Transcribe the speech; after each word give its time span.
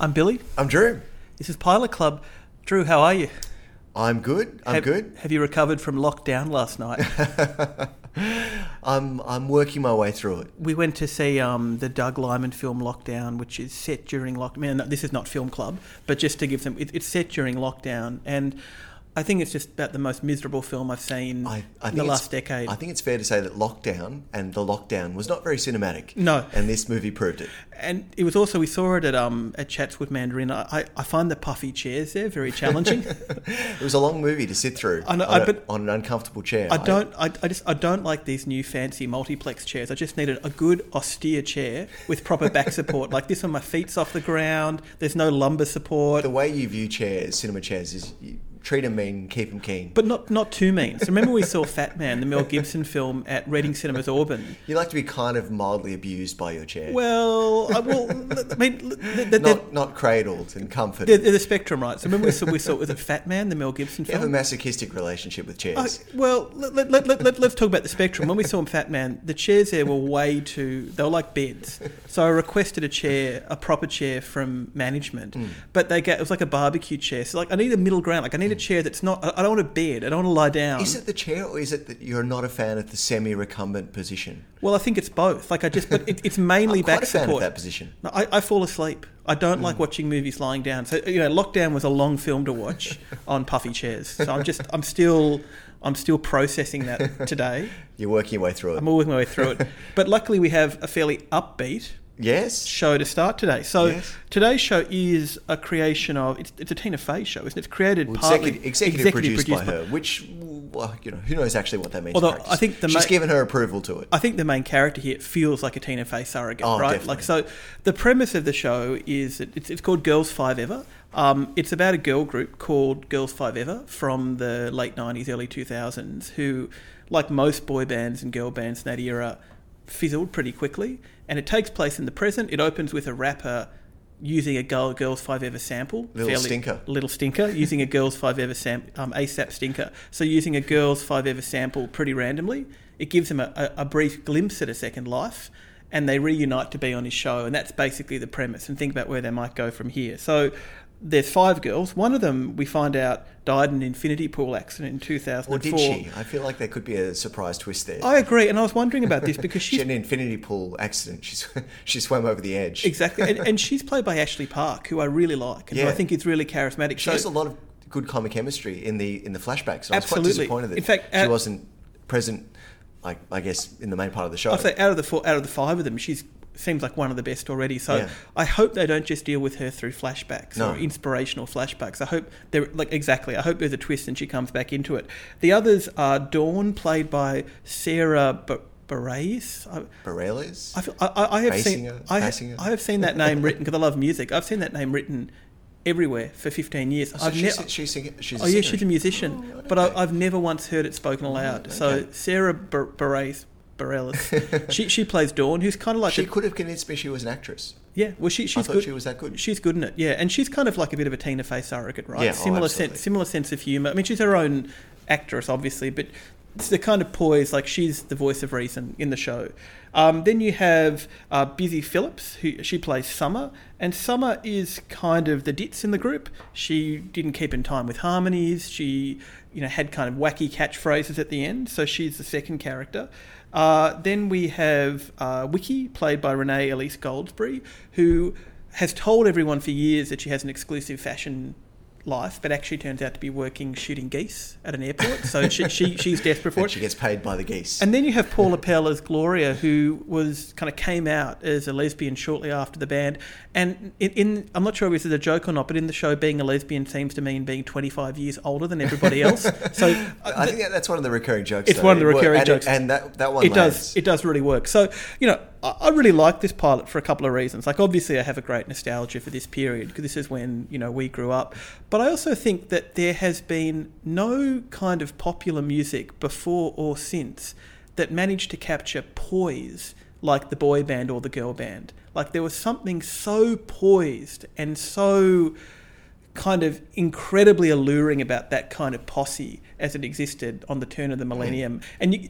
I'm 0.00 0.12
Billy. 0.12 0.40
I'm 0.58 0.68
Drew. 0.68 1.00
This 1.36 1.48
is 1.48 1.56
Pilot 1.56 1.90
Club. 1.92 2.22
Drew, 2.64 2.84
how 2.84 3.00
are 3.00 3.14
you? 3.14 3.28
I'm 3.94 4.20
good. 4.20 4.62
I'm 4.66 4.76
have, 4.76 4.84
good. 4.84 5.16
Have 5.18 5.30
you 5.30 5.40
recovered 5.40 5.80
from 5.80 5.96
lockdown 5.96 6.50
last 6.50 6.78
night? 6.78 7.00
I'm 8.82 9.20
I'm 9.20 9.48
working 9.48 9.82
my 9.82 9.94
way 9.94 10.10
through 10.10 10.40
it. 10.40 10.48
we 10.58 10.74
went 10.74 10.96
to 10.96 11.06
see 11.06 11.40
um, 11.40 11.78
the 11.78 11.88
Doug 11.88 12.18
Liman 12.18 12.52
film 12.52 12.80
Lockdown, 12.80 13.38
which 13.38 13.60
is 13.60 13.72
set 13.72 14.06
during 14.06 14.34
lockdown. 14.34 14.56
Man, 14.56 14.82
this 14.86 15.04
is 15.04 15.12
not 15.12 15.28
film 15.28 15.50
club, 15.50 15.78
but 16.06 16.18
just 16.18 16.38
to 16.40 16.46
give 16.46 16.64
them, 16.64 16.76
it, 16.78 16.90
it's 16.94 17.06
set 17.06 17.28
during 17.28 17.56
lockdown, 17.56 18.20
and 18.24 18.60
I 19.14 19.22
think 19.22 19.42
it's 19.42 19.52
just 19.52 19.68
about 19.70 19.92
the 19.92 19.98
most 19.98 20.22
miserable 20.22 20.62
film 20.62 20.90
I've 20.90 21.00
seen 21.00 21.46
I, 21.46 21.64
I 21.82 21.90
in 21.90 21.96
the 21.96 22.04
last 22.04 22.30
decade. 22.30 22.68
I 22.70 22.74
think 22.76 22.90
it's 22.92 23.00
fair 23.02 23.18
to 23.18 23.24
say 23.24 23.40
that 23.40 23.54
lockdown 23.54 24.22
and 24.32 24.54
the 24.54 24.64
lockdown 24.64 25.12
was 25.14 25.28
not 25.28 25.44
very 25.44 25.58
cinematic. 25.58 26.16
No. 26.16 26.46
and 26.54 26.68
this 26.68 26.88
movie 26.88 27.10
proved 27.10 27.42
it. 27.42 27.50
and 27.78 28.06
it 28.16 28.24
was 28.24 28.34
also 28.36 28.58
we 28.58 28.66
saw 28.66 28.94
it 28.94 29.04
at 29.04 29.14
um 29.14 29.54
at 29.58 29.68
Chatswood 29.68 30.10
Mandarin. 30.10 30.50
I, 30.50 30.86
I- 30.96 31.02
find 31.02 31.30
the 31.30 31.36
puffy 31.36 31.72
chairs 31.72 32.14
there 32.14 32.28
very 32.30 32.50
challenging. 32.52 33.04
It 33.46 33.80
was 33.82 33.92
a 33.94 33.98
long 33.98 34.20
movie 34.22 34.46
to 34.46 34.54
sit 34.54 34.76
through 34.78 35.02
I 35.06 35.16
know, 35.16 35.26
on, 35.26 35.40
I- 35.40 35.42
a- 35.42 35.46
but- 35.46 35.64
on 35.68 35.80
an 35.82 35.88
uncomfortable 35.90 36.42
chair. 36.42 36.68
I 36.70 36.76
don't. 36.78 37.12
I, 37.18 37.26
I 37.42 37.48
just. 37.48 37.62
I 37.66 37.74
don't 37.74 38.02
like 38.04 38.24
these 38.24 38.46
new 38.46 38.62
fancy 38.64 39.06
multiplex 39.06 39.64
chairs. 39.66 39.90
I 39.90 39.94
just 39.94 40.16
needed 40.16 40.38
a 40.44 40.48
good 40.50 40.86
austere 40.94 41.42
chair 41.42 41.88
with 42.08 42.24
proper 42.24 42.48
back 42.48 42.70
support. 42.80 43.10
Like 43.10 43.26
this 43.28 43.42
one, 43.42 43.52
my 43.52 43.60
feet's 43.60 43.98
off 43.98 44.12
the 44.12 44.20
ground. 44.20 44.80
There's 45.00 45.16
no 45.16 45.28
lumbar 45.28 45.66
support. 45.66 46.22
the 46.22 46.30
way 46.30 46.48
you 46.48 46.66
view 46.68 46.88
chairs, 46.88 47.38
cinema 47.40 47.60
chairs, 47.60 47.92
is 47.92 48.14
you 48.22 48.38
treat 48.62 48.82
them 48.82 48.96
mean, 48.96 49.28
keep 49.28 49.50
them 49.50 49.60
keen. 49.60 49.90
But 49.94 50.06
not 50.06 50.30
not 50.30 50.52
too 50.52 50.72
mean. 50.72 50.98
So 50.98 51.06
remember 51.06 51.32
we 51.32 51.42
saw 51.42 51.64
Fat 51.64 51.98
Man, 51.98 52.20
the 52.20 52.26
Mel 52.26 52.44
Gibson 52.44 52.84
film 52.84 53.24
at 53.26 53.46
Reading 53.48 53.74
Cinemas 53.74 54.08
Auburn. 54.08 54.56
you 54.66 54.74
like 54.76 54.88
to 54.88 54.94
be 54.94 55.02
kind 55.02 55.36
of 55.36 55.50
mildly 55.50 55.94
abused 55.94 56.38
by 56.38 56.52
your 56.52 56.64
chair, 56.64 56.92
Well, 56.92 57.74
I 57.74 57.80
will. 57.80 58.10
I 58.50 58.54
mean, 58.56 58.88
the, 58.88 59.26
the, 59.30 59.38
not 59.38 59.72
not 59.72 59.94
cradled 59.94 60.54
and 60.56 60.70
comforted. 60.70 61.20
the, 61.20 61.24
the, 61.24 61.30
the 61.32 61.38
spectrum, 61.38 61.82
right? 61.82 61.98
So 61.98 62.04
remember 62.06 62.26
we 62.26 62.32
saw 62.32 62.46
we 62.46 62.58
saw 62.58 62.74
was 62.76 62.90
it 62.90 62.98
Fat 62.98 63.26
Man, 63.26 63.48
the 63.48 63.56
Mel 63.56 63.72
Gibson 63.72 64.04
you 64.04 64.12
have 64.12 64.22
a 64.22 64.28
masochistic 64.28 64.94
relationship 64.94 65.46
with 65.46 65.58
chairs. 65.58 66.04
well, 66.14 66.50
let, 66.54 66.74
let, 66.74 66.90
let, 66.90 67.06
let, 67.06 67.22
let, 67.22 67.42
us 67.42 67.54
talk 67.54 67.68
about 67.68 67.82
the 67.82 67.88
spectrum. 67.88 68.28
When 68.28 68.36
we 68.36 68.44
saw 68.44 68.58
him 68.58 68.66
Fat 68.66 68.90
Man, 68.90 69.20
the 69.24 69.34
chairs 69.34 69.70
there 69.70 69.84
were 69.86 69.96
way 69.96 70.40
too, 70.40 70.90
they 70.90 71.02
were 71.02 71.08
like 71.08 71.34
beds. 71.34 71.80
So 72.06 72.24
I 72.24 72.28
requested 72.28 72.84
a 72.84 72.88
chair, 72.88 73.44
a 73.48 73.56
proper 73.56 73.86
chair 73.86 74.20
from 74.20 74.70
management, 74.74 75.34
Hmm. 75.34 75.46
but 75.72 75.88
they 75.88 76.00
get, 76.00 76.18
it 76.18 76.20
was 76.20 76.30
like 76.30 76.40
a 76.42 76.46
barbecue 76.46 76.96
chair. 76.98 77.24
So 77.24 77.38
like, 77.38 77.50
I 77.52 77.56
need 77.56 77.72
a 77.72 77.76
middle 77.76 78.00
ground. 78.00 78.22
Like 78.22 78.34
I 78.34 78.38
need 78.38 78.51
a 78.52 78.56
chair 78.56 78.82
that's 78.82 79.02
not, 79.02 79.24
I 79.24 79.32
I 79.36 79.42
don't 79.42 79.56
want 79.56 79.60
a 79.60 79.64
bed. 79.64 80.04
I 80.04 80.08
don't 80.10 80.24
want 80.24 80.26
to 80.26 80.40
lie 80.40 80.50
down. 80.50 80.80
Is 80.80 80.94
it 80.94 81.06
the 81.06 81.12
chair, 81.12 81.44
or 81.44 81.58
is 81.58 81.72
it 81.72 81.86
that 81.88 82.00
you're 82.00 82.22
not 82.22 82.44
a 82.44 82.48
fan 82.48 82.78
of 82.78 82.90
the 82.90 82.96
semi-recumbent 82.96 83.92
position? 83.92 84.44
Well, 84.60 84.74
I 84.74 84.78
think 84.78 84.98
it's 84.98 85.08
both. 85.08 85.50
Like 85.50 85.64
I 85.64 85.68
just, 85.68 85.90
but 85.90 86.08
it, 86.08 86.20
it's 86.24 86.38
mainly 86.54 86.78
I'm 86.80 86.84
quite 86.84 86.94
back 86.94 87.02
a 87.02 87.06
fan 87.06 87.22
support. 87.22 87.42
of 87.42 87.48
that 87.48 87.54
position. 87.54 87.92
No, 88.02 88.10
I, 88.14 88.28
I 88.30 88.40
fall 88.40 88.62
asleep. 88.62 89.06
I 89.26 89.34
don't 89.34 89.58
Mm. 89.60 89.62
like 89.62 89.78
watching 89.78 90.08
movies 90.08 90.38
lying 90.40 90.62
down. 90.62 90.84
So 90.86 91.00
you 91.06 91.18
know, 91.18 91.30
lockdown 91.30 91.72
was 91.72 91.84
a 91.84 91.88
long 91.88 92.16
film 92.16 92.44
to 92.44 92.52
watch 92.52 92.98
on 93.28 93.44
puffy 93.44 93.70
chairs. 93.70 94.08
So 94.08 94.32
I'm 94.32 94.42
just, 94.44 94.62
I'm 94.72 94.82
still, 94.82 95.40
I'm 95.82 95.94
still 95.94 96.18
processing 96.18 96.86
that 96.86 97.26
today. 97.28 97.68
You're 97.96 98.10
working 98.10 98.34
your 98.34 98.42
way 98.42 98.52
through 98.52 98.74
it. 98.74 98.78
I'm 98.78 98.86
working 98.86 99.10
my 99.10 99.18
way 99.18 99.24
through 99.24 99.50
it. 99.52 99.66
But 99.94 100.08
luckily, 100.08 100.38
we 100.40 100.48
have 100.50 100.82
a 100.82 100.86
fairly 100.88 101.18
upbeat 101.30 101.90
yes. 102.24 102.64
show 102.64 102.96
to 102.98 103.04
start 103.04 103.38
today. 103.38 103.62
So 103.62 103.86
Yes. 103.86 104.14
today's 104.30 104.60
show 104.60 104.84
is 104.90 105.38
a 105.48 105.56
creation 105.56 106.16
of 106.16 106.38
it's, 106.38 106.52
it's 106.58 106.70
a 106.70 106.74
Tina 106.74 106.98
Fey 106.98 107.24
show, 107.24 107.40
isn't 107.40 107.52
it? 107.52 107.58
It's 107.58 107.66
created 107.66 108.08
Well, 108.08 108.16
partly 108.18 108.50
executive, 108.64 109.06
executive, 109.06 109.12
produced, 109.12 109.48
by 109.48 109.64
her, 109.64 109.84
which, 109.86 110.26
well, 110.72 110.94
you 111.02 111.10
know, 111.10 111.18
who 111.18 111.34
knows 111.36 111.54
actually 111.54 111.78
what 111.78 111.92
that 111.92 112.02
means. 112.04 112.14
Although. 112.14 112.38
I 112.48 112.56
think 112.56 112.80
the 112.80 112.88
she's 112.88 113.02
ma- 113.04 113.06
given 113.08 113.28
her 113.28 113.40
approval 113.40 113.80
to 113.82 113.98
it. 114.00 114.08
I 114.12 114.18
think 114.18 114.36
the 114.36 114.44
main 114.44 114.62
character 114.62 115.00
here 115.00 115.18
feels 115.18 115.62
like 115.62 115.76
a 115.76 115.80
Tina 115.80 116.04
Fey 116.04 116.24
surrogate, 116.24 116.66
Oh, 116.66 116.78
right? 116.78 116.92
definitely. 116.92 117.14
Like 117.16 117.22
so, 117.22 117.44
the 117.84 117.92
premise 117.92 118.34
of 118.34 118.44
the 118.44 118.52
show 118.52 118.98
is 119.06 119.38
that 119.38 119.56
it's, 119.56 119.70
it's 119.70 119.80
called 119.80 120.02
Girls 120.04 120.30
Five 120.32 120.58
Ever. 120.58 120.84
Um, 121.14 121.52
it's 121.56 121.72
about 121.72 121.92
a 121.92 121.98
girl 121.98 122.24
group 122.24 122.58
called 122.58 123.08
Girls 123.10 123.32
Five 123.34 123.56
Ever 123.56 123.82
from 123.86 124.38
the 124.38 124.70
late 124.72 124.96
'90s, 124.96 125.28
early 125.28 125.46
2000s, 125.46 126.30
who, 126.30 126.70
like 127.10 127.28
most 127.30 127.66
boy 127.66 127.84
bands 127.84 128.22
and 128.22 128.32
girl 128.32 128.50
bands 128.50 128.80
in 128.80 128.84
that 128.84 128.98
era, 128.98 129.36
fizzled 129.86 130.32
pretty 130.32 130.52
quickly. 130.52 131.00
And 131.28 131.38
it 131.38 131.46
takes 131.46 131.70
place 131.70 131.98
in 131.98 132.04
the 132.04 132.10
present. 132.10 132.50
It 132.52 132.60
opens 132.60 132.92
with 132.92 133.06
a 133.06 133.14
rapper 133.14 133.68
using 134.20 134.56
a 134.56 134.62
girl, 134.62 134.92
Girls 134.92 135.20
Five 135.20 135.42
Ever 135.42 135.58
sample, 135.58 136.08
Little 136.14 136.38
stinker. 136.40 136.80
little 136.86 137.08
stinker, 137.08 137.48
using 137.54 137.82
a 137.82 137.86
Girls 137.86 138.16
Five 138.16 138.38
Ever 138.38 138.54
sam- 138.54 138.84
um, 138.96 139.12
ASAP 139.12 139.50
stinker. 139.52 139.90
So 140.10 140.24
using 140.24 140.54
a 140.56 140.60
Girls 140.60 141.02
Five 141.02 141.26
Ever 141.26 141.42
sample 141.42 141.88
pretty 141.88 142.14
randomly, 142.14 142.66
it 142.98 143.06
gives 143.06 143.28
them 143.28 143.40
a, 143.40 143.52
a, 143.56 143.82
a 143.82 143.84
brief 143.84 144.24
glimpse 144.24 144.62
at 144.62 144.68
a 144.68 144.74
second 144.74 145.08
life, 145.08 145.50
and 145.90 146.08
they 146.08 146.18
reunite 146.20 146.70
to 146.70 146.78
be 146.78 146.92
on 146.94 147.04
his 147.04 147.12
show, 147.14 147.44
and 147.46 147.54
that's 147.54 147.72
basically 147.72 148.18
the 148.18 148.26
premise. 148.28 148.68
And 148.68 148.78
think 148.78 148.92
about 148.92 149.08
where 149.08 149.20
they 149.20 149.30
might 149.30 149.54
go 149.56 149.70
from 149.72 149.88
here. 149.88 150.16
So 150.18 150.52
there's 151.02 151.30
five 151.30 151.60
girls. 151.62 151.96
One 151.96 152.14
of 152.14 152.20
them 152.20 152.54
we 152.56 152.64
find 152.64 152.94
out 152.94 153.26
died 153.44 153.70
in 153.70 153.76
an 153.76 153.82
infinity 153.82 154.28
pool 154.28 154.54
accident 154.54 154.94
in 154.94 155.00
2004. 155.00 155.54
Or 155.54 155.58
did 155.58 155.78
she? 155.80 156.08
I 156.16 156.22
feel 156.22 156.42
like 156.42 156.58
there 156.58 156.68
could 156.68 156.84
be 156.84 156.94
a 156.94 157.12
surprise 157.14 157.58
twist 157.58 157.88
there. 157.88 157.98
I 158.04 158.18
agree, 158.18 158.48
and 158.48 158.58
I 158.58 158.62
was 158.62 158.74
wondering 158.74 159.04
about 159.04 159.22
this 159.22 159.36
because 159.36 159.62
she 159.62 159.70
she's 159.70 159.78
had 159.80 159.90
an 159.90 159.96
infinity 159.96 160.36
pool 160.36 160.76
accident. 160.78 161.24
She's, 161.24 161.48
she 161.84 161.98
swam 162.00 162.24
over 162.24 162.40
the 162.40 162.56
edge. 162.56 162.86
exactly, 162.86 163.28
and, 163.28 163.46
and 163.46 163.60
she's 163.66 163.82
played 163.82 164.04
by 164.04 164.18
Ashley 164.18 164.46
Park, 164.46 164.86
who 164.86 165.00
I 165.00 165.06
really 165.06 165.36
like, 165.36 165.72
and 165.72 165.80
who 165.80 165.88
I 165.88 165.92
think 165.92 166.12
is 166.12 166.24
really 166.24 166.44
charismatic. 166.44 166.98
She 166.98 167.06
So- 167.06 167.12
has 167.12 167.24
a 167.24 167.30
lot 167.30 167.46
of 167.48 167.56
good 167.88 168.08
comic 168.08 168.32
chemistry 168.32 168.84
in 168.84 168.96
the 168.98 169.24
in 169.26 169.32
the 169.32 169.38
flashbacks. 169.38 169.86
So 169.86 169.94
I 169.94 169.98
was 169.98 170.06
quite 170.06 170.22
disappointed 170.22 170.68
that 170.68 170.78
In 170.78 170.84
fact, 170.84 171.14
she 171.14 171.26
wasn't 171.26 171.66
present. 172.08 172.48
I, 173.04 173.16
I 173.32 173.40
guess 173.40 173.80
in 173.80 173.90
the 173.90 173.96
main 173.96 174.12
part 174.12 174.26
of 174.26 174.30
the 174.32 174.38
show. 174.38 174.52
I'd 174.52 174.60
say 174.60 174.76
out 174.76 174.90
of 174.90 174.96
the 174.96 175.02
four, 175.02 175.26
out 175.26 175.36
of 175.36 175.42
the 175.42 175.48
five 175.48 175.76
of 175.80 175.84
them, 175.84 175.96
she's 175.96 176.22
seems 176.54 176.82
like 176.82 176.96
one 176.96 177.10
of 177.10 177.16
the 177.16 177.22
best 177.22 177.48
already. 177.50 177.78
So 177.78 177.96
Yeah. 177.96 178.08
I 178.36 178.44
hope 178.44 178.74
they 178.74 178.86
don't 178.86 179.04
just 179.06 179.24
deal 179.24 179.40
with 179.40 179.56
her 179.56 179.70
through 179.70 179.92
flashbacks 179.92 180.56
No. 180.56 180.72
or 180.72 180.76
inspirational 180.76 181.46
flashbacks. 181.46 182.00
I 182.00 182.06
hope 182.06 182.30
they're 182.50 182.68
like 182.74 182.92
exactly. 182.92 183.36
I 183.36 183.42
hope 183.42 183.58
there's 183.58 183.72
a 183.72 183.76
twist 183.78 184.08
and 184.08 184.16
she 184.18 184.26
comes 184.26 184.50
back 184.50 184.72
into 184.72 184.96
it. 184.96 185.06
The 185.40 185.52
others 185.52 185.88
are 185.96 186.18
Dawn, 186.18 186.72
played 186.74 187.08
by 187.10 187.44
Sarah 187.64 188.40
B- 188.46 188.56
Bareilles. 188.88 189.66
I, 189.72 189.82
Bareilles? 190.04 190.94
I, 191.00 191.06
I, 191.06 191.38
I- 191.38 191.40
have 191.42 191.60
seen 191.60 191.88
I, 192.10 192.20
Basinger? 192.20 192.54
I 192.58 192.70
have 192.70 192.80
seen 192.80 193.00
that 193.00 193.16
name 193.16 193.42
written 193.42 193.64
because 193.64 193.74
I 193.78 193.80
love 193.82 193.96
music. 193.96 194.32
I've 194.32 194.44
seen 194.44 194.58
that 194.60 194.72
name 194.72 194.92
written 194.92 195.30
everywhere 195.86 196.30
for 196.34 196.50
15 196.50 196.90
years. 196.90 197.12
Oh, 197.14 197.18
so 197.18 197.26
I've 197.26 197.34
she's, 197.36 197.58
ne- 197.58 197.66
she's, 197.68 197.90
singing, 197.90 198.14
she's 198.20 198.40
a 198.40 198.44
Oh 198.44 198.46
yeah, 198.46 198.52
singer. 198.60 198.62
she's 198.62 198.82
a 198.82 198.86
musician, 198.86 199.52
Oh, 199.56 199.62
but 199.66 199.78
I. 199.78 199.92
I've 199.96 200.12
never 200.12 200.38
once 200.38 200.68
heard 200.68 200.86
it 200.86 200.94
spoken 200.94 201.24
aloud. 201.26 201.68
Oh, 201.68 201.72
so 201.72 201.88
okay. 201.88 202.08
Sarah 202.12 202.54
Bar- 202.54 202.86
Bareilles, 202.86 203.46
Bareilles, 203.82 204.70
she 204.72 204.88
she 204.88 205.04
plays 205.04 205.32
Dawn, 205.32 205.60
who's 205.60 205.76
kind 205.76 205.96
of 205.96 206.02
like 206.02 206.12
She 206.14 206.22
a, 206.22 206.26
could 206.26 206.44
have 206.44 206.54
convinced 206.54 206.88
me 206.88 206.96
she 206.96 207.08
was 207.08 207.22
an 207.22 207.28
actress. 207.28 207.74
yeah. 207.94 208.12
Well, 208.18 208.28
she 208.30 208.44
I 208.44 208.46
she's 208.46 208.66
thought 208.66 208.72
good. 208.74 208.84
she 208.84 208.92
was 208.92 209.04
that 209.04 209.18
good. 209.18 209.38
She's 209.40 209.60
good 209.60 209.76
in 209.76 209.84
it, 209.84 209.94
yeah, 209.96 210.10
and 210.12 210.30
she's 210.30 210.48
kind 210.48 210.68
of 210.68 210.78
like 210.78 210.92
a 210.92 210.96
bit 210.96 211.06
of 211.06 211.12
a 211.12 211.16
Tina 211.16 211.42
Fey 211.44 211.60
surrogate, 211.62 212.08
right? 212.08 212.22
Yeah, 212.24 212.30
oh, 212.30 212.32
similar 212.34 212.64
absolutely. 212.66 212.94
sense, 212.96 213.00
similar 213.00 213.24
sense 213.24 213.52
of 213.52 213.60
humor. 213.62 213.90
I 213.90 213.94
mean, 213.94 214.04
she's 214.04 214.18
her 214.20 214.36
own 214.36 214.72
actress, 215.08 215.48
obviously, 215.48 215.90
but 215.90 216.06
it's 216.54 216.68
the 216.68 216.78
kind 216.78 217.00
of 217.00 217.12
poise 217.12 217.52
like 217.52 217.66
she's 217.66 218.02
the 218.04 218.14
voice 218.14 218.42
of 218.42 218.52
reason 218.52 218.94
in 218.98 219.10
the 219.10 219.16
show. 219.16 219.50
Um, 219.94 220.24
then 220.24 220.40
you 220.40 220.52
have 220.52 221.06
uh, 221.30 221.44
Busy 221.44 221.80
Phillips, 221.82 222.36
who 222.36 222.62
she 222.62 222.78
plays 222.78 223.06
Summer, 223.06 223.50
and 223.78 223.94
Summer 223.94 224.38
is 224.42 224.80
kind 224.88 225.28
of 225.28 225.44
the 225.44 225.52
ditz 225.52 225.84
in 225.84 225.90
the 225.90 225.98
group. 225.98 226.28
She 226.54 226.96
didn't 226.98 227.32
keep 227.32 227.52
in 227.52 227.62
time 227.62 227.86
with 227.86 227.98
harmonies. 227.98 228.70
She, 228.70 229.18
you 229.52 229.60
know, 229.60 229.68
had 229.68 229.92
kind 229.92 230.08
of 230.08 230.14
wacky 230.14 230.50
catchphrases 230.50 231.18
at 231.18 231.28
the 231.28 231.44
end, 231.44 231.68
so 231.68 231.84
she's 231.84 232.16
the 232.16 232.24
second 232.24 232.58
character. 232.58 233.10
Uh, 233.52 234.00
then 234.00 234.28
we 234.28 234.48
have 234.48 235.12
uh, 235.18 235.46
Wickie, 235.46 235.92
played 235.92 236.20
by 236.20 236.32
Renee 236.32 236.70
Elise 236.70 236.96
Goldsberry, 236.96 237.62
who 237.92 238.34
has 238.72 238.92
told 238.94 239.26
everyone 239.26 239.60
for 239.60 239.70
years 239.70 240.08
that 240.08 240.20
she 240.20 240.30
has 240.30 240.42
an 240.42 240.50
exclusive 240.50 241.00
fashion 241.00 241.54
life, 242.04 242.40
but 242.42 242.50
actually 242.50 242.78
turns 242.78 243.00
out 243.00 243.14
to 243.14 243.20
be 243.20 243.30
working 243.30 243.74
shooting 243.74 244.08
geese 244.08 244.56
at 244.64 244.74
an 244.74 244.82
airport. 244.82 245.24
So 245.24 245.48
she, 245.48 245.68
she 245.68 245.96
she's 245.96 246.20
desperate 246.20 246.52
for 246.52 246.64
it. 246.66 246.70
she 246.70 246.80
gets 246.80 246.94
paid 246.94 247.22
by 247.22 247.36
the 247.36 247.44
geese. 247.44 247.80
And 247.80 247.92
then 247.94 248.04
you 248.04 248.12
have 248.12 248.30
Paula 248.30 248.58
Pell 248.58 248.88
as 248.88 249.00
Gloria, 249.00 249.54
who 249.54 250.02
was 250.06 250.52
kind 250.54 250.68
of 250.68 250.76
came 250.76 251.06
out 251.06 251.42
as 251.44 251.68
a 251.68 251.72
lesbian 251.72 252.14
shortly 252.14 252.50
after 252.50 252.78
the 252.78 252.86
band. 252.86 253.18
And 253.54 253.92
in, 254.00 254.10
in 254.12 254.50
I'm 254.54 254.64
not 254.64 254.76
sure 254.76 254.88
if 254.88 254.92
this 254.92 255.04
is 255.04 255.12
a 255.12 255.18
joke 255.18 255.46
or 255.46 255.52
not, 255.52 255.68
but 255.68 255.76
in 255.76 255.86
the 255.86 255.92
show, 255.92 256.16
being 256.16 256.40
a 256.40 256.44
lesbian 256.44 256.86
seems 256.86 257.12
to 257.14 257.20
mean 257.20 257.44
being 257.44 257.64
25 257.64 258.16
years 258.16 258.38
older 258.44 258.66
than 258.66 258.80
everybody 258.80 259.22
else. 259.22 259.42
So 259.72 259.88
uh, 260.24 260.32
I 260.36 260.46
think 260.46 260.58
that's 260.70 260.88
one 260.88 260.96
of 260.96 261.04
the 261.04 261.10
recurring 261.10 261.44
jokes. 261.44 261.68
It's 261.68 261.78
though. 261.78 261.86
one 261.86 261.96
of 261.96 262.00
the 262.00 262.06
recurring 262.06 262.40
and 262.40 262.46
jokes. 262.46 262.66
It, 262.66 262.70
and 262.70 262.90
that, 262.90 263.18
that 263.18 263.32
one 263.32 263.44
it 263.44 263.52
does 263.52 263.94
it 263.96 264.04
does 264.04 264.24
really 264.24 264.40
work. 264.40 264.66
So 264.66 264.90
you 265.20 265.26
know, 265.26 265.38
I, 265.62 265.76
I 265.80 265.88
really 265.90 266.12
like 266.12 266.40
this 266.40 266.52
pilot 266.52 266.88
for 266.88 266.98
a 266.98 267.02
couple 267.02 267.26
of 267.26 267.32
reasons. 267.32 267.66
Like 267.66 267.78
obviously, 267.78 268.18
I 268.18 268.22
have 268.22 268.38
a 268.38 268.42
great 268.42 268.68
nostalgia 268.68 269.20
for 269.20 269.30
this 269.30 269.46
period 269.46 269.88
because 269.88 270.02
this 270.02 270.16
is 270.16 270.30
when 270.30 270.66
you 270.70 270.78
know 270.78 270.90
we 270.90 271.08
grew 271.08 271.30
up. 271.30 271.54
But 271.90 272.00
I 272.00 272.08
also 272.08 272.34
think 272.34 272.70
that 272.70 272.94
there 272.94 273.12
has 273.12 273.42
been 273.42 273.92
no 274.02 274.62
kind 274.70 275.02
of 275.02 275.18
popular 275.18 275.60
music 275.60 276.18
before 276.20 276.72
or 276.76 276.96
since 276.96 277.54
that 277.96 278.10
managed 278.10 278.50
to 278.50 278.56
capture 278.56 279.02
poise 279.02 279.94
like 280.22 280.48
the 280.48 280.56
boy 280.56 280.82
band 280.82 281.10
or 281.10 281.20
the 281.20 281.28
girl 281.28 281.52
band. 281.52 281.92
Like 282.14 282.32
there 282.32 282.42
was 282.42 282.54
something 282.54 283.02
so 283.02 283.56
poised 283.56 284.46
and 284.56 284.78
so 284.78 285.54
kind 286.34 286.62
of 286.62 286.80
incredibly 286.94 287.68
alluring 287.68 288.22
about 288.22 288.50
that 288.50 288.70
kind 288.70 288.94
of 288.94 289.04
posse 289.04 289.60
as 289.78 289.94
it 289.94 290.04
existed 290.04 290.64
on 290.68 290.80
the 290.80 290.86
turn 290.86 291.10
of 291.10 291.18
the 291.18 291.24
millennium. 291.26 291.82
And 292.00 292.14
you, 292.14 292.28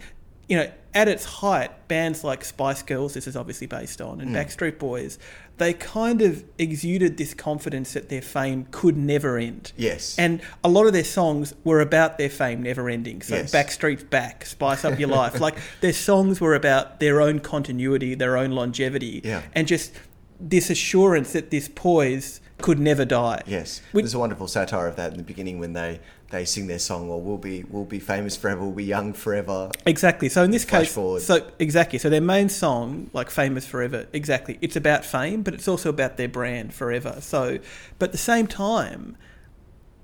you 0.52 0.58
know, 0.58 0.70
at 0.92 1.08
its 1.08 1.24
height, 1.24 1.88
bands 1.88 2.22
like 2.22 2.44
Spice 2.44 2.82
Girls, 2.82 3.14
this 3.14 3.26
is 3.26 3.36
obviously 3.36 3.66
based 3.66 4.02
on, 4.02 4.20
and 4.20 4.28
hmm. 4.28 4.36
Backstreet 4.36 4.78
Boys, 4.78 5.18
they 5.56 5.72
kind 5.72 6.20
of 6.20 6.44
exuded 6.58 7.16
this 7.16 7.32
confidence 7.32 7.94
that 7.94 8.10
their 8.10 8.20
fame 8.20 8.66
could 8.70 8.94
never 8.94 9.38
end. 9.38 9.72
Yes. 9.78 10.14
And 10.18 10.42
a 10.62 10.68
lot 10.68 10.86
of 10.86 10.92
their 10.92 11.04
songs 11.04 11.54
were 11.64 11.80
about 11.80 12.18
their 12.18 12.28
fame 12.28 12.62
never 12.62 12.90
ending. 12.90 13.22
So 13.22 13.36
Yes. 13.36 13.50
Backstreet's 13.50 14.04
Back, 14.04 14.44
Spice 14.44 14.84
Up 14.84 14.98
Your 14.98 15.08
Life. 15.20 15.40
Like 15.40 15.56
their 15.80 15.94
songs 15.94 16.38
were 16.38 16.54
about 16.54 17.00
their 17.00 17.22
own 17.22 17.38
continuity, 17.40 18.14
their 18.14 18.36
own 18.36 18.50
longevity, 18.50 19.22
Yeah. 19.24 19.40
and 19.54 19.66
just 19.66 19.92
this 20.38 20.68
assurance 20.68 21.32
that 21.32 21.50
this 21.50 21.66
poise 21.74 22.42
could 22.58 22.78
never 22.78 23.06
die. 23.06 23.40
Yes, 23.46 23.80
Which- 23.92 24.02
there's 24.02 24.12
a 24.12 24.18
wonderful 24.18 24.48
satire 24.48 24.86
of 24.86 24.96
that 24.96 25.12
in 25.12 25.16
the 25.16 25.24
beginning 25.24 25.58
when 25.58 25.72
they, 25.72 26.00
they 26.32 26.44
sing 26.44 26.66
their 26.66 26.80
song. 26.80 27.08
or 27.08 27.20
we'll 27.20 27.38
be 27.38 27.64
we'll 27.68 27.84
be 27.84 28.00
famous 28.00 28.36
forever. 28.36 28.62
We'll 28.62 28.72
be 28.72 28.84
young 28.84 29.12
forever. 29.12 29.70
Exactly. 29.86 30.28
So 30.28 30.42
in 30.42 30.50
this 30.50 30.64
Flash 30.64 30.86
case, 30.86 30.94
forward. 30.94 31.22
so 31.22 31.46
exactly. 31.60 31.98
So 32.00 32.10
their 32.10 32.20
main 32.20 32.48
song, 32.48 33.10
like 33.12 33.30
"Famous 33.30 33.66
Forever," 33.66 34.06
exactly. 34.12 34.58
It's 34.60 34.74
about 34.74 35.04
fame, 35.04 35.42
but 35.42 35.54
it's 35.54 35.68
also 35.68 35.88
about 35.90 36.16
their 36.16 36.28
brand 36.28 36.74
forever. 36.74 37.18
So, 37.20 37.60
but 37.98 38.06
at 38.06 38.12
the 38.12 38.18
same 38.18 38.48
time, 38.48 39.16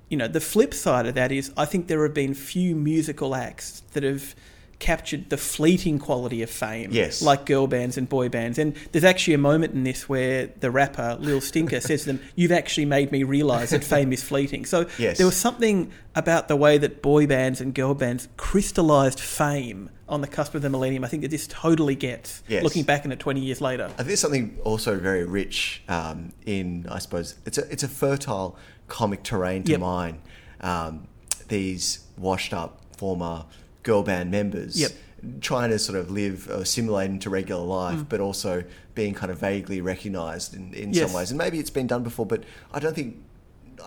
you 0.07 0.17
know, 0.17 0.27
the 0.27 0.39
flip 0.39 0.73
side 0.73 1.05
of 1.05 1.15
that 1.15 1.31
is, 1.31 1.51
I 1.57 1.65
think 1.65 1.87
there 1.87 2.03
have 2.03 2.13
been 2.13 2.33
few 2.33 2.75
musical 2.75 3.35
acts 3.35 3.81
that 3.93 4.03
have 4.03 4.35
captured 4.79 5.29
the 5.29 5.35
fleeting 5.37 5.99
quality 5.99 6.41
of 6.41 6.49
fame, 6.49 6.89
Yes. 6.91 7.21
like 7.21 7.45
girl 7.45 7.67
bands 7.67 7.97
and 7.97 8.07
boy 8.07 8.29
bands. 8.29 8.57
And 8.57 8.73
there's 8.93 9.03
actually 9.03 9.33
a 9.33 9.37
moment 9.39 9.73
in 9.73 9.83
this 9.83 10.07
where 10.07 10.47
the 10.61 10.71
rapper 10.71 11.17
Lil 11.19 11.41
Stinker 11.41 11.81
says 11.89 12.01
to 12.01 12.07
them, 12.13 12.19
"You've 12.35 12.53
actually 12.53 12.85
made 12.85 13.11
me 13.11 13.23
realise 13.23 13.71
that 13.71 13.83
fame 13.83 14.13
is 14.13 14.23
fleeting." 14.23 14.65
So 14.65 14.87
Yes. 14.97 15.17
there 15.17 15.25
was 15.25 15.35
something 15.35 15.91
about 16.15 16.47
the 16.47 16.55
way 16.55 16.77
that 16.77 17.01
boy 17.01 17.27
bands 17.27 17.59
and 17.59 17.73
girl 17.73 17.93
bands 17.93 18.29
crystallized 18.37 19.19
fame 19.19 19.89
on 20.07 20.21
the 20.21 20.27
cusp 20.27 20.55
of 20.55 20.61
the 20.61 20.69
millennium. 20.69 21.03
I 21.03 21.07
think 21.07 21.21
that 21.23 21.29
this 21.31 21.45
totally 21.47 21.95
gets 21.95 22.41
Yes. 22.47 22.63
looking 22.63 22.83
back 22.83 23.05
on 23.05 23.11
it 23.11 23.19
20 23.19 23.41
years 23.41 23.59
later. 23.61 23.83
I 23.85 23.87
think 23.89 24.07
there's 24.07 24.19
something 24.21 24.57
also 24.63 24.97
very 24.97 25.23
rich 25.25 25.83
um, 25.89 26.31
in, 26.45 26.87
I 26.89 26.99
suppose, 26.99 27.35
it's 27.45 27.57
a 27.57 27.69
it's 27.71 27.83
a 27.83 27.87
fertile 27.89 28.57
comic 28.87 29.23
terrain 29.23 29.63
to 29.63 29.71
Yep. 29.71 29.79
mine. 29.81 30.19
Um, 30.61 31.07
these 31.49 31.99
washed 32.17 32.53
up 32.53 32.81
former 32.97 33.45
girl 33.89 34.03
band 34.03 34.29
members 34.39 34.73
Yep. 34.79 34.91
trying 35.41 35.69
to 35.75 35.79
sort 35.79 35.97
of 36.01 36.05
live 36.21 36.47
or 36.49 36.61
assimilate 36.67 37.09
into 37.09 37.29
regular 37.29 37.65
life, 37.81 37.99
Mm. 37.99 38.09
but 38.09 38.19
also 38.27 38.63
being 38.99 39.13
kind 39.13 39.31
of 39.33 39.37
vaguely 39.39 39.79
recognised 39.93 40.49
in, 40.57 40.73
in 40.73 40.93
Yes. 40.93 41.01
some 41.07 41.13
ways. 41.17 41.29
And 41.31 41.37
maybe 41.37 41.57
it's 41.59 41.69
been 41.79 41.87
done 41.87 42.03
before, 42.03 42.25
but 42.33 42.41
I 42.75 42.79
don't 42.83 42.95
think 42.99 43.11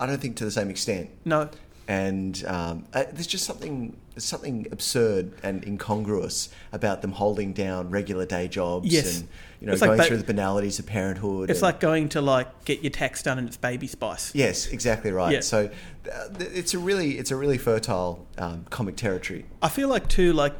I 0.03 0.07
don't 0.07 0.21
think 0.25 0.37
to 0.37 0.45
the 0.45 0.51
same 0.61 0.71
extent. 0.71 1.11
No, 1.25 1.41
and 1.87 2.33
um, 2.47 2.75
uh, 2.95 3.05
there's 3.13 3.27
just 3.37 3.45
something 3.51 3.97
there's 4.15 4.25
something 4.25 4.67
absurd 4.71 5.33
and 5.43 5.65
incongruous 5.65 6.51
about 6.73 7.03
them 7.03 7.13
holding 7.13 7.53
down 7.53 7.91
regular 7.91 8.27
day 8.27 8.47
jobs 8.49 8.93
Yes. 8.93 9.21
and 9.21 9.29
you 9.61 9.67
know 9.67 9.73
It's 9.73 9.81
like 9.83 9.89
going 9.89 9.99
ba- 9.99 10.05
through 10.05 10.17
the 10.19 10.25
banalities 10.25 10.79
of 10.79 10.87
parenthood. 10.87 11.51
it's 11.51 11.59
and- 11.61 11.63
like 11.63 11.81
going 11.81 12.09
to 12.11 12.21
like 12.21 12.65
get 12.65 12.83
your 12.83 12.91
tax 12.91 13.23
done 13.23 13.39
and 13.39 13.49
it's 13.49 13.57
baby 13.57 13.87
spice. 13.87 14.35
yes, 14.35 14.67
exactly 14.67 15.11
right. 15.13 15.33
Yeah. 15.33 15.41
So 15.41 15.71
uh, 16.13 16.29
it's 16.41 16.75
a 16.75 16.79
really 16.79 17.19
it's 17.19 17.31
a 17.31 17.37
really 17.37 17.59
fertile 17.59 18.27
um, 18.39 18.67
comic 18.71 18.97
territory. 18.97 19.47
I 19.63 19.69
feel 19.69 19.89
like 19.89 20.09
too, 20.09 20.33
like 20.33 20.53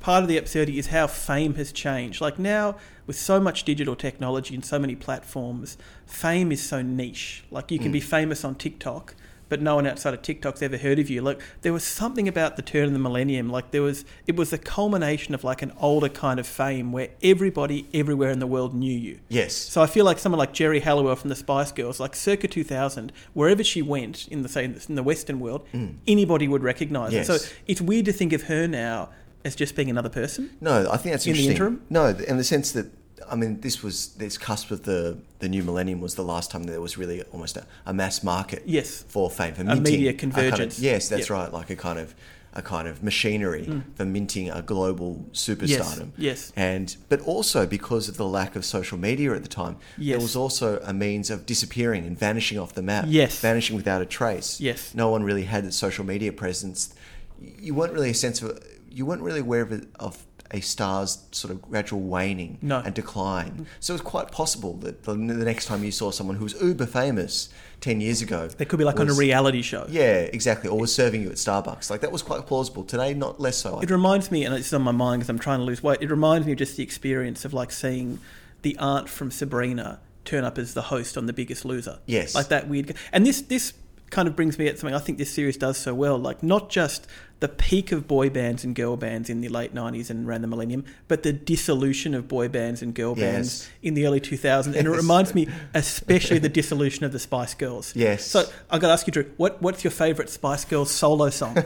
part 0.00 0.22
of 0.22 0.28
the 0.28 0.36
absurdity 0.38 0.78
is 0.78 0.88
how 0.88 1.06
fame 1.06 1.54
has 1.54 1.72
changed. 1.72 2.20
Like 2.20 2.38
now, 2.38 2.76
with 3.06 3.16
so 3.18 3.40
much 3.40 3.64
digital 3.64 3.96
technology 3.96 4.54
and 4.54 4.64
so 4.64 4.78
many 4.78 4.94
platforms, 4.94 5.76
fame 6.06 6.52
is 6.52 6.62
so 6.62 6.80
niche. 6.80 7.44
Like 7.50 7.70
you 7.70 7.78
can 7.78 7.88
Mm. 7.88 7.92
be 7.94 8.00
famous 8.00 8.44
on 8.44 8.54
TikTok, 8.54 9.14
but 9.50 9.60
no 9.60 9.74
one 9.74 9.86
outside 9.86 10.14
of 10.14 10.22
TikTok's 10.22 10.62
ever 10.62 10.78
heard 10.78 10.98
of 10.98 11.10
you. 11.10 11.20
Like 11.20 11.42
there 11.60 11.74
was 11.74 11.84
something 11.84 12.26
about 12.26 12.56
the 12.56 12.62
turn 12.62 12.84
of 12.84 12.92
the 12.94 12.98
millennium. 12.98 13.50
Like 13.50 13.72
there 13.72 13.82
was, 13.82 14.06
it 14.26 14.36
was 14.36 14.48
the 14.48 14.58
culmination 14.58 15.34
of 15.34 15.44
like 15.44 15.60
an 15.60 15.72
older 15.78 16.08
kind 16.08 16.40
of 16.40 16.46
fame 16.46 16.92
where 16.92 17.08
everybody 17.22 17.86
everywhere 17.92 18.30
in 18.30 18.38
the 18.38 18.46
world 18.46 18.74
knew 18.74 18.96
you. 18.96 19.20
Yes. 19.28 19.54
So 19.54 19.82
I 19.82 19.86
feel 19.86 20.06
like 20.06 20.18
someone 20.18 20.38
like 20.38 20.54
Geri 20.54 20.80
Halliwell 20.80 21.16
from 21.16 21.28
the 21.28 21.36
Spice 21.36 21.72
Girls, 21.72 22.00
like 22.00 22.16
circa 22.16 22.48
2000, 22.48 23.12
wherever 23.34 23.62
she 23.62 23.82
went 23.82 24.28
in 24.28 24.42
the 24.42 24.48
say 24.48 24.64
in 24.64 24.94
the 24.94 25.02
Western 25.02 25.40
world, 25.40 25.66
anybody 26.06 26.48
would 26.48 26.62
recognise 26.62 27.12
her. 27.12 27.20
Mm. 27.20 27.28
Yes. 27.28 27.44
So 27.44 27.54
it's 27.66 27.80
weird 27.80 28.06
to 28.06 28.12
think 28.12 28.32
of 28.32 28.44
her 28.44 28.66
now 28.66 29.10
as 29.44 29.56
just 29.56 29.74
being 29.74 29.90
another 29.90 30.08
person. 30.08 30.50
No, 30.60 30.88
I 30.90 30.96
think 30.96 31.12
that's 31.14 31.26
In 31.26 31.34
the 31.34 31.48
interim? 31.48 31.82
No, 31.90 32.06
in 32.06 32.36
the 32.36 32.44
sense 32.44 32.72
that 32.72 32.86
I 33.28 33.36
mean, 33.36 33.60
this 33.60 33.82
was 33.82 34.08
this 34.14 34.38
cusp 34.38 34.70
of 34.70 34.82
the 34.84 35.18
the 35.38 35.48
new 35.48 35.62
millennium 35.62 36.00
was 36.00 36.14
the 36.14 36.24
last 36.24 36.50
time 36.50 36.64
there 36.64 36.80
was 36.80 36.96
really 36.98 37.22
almost 37.32 37.56
a, 37.56 37.66
a 37.86 37.92
mass 37.92 38.22
market. 38.22 38.62
Yes. 38.66 39.04
For 39.08 39.30
fame, 39.30 39.54
for 39.54 39.62
A 39.62 39.64
minting 39.64 39.82
media 39.84 40.12
kind 40.12 40.32
of- 40.32 40.34
convergence. 40.36 40.78
yes, 40.78 41.08
that's 41.08 41.28
Yep. 41.28 41.28
Mm. 41.28 41.42
right. 41.42 41.52
Like 41.52 41.70
a 41.70 41.76
kind 41.76 41.98
of 41.98 42.14
a 42.52 42.62
kind 42.62 42.88
of 42.88 43.00
machinery 43.00 43.82
for 43.94 44.04
minting 44.04 44.50
a 44.50 44.60
global 44.60 45.24
superstardom. 45.32 46.10
yes. 46.16 46.50
yes. 46.50 46.52
And 46.56 46.96
but 47.08 47.20
also 47.20 47.64
because 47.64 48.08
of 48.08 48.16
the 48.16 48.26
lack 48.26 48.56
of 48.56 48.64
social 48.64 48.98
media 48.98 49.32
at 49.34 49.42
the 49.42 49.48
time, 49.48 49.76
Yes. 49.96 50.14
there 50.16 50.20
was 50.22 50.34
also 50.34 50.80
a 50.82 50.92
means 50.92 51.30
of 51.30 51.46
disappearing 51.46 52.04
and 52.06 52.18
vanishing 52.18 52.58
off 52.58 52.72
the 52.74 52.82
map. 52.82 53.04
Yes. 53.06 53.38
Vanishing 53.40 53.76
without 53.76 54.02
a 54.02 54.06
trace. 54.06 54.60
Yes. 54.60 54.94
No 54.96 55.10
one 55.10 55.22
really 55.22 55.44
had 55.44 55.64
a 55.64 55.70
social 55.70 56.04
media 56.04 56.32
presence. 56.32 56.92
You 57.40 57.72
weren't 57.74 57.92
really 57.92 58.10
a 58.10 58.14
sense 58.14 58.42
of 58.42 58.58
you 58.90 59.06
weren't 59.06 59.22
really 59.22 59.38
aware 59.40 59.62
of, 59.62 59.86
of 60.00 60.26
a 60.52 60.60
star's 60.60 61.18
sort 61.30 61.52
of 61.52 61.62
gradual 61.62 62.00
waning 62.00 62.58
No. 62.60 62.78
and 62.80 62.92
decline. 62.94 63.66
So 63.78 63.94
it's 63.94 64.02
quite 64.02 64.32
possible 64.32 64.74
that 64.78 65.04
the, 65.04 65.12
the 65.14 65.44
next 65.44 65.66
time 65.66 65.84
you 65.84 65.92
saw 65.92 66.10
someone 66.10 66.36
who 66.36 66.44
was 66.44 66.60
uber 66.60 66.86
famous 66.86 67.48
ten 67.80 68.00
years 68.00 68.20
ago, 68.20 68.48
They 68.48 68.64
could 68.64 68.78
be 68.78 68.84
like 68.84 68.98
on 69.00 69.08
a 69.08 69.14
reality 69.14 69.62
show. 69.62 69.86
Yeah, 69.88 70.22
exactly. 70.22 70.68
Or 70.68 70.78
was 70.78 70.94
serving 70.94 71.22
you 71.22 71.28
at 71.30 71.36
Starbucks. 71.36 71.88
Like 71.90 72.00
that 72.00 72.12
was 72.12 72.22
quite 72.22 72.46
plausible. 72.46 72.84
Today, 72.84 73.14
not 73.14 73.40
less 73.40 73.58
so. 73.58 73.76
I 73.78 73.82
It 73.82 73.90
reminds 73.90 74.30
me, 74.30 74.44
and 74.44 74.54
it's 74.54 74.72
on 74.72 74.82
my 74.82 74.92
mind 74.92 75.20
because 75.20 75.30
I'm 75.30 75.38
trying 75.38 75.60
to 75.60 75.64
lose 75.64 75.82
weight. 75.82 76.02
It 76.02 76.10
reminds 76.10 76.46
me 76.46 76.52
of 76.52 76.58
just 76.58 76.76
the 76.76 76.82
experience 76.82 77.44
of 77.44 77.54
like 77.54 77.70
seeing 77.70 78.18
the 78.62 78.76
aunt 78.78 79.08
from 79.08 79.30
Sabrina 79.30 80.00
turn 80.24 80.44
up 80.44 80.58
as 80.58 80.74
the 80.74 80.82
host 80.82 81.16
on 81.16 81.26
The 81.26 81.32
Biggest 81.32 81.64
Loser. 81.64 81.98
Yes. 82.06 82.34
like 82.34 82.48
that 82.48 82.68
weird. 82.68 82.94
And 83.12 83.24
this 83.24 83.40
this 83.40 83.72
kind 84.10 84.26
of 84.26 84.34
brings 84.34 84.58
me 84.58 84.66
at 84.66 84.76
something 84.78 84.94
I 84.94 84.98
think 84.98 85.18
this 85.18 85.30
series 85.30 85.56
does 85.56 85.78
so 85.78 85.94
well. 85.94 86.18
Like 86.18 86.42
not 86.42 86.68
just 86.68 87.06
the 87.40 87.48
peak 87.48 87.90
of 87.90 88.06
boy 88.06 88.28
bands 88.30 88.64
and 88.64 88.74
girl 88.74 88.96
bands 88.96 89.28
in 89.30 89.40
the 89.40 89.48
late 89.48 89.74
90s 89.74 90.10
and 90.10 90.28
around 90.28 90.42
the 90.42 90.46
millennium, 90.46 90.84
but 91.08 91.22
the 91.22 91.32
dissolution 91.32 92.14
of 92.14 92.28
boy 92.28 92.48
bands 92.48 92.82
and 92.82 92.94
girl 92.94 93.14
bands 93.14 93.68
in 93.82 93.94
the 93.94 94.06
early 94.06 94.20
2000s. 94.20 94.66
And 94.76 94.86
it 94.86 94.90
reminds 94.90 95.34
me 95.34 95.48
especially 95.74 96.38
the 96.38 96.48
dissolution 96.50 97.04
of 97.04 97.12
the 97.12 97.18
Spice 97.18 97.54
Girls. 97.54 97.96
Yes. 97.96 98.26
So 98.26 98.40
I've 98.70 98.80
got 98.80 98.88
to 98.88 98.92
ask 98.92 99.06
you, 99.06 99.12
Drew, 99.12 99.24
what, 99.38 99.60
what's 99.62 99.82
your 99.82 99.90
favourite 99.90 100.28
Spice 100.30 100.64
Girls 100.66 100.90
solo 100.90 101.30
song? 101.30 101.56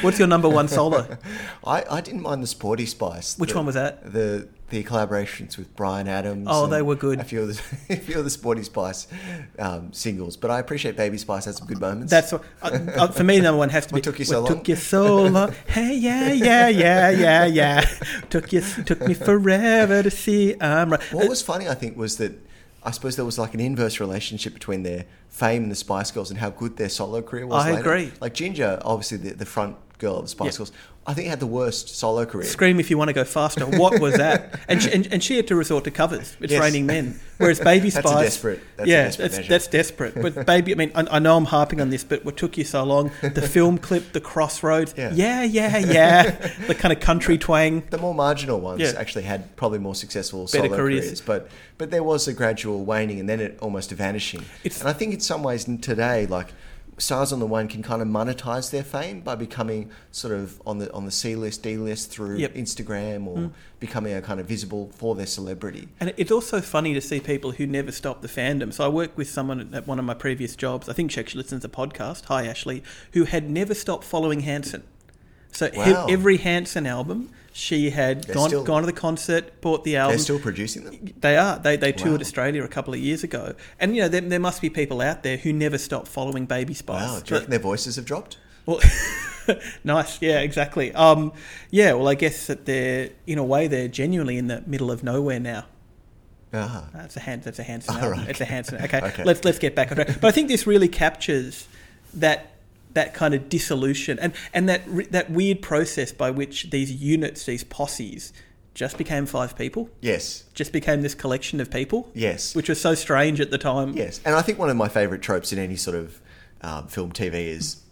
what's 0.00 0.18
your 0.18 0.28
number 0.28 0.48
one 0.48 0.68
solo? 0.68 1.18
I, 1.64 1.84
I 1.90 2.00
didn't 2.00 2.22
mind 2.22 2.42
the 2.42 2.46
Sporty 2.46 2.86
Spice. 2.86 3.36
Which 3.38 3.50
The- 3.50 3.56
one 3.56 3.66
was 3.66 3.74
that? 3.74 4.12
The 4.12 4.48
the 4.70 4.82
collaborations 4.82 5.56
with 5.56 5.74
Bryan 5.76 6.08
Adams. 6.08 6.48
Oh, 6.50 6.66
they 6.66 6.82
were 6.82 6.96
good. 6.96 7.20
A 7.20 7.24
few 7.24 7.42
of 7.42 7.48
the, 7.48 7.62
a 7.94 7.96
few 7.96 8.18
of 8.18 8.24
the 8.24 8.30
Sporty 8.30 8.62
Spice 8.62 9.06
um, 9.58 9.92
singles, 9.92 10.36
but 10.36 10.50
I 10.50 10.58
appreciate 10.58 10.96
Baby 10.96 11.18
Spice 11.18 11.44
had 11.44 11.54
some 11.54 11.66
good 11.66 11.80
moments. 11.80 12.10
That's 12.10 12.32
what, 12.32 12.42
uh, 12.62 12.78
uh, 12.96 13.08
for 13.08 13.24
me. 13.24 13.40
Number 13.40 13.58
one 13.58 13.68
has 13.70 13.86
to 13.86 13.94
be. 13.94 14.00
What 14.04 14.04
took 14.04 14.18
you 14.18 14.24
so 14.24 14.40
long? 14.40 14.48
Took 14.48 14.68
you 14.68 14.76
so 14.76 15.22
long. 15.24 15.54
Hey, 15.66 15.94
yeah, 15.94 16.32
yeah, 16.32 16.68
yeah, 16.68 17.10
yeah, 17.10 17.44
yeah. 17.46 17.80
took 18.30 18.52
you, 18.52 18.60
took 18.60 19.00
me 19.06 19.14
forever 19.14 20.02
to 20.02 20.10
see. 20.10 20.54
I'm 20.60 20.90
right. 20.90 21.00
What 21.12 21.28
was 21.28 21.42
funny, 21.42 21.68
I 21.68 21.74
think, 21.74 21.96
was 21.96 22.16
that 22.18 22.32
I 22.82 22.90
suppose 22.90 23.16
there 23.16 23.24
was 23.24 23.38
like 23.38 23.54
an 23.54 23.60
inverse 23.60 23.98
relationship 23.98 24.52
between 24.52 24.82
their 24.82 25.06
fame 25.28 25.62
and 25.62 25.70
the 25.70 25.76
Spice 25.76 26.10
Girls 26.10 26.30
and 26.30 26.38
how 26.38 26.50
good 26.50 26.76
their 26.76 26.88
solo 26.88 27.22
career 27.22 27.46
was. 27.46 27.64
I 27.64 27.70
later. 27.70 27.80
agree. 27.80 28.12
Like 28.20 28.34
Ginger, 28.34 28.78
obviously 28.84 29.18
the, 29.18 29.30
the 29.34 29.46
front 29.46 29.76
girl 29.98 30.16
of 30.16 30.24
the 30.24 30.28
Spice. 30.28 30.58
Girls, 30.58 30.72
I 31.06 31.12
think 31.12 31.24
he 31.24 31.28
had 31.30 31.40
the 31.40 31.46
worst 31.46 31.90
solo 31.90 32.24
career. 32.24 32.46
Scream 32.46 32.80
if 32.80 32.88
you 32.90 32.96
want 32.96 33.08
to 33.08 33.12
go 33.12 33.24
faster. 33.24 33.66
What 33.66 34.00
was 34.00 34.14
that? 34.24 34.58
And 34.68 34.82
she, 34.82 34.90
and, 34.90 35.06
and 35.12 35.22
she 35.22 35.36
had 35.36 35.46
to 35.48 35.54
resort 35.56 35.84
to 35.84 35.90
covers. 35.90 36.34
It's 36.40 36.52
Yes. 36.52 36.62
raining 36.62 36.86
men. 36.86 37.20
Whereas 37.36 37.60
Baby 37.60 37.90
That's 37.90 38.10
a 38.10 38.14
desperate- 38.22 38.60
that's 38.76 38.88
yeah, 38.88 39.04
desperate 39.04 39.32
that's, 39.32 39.48
that's 39.48 39.66
desperate. 39.66 40.14
But 40.14 40.46
Baby, 40.46 40.72
I 40.72 40.76
mean, 40.76 40.92
I, 40.94 41.04
I 41.10 41.18
know 41.18 41.36
I'm 41.36 41.44
harping 41.46 41.80
on 41.80 41.90
this, 41.90 42.04
but 42.04 42.24
what 42.24 42.36
took 42.38 42.56
you 42.56 42.64
so 42.64 42.84
long? 42.84 43.10
The 43.22 43.42
film 43.56 43.76
clip, 43.76 44.12
the 44.12 44.20
crossroads, 44.20 44.94
Yeah. 44.96 45.12
yeah, 45.12 45.42
yeah, 45.42 45.78
yeah. 45.98 46.30
the 46.68 46.74
kind 46.74 46.92
of 46.92 47.00
country 47.00 47.36
twang. 47.38 47.82
the 47.90 47.98
more 47.98 48.14
marginal 48.14 48.60
ones 48.60 48.80
Yeah. 48.80 48.92
actually 48.96 49.24
had 49.24 49.54
probably 49.56 49.80
more 49.80 49.94
successful 49.96 50.44
Better 50.46 50.68
solo 50.68 50.76
careers. 50.76 51.04
careers, 51.04 51.20
but 51.20 51.48
but 51.76 51.90
there 51.90 52.04
was 52.04 52.28
a 52.28 52.32
gradual 52.32 52.84
waning 52.84 53.18
and 53.20 53.28
then 53.28 53.40
it 53.40 53.58
almost 53.60 53.90
a 53.92 53.94
vanishing. 53.96 54.42
It's- 54.62 54.80
and 54.80 54.88
I 54.88 54.92
think 54.92 55.12
in 55.12 55.20
some 55.20 55.42
ways 55.42 55.64
today, 55.82 56.26
like 56.26 56.48
stars 56.98 57.32
on 57.32 57.40
the 57.40 57.46
one 57.46 57.66
can 57.68 57.82
kind 57.82 58.00
of 58.00 58.08
monetize 58.08 58.70
their 58.70 58.82
fame 58.84 59.20
by 59.20 59.34
becoming 59.34 59.90
sort 60.12 60.32
of 60.32 60.60
on 60.66 60.78
the 60.78 60.92
on 60.92 61.04
the 61.04 61.10
C 61.10 61.34
list, 61.36 61.62
D 61.62 61.76
list 61.76 62.10
through 62.10 62.36
Yep. 62.38 62.54
Mm. 62.54 62.62
Instagram 62.62 63.26
or 63.26 63.50
becoming 63.80 64.12
a 64.14 64.22
kind 64.22 64.38
of 64.40 64.46
visible 64.46 64.90
for 64.94 65.14
their 65.14 65.26
celebrity. 65.26 65.88
And 66.00 66.14
it's 66.16 66.30
also 66.30 66.60
funny 66.60 66.94
to 66.94 67.00
see 67.00 67.20
people 67.20 67.52
who 67.52 67.66
never 67.66 67.90
stop 67.92 68.22
the 68.22 68.28
fandom. 68.28 68.72
So 68.72 68.84
I 68.84 68.88
worked 68.88 69.16
with 69.16 69.28
someone 69.28 69.74
at 69.74 69.86
one 69.86 69.98
of 69.98 70.04
my 70.04 70.14
previous 70.14 70.54
jobs. 70.56 70.88
I 70.88 70.92
think 70.92 71.10
she 71.10 71.20
actually 71.20 71.42
listens 71.42 71.62
to 71.62 71.68
podcast. 71.68 72.26
Hi, 72.26 72.46
Ashley, 72.46 72.82
who 73.12 73.24
had 73.24 73.50
never 73.50 73.74
stopped 73.74 74.04
following 74.04 74.40
Hanson. 74.40 74.84
So 75.52 75.70
he- 75.70 76.12
every 76.12 76.38
Hanson 76.38 76.86
album, 76.86 77.30
she 77.56 77.90
had 77.90 78.24
They're 78.24 78.34
gone, 78.34 78.48
still- 78.50 78.64
gone 78.64 78.82
to 78.82 78.86
the 78.86 78.92
concert, 78.92 79.60
bought 79.60 79.84
the 79.84 79.96
album. 79.96 80.16
They're 80.16 80.24
still 80.24 80.40
producing 80.40 80.82
them. 80.84 81.14
They 81.20 81.36
are. 81.36 81.56
They, 81.58 81.76
they 81.76 81.92
toured 81.92 82.14
Wow. 82.20 82.20
Australia 82.22 82.64
a 82.64 82.68
couple 82.68 82.92
of 82.92 82.98
years 83.00 83.22
ago. 83.22 83.54
And, 83.78 83.94
you 83.94 84.02
know, 84.02 84.08
there, 84.08 84.20
there 84.20 84.40
must 84.40 84.60
be 84.60 84.68
people 84.70 85.00
out 85.00 85.22
there 85.22 85.36
who 85.36 85.52
never 85.52 85.78
stop 85.78 86.08
following 86.08 86.46
Baby 86.46 86.74
Spice. 86.74 87.00
Wow, 87.08 87.20
do 87.20 87.32
you 87.32 87.38
reckon 87.38 87.50
their 87.50 87.60
voices 87.60 87.94
have 87.94 88.04
dropped? 88.06 88.38
Well, 88.66 88.80
nice. 89.84 90.20
Yeah, 90.20 90.40
exactly. 90.40 90.92
Um, 90.94 91.32
yeah. 91.70 91.92
Well, 91.92 92.08
I 92.08 92.14
guess 92.16 92.48
that 92.48 92.66
they're 92.66 93.10
in 93.26 93.38
a 93.38 93.44
way 93.44 93.68
they're 93.68 93.86
genuinely 93.88 94.36
in 94.36 94.48
the 94.48 94.62
middle 94.66 94.90
of 94.90 95.04
nowhere 95.04 95.38
now. 95.38 95.66
Ah. 96.52 96.88
That's 96.92 97.16
a 97.16 97.20
hand. 97.20 97.42
That's 97.44 97.58
a 97.58 97.62
Hanson. 97.62 97.94
Oh, 97.94 97.98
album. 98.00 98.18
right. 98.20 98.28
It's 98.30 98.40
a 98.40 98.44
Hanson. 98.44 98.82
Okay. 98.82 99.00
Okay. 99.04 99.22
Let's 99.24 99.44
let's 99.44 99.58
get 99.58 99.74
back 99.74 99.90
on 99.90 99.96
track. 99.96 100.20
But 100.20 100.28
I 100.28 100.30
think 100.32 100.48
this 100.48 100.66
really 100.66 100.88
captures 100.88 101.68
that 102.14 102.53
that 102.94 103.12
kind 103.14 103.34
of 103.34 103.48
dissolution 103.48 104.18
and 104.20 104.32
and 104.52 104.68
that 104.68 104.82
that 105.12 105.30
weird 105.30 105.60
process 105.62 106.12
by 106.12 106.30
which 106.30 106.70
these 106.70 106.90
units, 106.92 107.44
these 107.46 107.64
posses, 107.64 108.32
just 108.74 108.96
became 108.98 109.26
five 109.26 109.56
people. 109.56 109.90
Yes. 110.00 110.44
Just 110.54 110.72
became 110.72 111.02
this 111.02 111.14
collection 111.14 111.60
of 111.60 111.70
people. 111.70 112.10
Yes. 112.14 112.54
Which 112.54 112.68
was 112.68 112.80
so 112.80 112.94
strange 112.94 113.40
at 113.40 113.50
the 113.50 113.58
time. 113.58 113.92
Yes, 113.96 114.20
and 114.24 114.34
I 114.34 114.42
think 114.42 114.58
one 114.58 114.70
of 114.70 114.76
my 114.76 114.88
favourite 114.88 115.22
tropes 115.22 115.52
in 115.52 115.58
any 115.58 115.76
sort 115.76 115.96
of 115.96 116.20
um, 116.62 116.86
film, 116.88 117.12
TV 117.12 117.48
is 117.48 117.82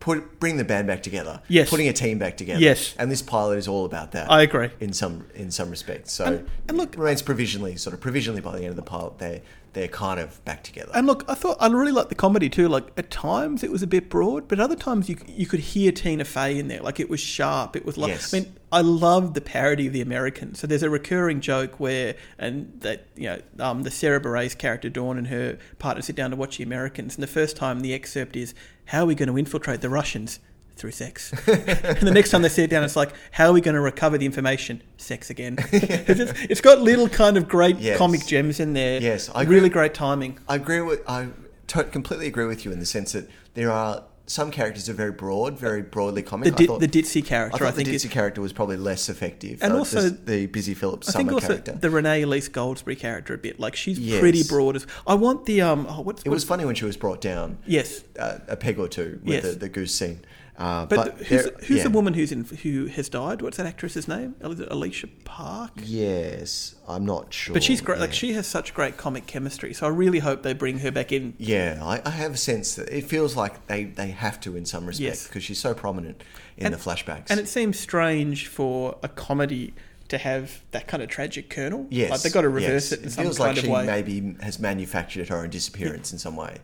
put 0.00 0.38
bring 0.40 0.56
the 0.56 0.64
band 0.64 0.86
back 0.86 1.02
together. 1.02 1.40
Yes. 1.48 1.70
putting 1.70 1.88
a 1.88 1.92
team 1.92 2.18
back 2.18 2.36
together. 2.36 2.60
Yes. 2.60 2.94
and 2.98 3.10
this 3.10 3.22
pilot 3.22 3.58
is 3.58 3.68
all 3.68 3.84
about 3.84 4.12
that. 4.12 4.30
I 4.30 4.42
agree. 4.42 4.70
in 4.80 4.92
some 4.92 5.26
in 5.34 5.50
some 5.50 5.70
respects. 5.70 6.12
So 6.12 6.24
And- 6.24 6.48
and 6.68 6.76
look- 6.76 6.94
it 6.94 6.98
remains 6.98 7.22
provisionally, 7.22 7.76
sort 7.76 7.94
of 7.94 8.00
provisionally 8.00 8.40
by 8.40 8.52
the 8.56 8.62
end 8.62 8.70
of 8.70 8.76
the 8.76 8.82
pilot, 8.82 9.18
they 9.18 9.42
they're 9.74 9.88
kind 9.88 10.18
of 10.18 10.42
back 10.44 10.62
together. 10.62 10.90
And 10.94 11.06
look, 11.06 11.24
I 11.28 11.34
thought 11.34 11.56
I 11.60 11.66
really 11.66 11.92
liked 11.92 12.08
the 12.08 12.14
comedy 12.14 12.48
too. 12.48 12.68
Like 12.68 12.86
at 12.96 13.10
times 13.10 13.62
it 13.62 13.70
was 13.70 13.82
a 13.82 13.86
bit 13.86 14.08
broad, 14.08 14.48
but 14.48 14.58
other 14.58 14.76
times 14.76 15.08
you 15.08 15.18
you 15.26 15.46
could 15.46 15.60
hear 15.60 15.92
Tina 15.92 16.24
Fey 16.24 16.58
in 16.58 16.68
there. 16.68 16.80
Like 16.80 17.00
it 17.00 17.10
was 17.10 17.20
sharp. 17.20 17.76
It 17.76 17.84
was 17.84 17.98
like 17.98 18.10
Yes. 18.10 18.32
I 18.32 18.40
mean, 18.40 18.54
I 18.72 18.80
love 18.80 19.34
the 19.34 19.40
parody 19.40 19.86
of 19.88 19.92
the 19.92 20.00
Americans. 20.00 20.58
So 20.58 20.66
there's 20.66 20.82
a 20.82 20.90
recurring 20.90 21.40
joke 21.40 21.78
where 21.78 22.14
and 22.38 22.80
that 22.80 23.06
you 23.16 23.24
know 23.24 23.40
um, 23.58 23.82
the 23.82 23.90
Sarah 23.90 24.20
Bareilles 24.20 24.56
character 24.56 24.88
Dawn 24.88 25.18
and 25.18 25.26
her 25.26 25.58
partner 25.78 26.02
sit 26.02 26.16
down 26.16 26.30
to 26.30 26.36
watch 26.36 26.56
the 26.56 26.64
Americans, 26.64 27.16
and 27.16 27.22
the 27.22 27.28
first 27.28 27.56
time 27.56 27.80
the 27.80 27.92
excerpt 27.92 28.36
is 28.36 28.54
how 28.86 29.02
are 29.02 29.06
we 29.06 29.14
going 29.14 29.28
to 29.28 29.36
infiltrate 29.36 29.80
the 29.80 29.90
Russians. 29.90 30.38
Through 30.76 30.90
sex, 30.90 31.32
and 31.46 32.00
the 32.00 32.10
next 32.10 32.30
time 32.30 32.42
they 32.42 32.48
sit 32.48 32.68
down, 32.68 32.82
it's 32.82 32.96
like, 32.96 33.12
"How 33.30 33.46
are 33.46 33.52
we 33.52 33.60
going 33.60 33.76
to 33.76 33.80
recover 33.80 34.18
the 34.18 34.26
information? 34.26 34.82
Sex 34.96 35.30
again." 35.30 35.56
it's, 35.72 36.32
it's 36.50 36.60
got 36.60 36.80
little 36.80 37.08
kind 37.08 37.36
of 37.36 37.48
great 37.48 37.78
Yes. 37.78 37.96
comic 37.96 38.26
gems 38.26 38.58
in 38.58 38.72
there. 38.72 39.00
Yes, 39.00 39.30
I 39.32 39.42
really 39.42 39.58
agree. 39.66 39.68
great 39.70 39.94
timing. 39.94 40.38
I 40.48 40.56
agree 40.56 40.80
with 40.80 41.00
I 41.08 41.28
completely 41.68 42.26
agree 42.26 42.46
with 42.46 42.64
you 42.64 42.72
in 42.72 42.80
the 42.80 42.86
sense 42.86 43.12
that 43.12 43.30
there 43.54 43.70
are 43.70 44.02
some 44.26 44.50
characters 44.50 44.88
are 44.88 44.94
very 44.94 45.12
broad, 45.12 45.56
very 45.58 45.82
broadly 45.82 46.22
comic. 46.22 46.46
The, 46.46 46.50
di- 46.56 46.64
I 46.64 46.66
thought, 46.66 46.80
the 46.80 46.88
ditzy 46.88 47.22
I 47.22 47.26
character, 47.26 47.58
thought 47.58 47.68
I, 47.68 47.70
think, 47.70 47.88
the 47.88 47.94
ditzy 47.94 48.10
character 48.10 48.40
was 48.40 48.52
probably 48.54 48.78
less 48.78 49.08
effective, 49.10 49.62
And 49.62 49.74
uh, 49.74 49.78
also- 49.78 50.00
the, 50.00 50.10
the 50.10 50.46
busy 50.46 50.72
Phillips 50.74 51.08
I 51.10 51.12
summer 51.12 51.24
think 51.24 51.32
also 51.34 51.46
character. 51.48 51.72
the 51.72 51.90
Renee 51.90 52.22
Elise 52.22 52.48
Goldsberry 52.48 52.98
character 52.98 53.34
a 53.34 53.38
bit. 53.38 53.60
Like 53.60 53.76
she's 53.76 53.98
Yes. 53.98 54.18
pretty 54.20 54.42
broad. 54.42 54.74
As 54.76 54.86
I 55.06 55.14
want 55.14 55.44
the 55.46 55.60
um. 55.62 55.86
Oh, 55.88 56.00
what's 56.00 56.22
it 56.24 56.30
was 56.30 56.42
funny 56.42 56.64
when 56.64 56.74
she 56.74 56.84
was 56.86 56.96
brought 56.96 57.20
down 57.20 57.58
yes, 57.66 58.02
uh, 58.18 58.38
a 58.48 58.56
peg 58.56 58.78
or 58.80 58.88
two 58.88 59.20
with 59.22 59.34
Yes. 59.34 59.42
the, 59.44 59.50
the 59.60 59.68
goose 59.68 59.94
scene. 59.94 60.20
Uh, 60.56 60.86
but, 60.86 60.96
but 60.96 61.26
who's, 61.26 61.48
who's 61.66 61.78
yeah. 61.78 61.82
the 61.82 61.90
woman 61.90 62.14
who's 62.14 62.30
in 62.30 62.44
who 62.44 62.86
has 62.86 63.08
died? 63.08 63.42
What's 63.42 63.56
that 63.56 63.66
actress's 63.66 64.06
name? 64.06 64.36
Alicia 64.40 65.08
Park? 65.24 65.72
Yes, 65.82 66.76
I'm 66.86 67.04
not 67.04 67.32
sure. 67.32 67.54
But 67.54 67.64
she's 67.64 67.80
great. 67.80 67.98
Like 67.98 68.12
she 68.12 68.34
has 68.34 68.46
such 68.46 68.72
great 68.72 68.96
comic 68.96 69.26
chemistry. 69.26 69.74
So 69.74 69.86
I 69.86 69.90
really 69.90 70.20
hope 70.20 70.42
they 70.42 70.52
bring 70.52 70.78
her 70.78 70.92
back 70.92 71.10
in. 71.10 71.34
Yeah, 71.38 71.80
I, 71.82 72.02
I 72.04 72.10
have 72.10 72.34
a 72.34 72.36
sense 72.36 72.76
that 72.76 72.88
it 72.88 73.04
feels 73.04 73.34
like 73.36 73.66
they, 73.66 73.84
they 73.84 74.08
have 74.08 74.38
to 74.40 74.56
in 74.56 74.64
some 74.64 74.86
respect 74.86 75.04
Yes. 75.04 75.26
because 75.26 75.42
she's 75.42 75.58
so 75.58 75.74
prominent 75.74 76.22
in 76.56 76.66
And- 76.66 76.74
the 76.74 76.78
flashbacks. 76.78 77.30
And 77.30 77.40
it 77.40 77.48
seems 77.48 77.78
strange 77.78 78.46
for 78.46 78.96
a 79.02 79.08
comedy 79.08 79.74
to 80.08 80.18
have 80.18 80.62
that 80.70 80.86
kind 80.86 81.02
of 81.02 81.08
tragic 81.08 81.48
kernel. 81.50 81.86
yes, 81.90 82.10
like 82.10 82.20
they've 82.22 82.32
got 82.32 82.42
to 82.42 82.48
reverse 82.48 82.90
yes. 82.90 82.92
it 82.92 83.02
in 83.02 83.10
some 83.10 83.24
way. 83.24 83.30
It 83.30 83.34
some 83.34 83.36
feels 83.36 83.38
kind 83.38 83.48
like 83.48 83.56
of 83.58 83.64
she 83.64 83.70
way. 83.70 83.86
maybe 83.86 84.36
has 84.42 84.58
manufactured 84.60 85.28
her 85.30 85.38
own 85.38 85.50
disappearance 85.50 86.12
in 86.12 86.18
some 86.18 86.36
way. 86.36 86.58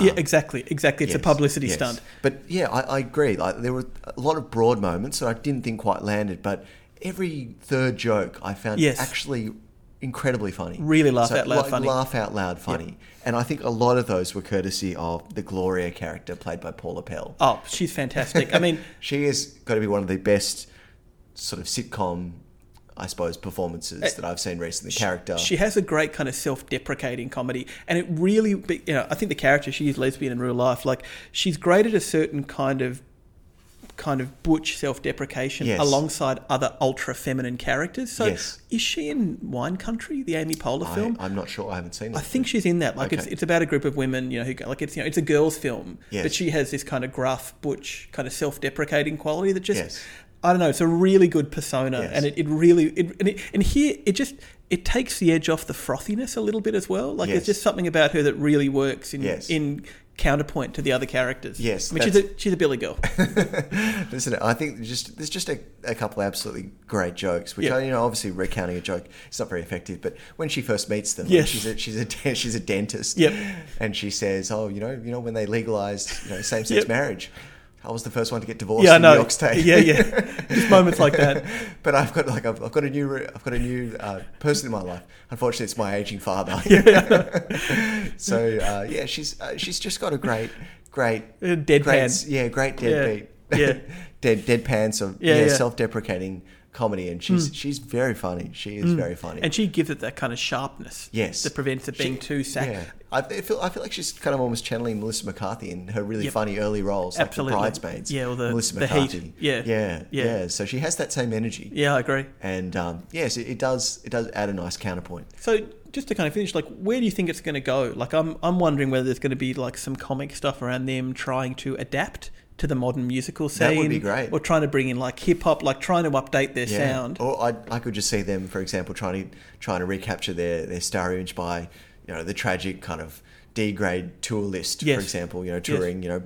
Yeah, 0.00 0.12
Um, 0.12 0.18
exactly, 0.18 0.64
exactly. 0.66 1.06
It's 1.06 1.14
a 1.14 1.18
publicity 1.18 1.66
yes. 1.68 1.76
stunt. 1.76 2.00
But 2.22 2.42
yeah, 2.48 2.68
I, 2.68 2.80
I 2.80 2.98
agree. 2.98 3.36
Like 3.36 3.58
there 3.62 3.72
were 3.72 3.86
a 4.04 4.20
lot 4.20 4.36
of 4.36 4.50
broad 4.50 4.80
moments 4.80 5.18
that 5.20 5.28
I 5.28 5.34
didn't 5.34 5.62
think 5.64 5.80
quite 5.80 6.02
landed, 6.02 6.42
but 6.42 6.64
every 7.02 7.54
third 7.60 7.96
joke 7.96 8.38
I 8.42 8.54
found 8.54 8.80
Yes. 8.80 9.00
actually 9.00 9.50
incredibly 10.00 10.52
funny. 10.52 10.78
Really 10.80 11.10
laugh 11.10 11.32
out 11.32 11.46
loud 11.48 11.62
like, 11.62 11.70
funny. 11.70 11.88
Laugh 11.88 12.14
out 12.14 12.34
loud 12.34 12.58
funny. 12.60 12.96
And 13.24 13.34
I 13.34 13.42
think 13.42 13.62
a 13.64 13.70
lot 13.70 13.98
of 13.98 14.06
those 14.06 14.34
were 14.34 14.42
courtesy 14.42 14.94
of 14.94 15.34
the 15.34 15.42
Gloria 15.42 15.90
character 15.90 16.36
played 16.36 16.60
by 16.60 16.70
Paula 16.70 17.02
Pell. 17.02 17.34
Oh, 17.40 17.60
she's 17.66 17.92
fantastic. 17.92 18.54
I 18.54 18.58
mean, 18.58 18.78
She 19.00 19.24
has 19.24 19.46
got 19.46 19.74
to 19.74 19.80
be 19.80 19.86
one 19.86 20.00
of 20.02 20.08
the 20.08 20.16
best 20.16 20.68
sort 21.34 21.60
of 21.60 21.66
sitcom, 21.66 22.32
I 22.98 23.06
suppose, 23.06 23.36
performances 23.36 24.02
eh, 24.02 24.10
that 24.16 24.24
I've 24.24 24.40
seen 24.40 24.58
recently. 24.58 24.92
Character. 24.92 25.38
She 25.38 25.56
has 25.56 25.76
a 25.76 25.82
great 25.82 26.12
kind 26.12 26.28
of 26.28 26.34
self-deprecating 26.34 27.30
comedy, 27.30 27.66
and 27.86 27.98
it 27.98 28.06
really, 28.10 28.50
you 28.50 28.82
know, 28.94 29.06
I 29.08 29.14
think 29.14 29.28
the 29.28 29.34
character 29.36 29.70
she 29.72 29.88
is 29.88 29.96
lesbian 29.96 30.32
in 30.32 30.40
real 30.40 30.54
life. 30.54 30.84
Like 30.84 31.04
she's 31.32 31.56
great 31.56 31.86
at 31.86 31.94
a 31.94 32.00
certain 32.00 32.42
kind 32.44 32.82
of, 32.82 33.00
kind 33.96 34.20
of 34.20 34.42
butch 34.44 34.76
self-deprecation 34.76 35.66
Yes. 35.66 35.80
alongside 35.80 36.38
other 36.48 36.76
ultra-feminine 36.80 37.56
characters. 37.56 38.12
So, 38.12 38.26
Yes. 38.26 38.60
is 38.70 38.80
she 38.80 39.08
in 39.08 39.38
Wine 39.42 39.76
Country, 39.76 40.22
the 40.22 40.36
Amy 40.36 40.54
Poehler 40.54 40.86
I, 40.86 40.94
film? 40.94 41.16
I'm 41.18 41.34
not 41.34 41.48
sure. 41.48 41.70
I 41.70 41.76
haven't 41.76 41.94
seen 41.96 42.12
it. 42.12 42.16
I 42.16 42.20
think 42.20 42.46
she's 42.46 42.64
in 42.66 42.78
that. 42.80 42.96
Like 42.96 43.12
it's 43.12 43.22
Okay. 43.24 43.32
it's 43.32 43.42
about 43.42 43.62
a 43.62 43.66
group 43.66 43.84
of 43.84 43.96
women, 43.96 44.30
you 44.30 44.38
know, 44.40 44.44
who 44.44 44.54
like 44.66 44.82
it's 44.82 44.96
you 44.96 45.02
know 45.02 45.06
it's 45.06 45.16
a 45.16 45.22
girls' 45.22 45.56
film, 45.58 45.98
Yes. 46.10 46.22
but 46.24 46.32
she 46.32 46.50
has 46.50 46.70
this 46.70 46.84
kind 46.84 47.04
of 47.04 47.12
gruff, 47.12 47.54
butch, 47.60 48.08
kind 48.12 48.26
of 48.28 48.32
self-deprecating 48.34 49.16
quality 49.18 49.52
that 49.52 49.60
just 49.60 49.80
Yes. 49.80 50.00
I 50.42 50.52
don't 50.52 50.60
know. 50.60 50.68
It's 50.68 50.80
a 50.80 50.86
really 50.86 51.28
good 51.28 51.50
persona, 51.50 52.00
Yes. 52.00 52.12
and 52.14 52.24
it, 52.26 52.38
it 52.38 52.46
really 52.48 52.86
it, 52.90 53.16
and, 53.18 53.28
it, 53.28 53.40
and 53.52 53.62
here 53.62 53.96
it 54.06 54.12
just 54.12 54.34
it 54.70 54.84
takes 54.84 55.18
the 55.18 55.32
edge 55.32 55.48
off 55.48 55.64
the 55.66 55.72
frothiness 55.74 56.36
a 56.36 56.40
little 56.40 56.60
bit 56.60 56.74
as 56.74 56.88
well. 56.88 57.14
Like 57.14 57.28
Yes. 57.28 57.36
there's 57.38 57.46
just 57.46 57.62
something 57.62 57.86
about 57.86 58.12
her 58.12 58.22
that 58.22 58.34
really 58.34 58.68
works 58.68 59.14
in 59.14 59.22
Yes. 59.22 59.50
in 59.50 59.84
counterpoint 60.16 60.74
to 60.74 60.82
the 60.82 60.90
other 60.92 61.06
characters. 61.06 61.58
Yes, 61.60 61.92
I 61.92 61.94
mean 61.94 62.04
she's 62.04 62.16
a 62.16 62.38
she's 62.38 62.52
a 62.52 62.56
Billy 62.56 62.76
girl. 62.76 62.98
Listen, 64.12 64.34
I 64.40 64.54
think 64.54 64.82
just 64.82 65.16
there's 65.16 65.30
just 65.30 65.48
a, 65.48 65.60
a 65.84 65.94
couple 65.94 66.22
of 66.22 66.26
absolutely 66.26 66.70
great 66.86 67.14
jokes, 67.14 67.56
which 67.56 67.66
Yeah. 67.66 67.76
I, 67.76 67.82
you 67.84 67.90
know, 67.90 68.04
obviously 68.04 68.30
recounting 68.30 68.76
a 68.76 68.80
joke 68.80 69.06
is 69.30 69.38
not 69.38 69.48
very 69.48 69.60
effective. 69.62 70.00
But 70.00 70.16
when 70.36 70.48
she 70.48 70.60
first 70.62 70.88
meets 70.90 71.14
them, 71.14 71.26
Yes. 71.28 71.48
she's 71.48 71.66
a 71.66 71.76
she's 71.76 71.96
a 71.96 72.34
she's 72.34 72.54
a 72.54 72.60
dentist, 72.60 73.16
Yep. 73.16 73.32
and 73.80 73.96
she 73.96 74.10
says, 74.10 74.50
"Oh, 74.50 74.68
you 74.68 74.80
know, 74.80 74.90
you 74.90 75.10
know, 75.10 75.20
when 75.20 75.34
they 75.34 75.46
legalized 75.46 76.10
you 76.24 76.30
know 76.30 76.42
same 76.42 76.64
sex 76.64 76.80
Yep. 76.80 76.88
marriage." 76.88 77.30
I 77.84 77.92
was 77.92 78.02
the 78.02 78.10
first 78.10 78.32
one 78.32 78.40
to 78.40 78.46
get 78.46 78.58
divorced 78.58 78.84
yeah, 78.86 78.96
in 78.96 79.02
know. 79.02 79.12
New 79.12 79.18
York 79.18 79.30
State. 79.30 79.64
Yeah, 79.64 79.76
yeah. 79.76 80.02
just 80.48 80.68
moments 80.68 80.98
like 80.98 81.16
that. 81.16 81.44
but 81.82 81.94
I've 81.94 82.12
got 82.12 82.26
like 82.26 82.44
I've, 82.44 82.62
I've 82.62 82.72
got 82.72 82.84
a 82.84 82.90
new 82.90 83.16
I've 83.16 83.44
got 83.44 83.54
a 83.54 83.58
new 83.58 83.96
uh, 84.00 84.20
person 84.40 84.66
in 84.66 84.72
my 84.72 84.82
life. 84.82 85.02
Unfortunately, 85.30 85.64
it's 85.64 85.76
my 85.78 85.94
aging 85.94 86.18
father. 86.18 86.60
so 88.16 88.58
uh, 88.58 88.86
yeah, 88.88 89.06
she's 89.06 89.40
uh, 89.40 89.56
she's 89.56 89.78
just 89.78 90.00
got 90.00 90.12
a 90.12 90.18
great 90.18 90.50
great 90.90 91.38
deadpan. 91.40 91.84
great, 91.84 92.26
yeah, 92.26 92.48
great 92.48 92.76
deadbeat, 92.76 93.28
Yeah. 93.54 93.78
dead 94.20 94.38
deadpan, 94.40 94.92
so 94.92 95.14
Yeah, 95.20 95.36
yeah, 95.36 95.46
yeah. 95.46 95.52
self-deprecating 95.54 96.42
comedy, 96.72 97.08
and 97.08 97.22
she's 97.22 97.54
she's 97.54 97.78
very 97.78 98.14
funny. 98.14 98.50
She 98.52 98.76
is 98.76 98.92
very 98.92 99.14
funny. 99.14 99.40
And 99.42 99.54
she 99.54 99.66
gives 99.66 99.90
it 99.90 100.00
that 100.00 100.16
kind 100.16 100.32
of 100.32 100.38
sharpness. 100.38 101.08
Yes. 101.12 101.42
That 101.42 101.54
prevents 101.54 101.88
it 101.88 101.96
being 101.98 102.14
She- 102.14 102.20
too 102.20 102.42
sack. 102.44 102.88
I 103.10 103.22
feel 103.22 103.58
I 103.62 103.68
feel 103.70 103.82
like 103.82 103.92
she's 103.92 104.12
kind 104.12 104.34
of 104.34 104.40
almost 104.40 104.64
channeling 104.64 105.00
Melissa 105.00 105.24
McCarthy 105.24 105.70
in 105.70 105.88
her 105.88 106.02
really 106.02 106.24
Yep. 106.24 106.32
funny 106.34 106.58
early 106.58 106.82
roles, 106.82 107.16
like 107.18 107.28
Absolutely. 107.28 107.54
the 107.54 107.58
Bridesmaids. 107.60 108.10
Yeah, 108.10 108.26
or 108.26 108.36
the- 108.36 108.50
Melissa 108.50 108.74
the 108.74 108.86
Heat. 108.86 108.94
McCarthy. 108.94 109.32
Yeah. 109.40 109.62
yeah, 109.64 110.02
Yeah. 110.10 110.24
yeah, 110.24 110.46
So 110.48 110.64
she 110.66 110.78
has 110.80 110.96
that 110.96 111.12
same 111.12 111.32
energy. 111.32 111.70
Yeah, 111.72 111.94
I 111.94 112.00
agree. 112.00 112.26
and 112.42 112.76
um, 112.76 113.04
yes, 113.10 113.36
it, 113.36 113.48
it 113.48 113.58
does. 113.58 114.00
It 114.04 114.10
does 114.10 114.28
add 114.34 114.48
a 114.50 114.52
nice 114.52 114.76
counterpoint. 114.76 115.26
So 115.40 115.66
just 115.92 116.08
to 116.08 116.14
kind 116.14 116.26
of 116.26 116.34
finish, 116.34 116.54
like, 116.54 116.66
where 116.76 116.98
do 116.98 117.04
you 117.06 117.10
think 117.10 117.30
it's 117.30 117.40
going 117.40 117.54
to 117.54 117.60
go? 117.62 117.92
Like, 117.96 118.12
I'm 118.12 118.36
I'm 118.42 118.58
wondering 118.58 118.90
whether 118.90 119.04
there's 119.04 119.18
going 119.18 119.30
to 119.30 119.36
be 119.36 119.54
like 119.54 119.78
some 119.78 119.96
comic 119.96 120.36
stuff 120.36 120.60
around 120.60 120.84
them 120.84 121.14
trying 121.14 121.54
to 121.56 121.76
adapt 121.76 122.30
to 122.58 122.66
the 122.66 122.74
modern 122.74 123.06
musical 123.06 123.48
scene. 123.48 123.68
That 123.68 123.76
would 123.78 123.88
be 123.88 124.00
great. 124.00 124.30
Or 124.32 124.40
trying 124.40 124.62
to 124.62 124.68
bring 124.68 124.88
in 124.90 124.98
like 124.98 125.18
hip 125.20 125.44
hop, 125.44 125.62
like 125.62 125.80
trying 125.80 126.04
to 126.04 126.10
update 126.10 126.52
their 126.54 126.66
Yeah. 126.66 126.92
sound. 126.92 127.18
Or 127.20 127.40
I, 127.42 127.54
I 127.70 127.78
could 127.78 127.94
just 127.94 128.10
see 128.10 128.20
them, 128.20 128.48
for 128.48 128.60
example, 128.60 128.94
trying 128.94 129.30
to 129.30 129.36
trying 129.60 129.78
to 129.80 129.86
recapture 129.86 130.32
their, 130.34 130.66
their 130.66 130.80
star 130.82 131.14
image 131.14 131.34
by 131.36 131.68
you 132.08 132.14
know 132.14 132.22
the 132.24 132.34
tragic 132.34 132.80
kind 132.80 133.00
of 133.00 133.22
D 133.54 133.70
grade 133.72 134.20
tour 134.22 134.42
list, 134.42 134.82
Yes. 134.82 134.96
for 134.96 135.02
example. 135.02 135.44
You 135.44 135.52
know, 135.52 135.60
touring 135.60 136.02
you 136.02 136.08
know 136.08 136.22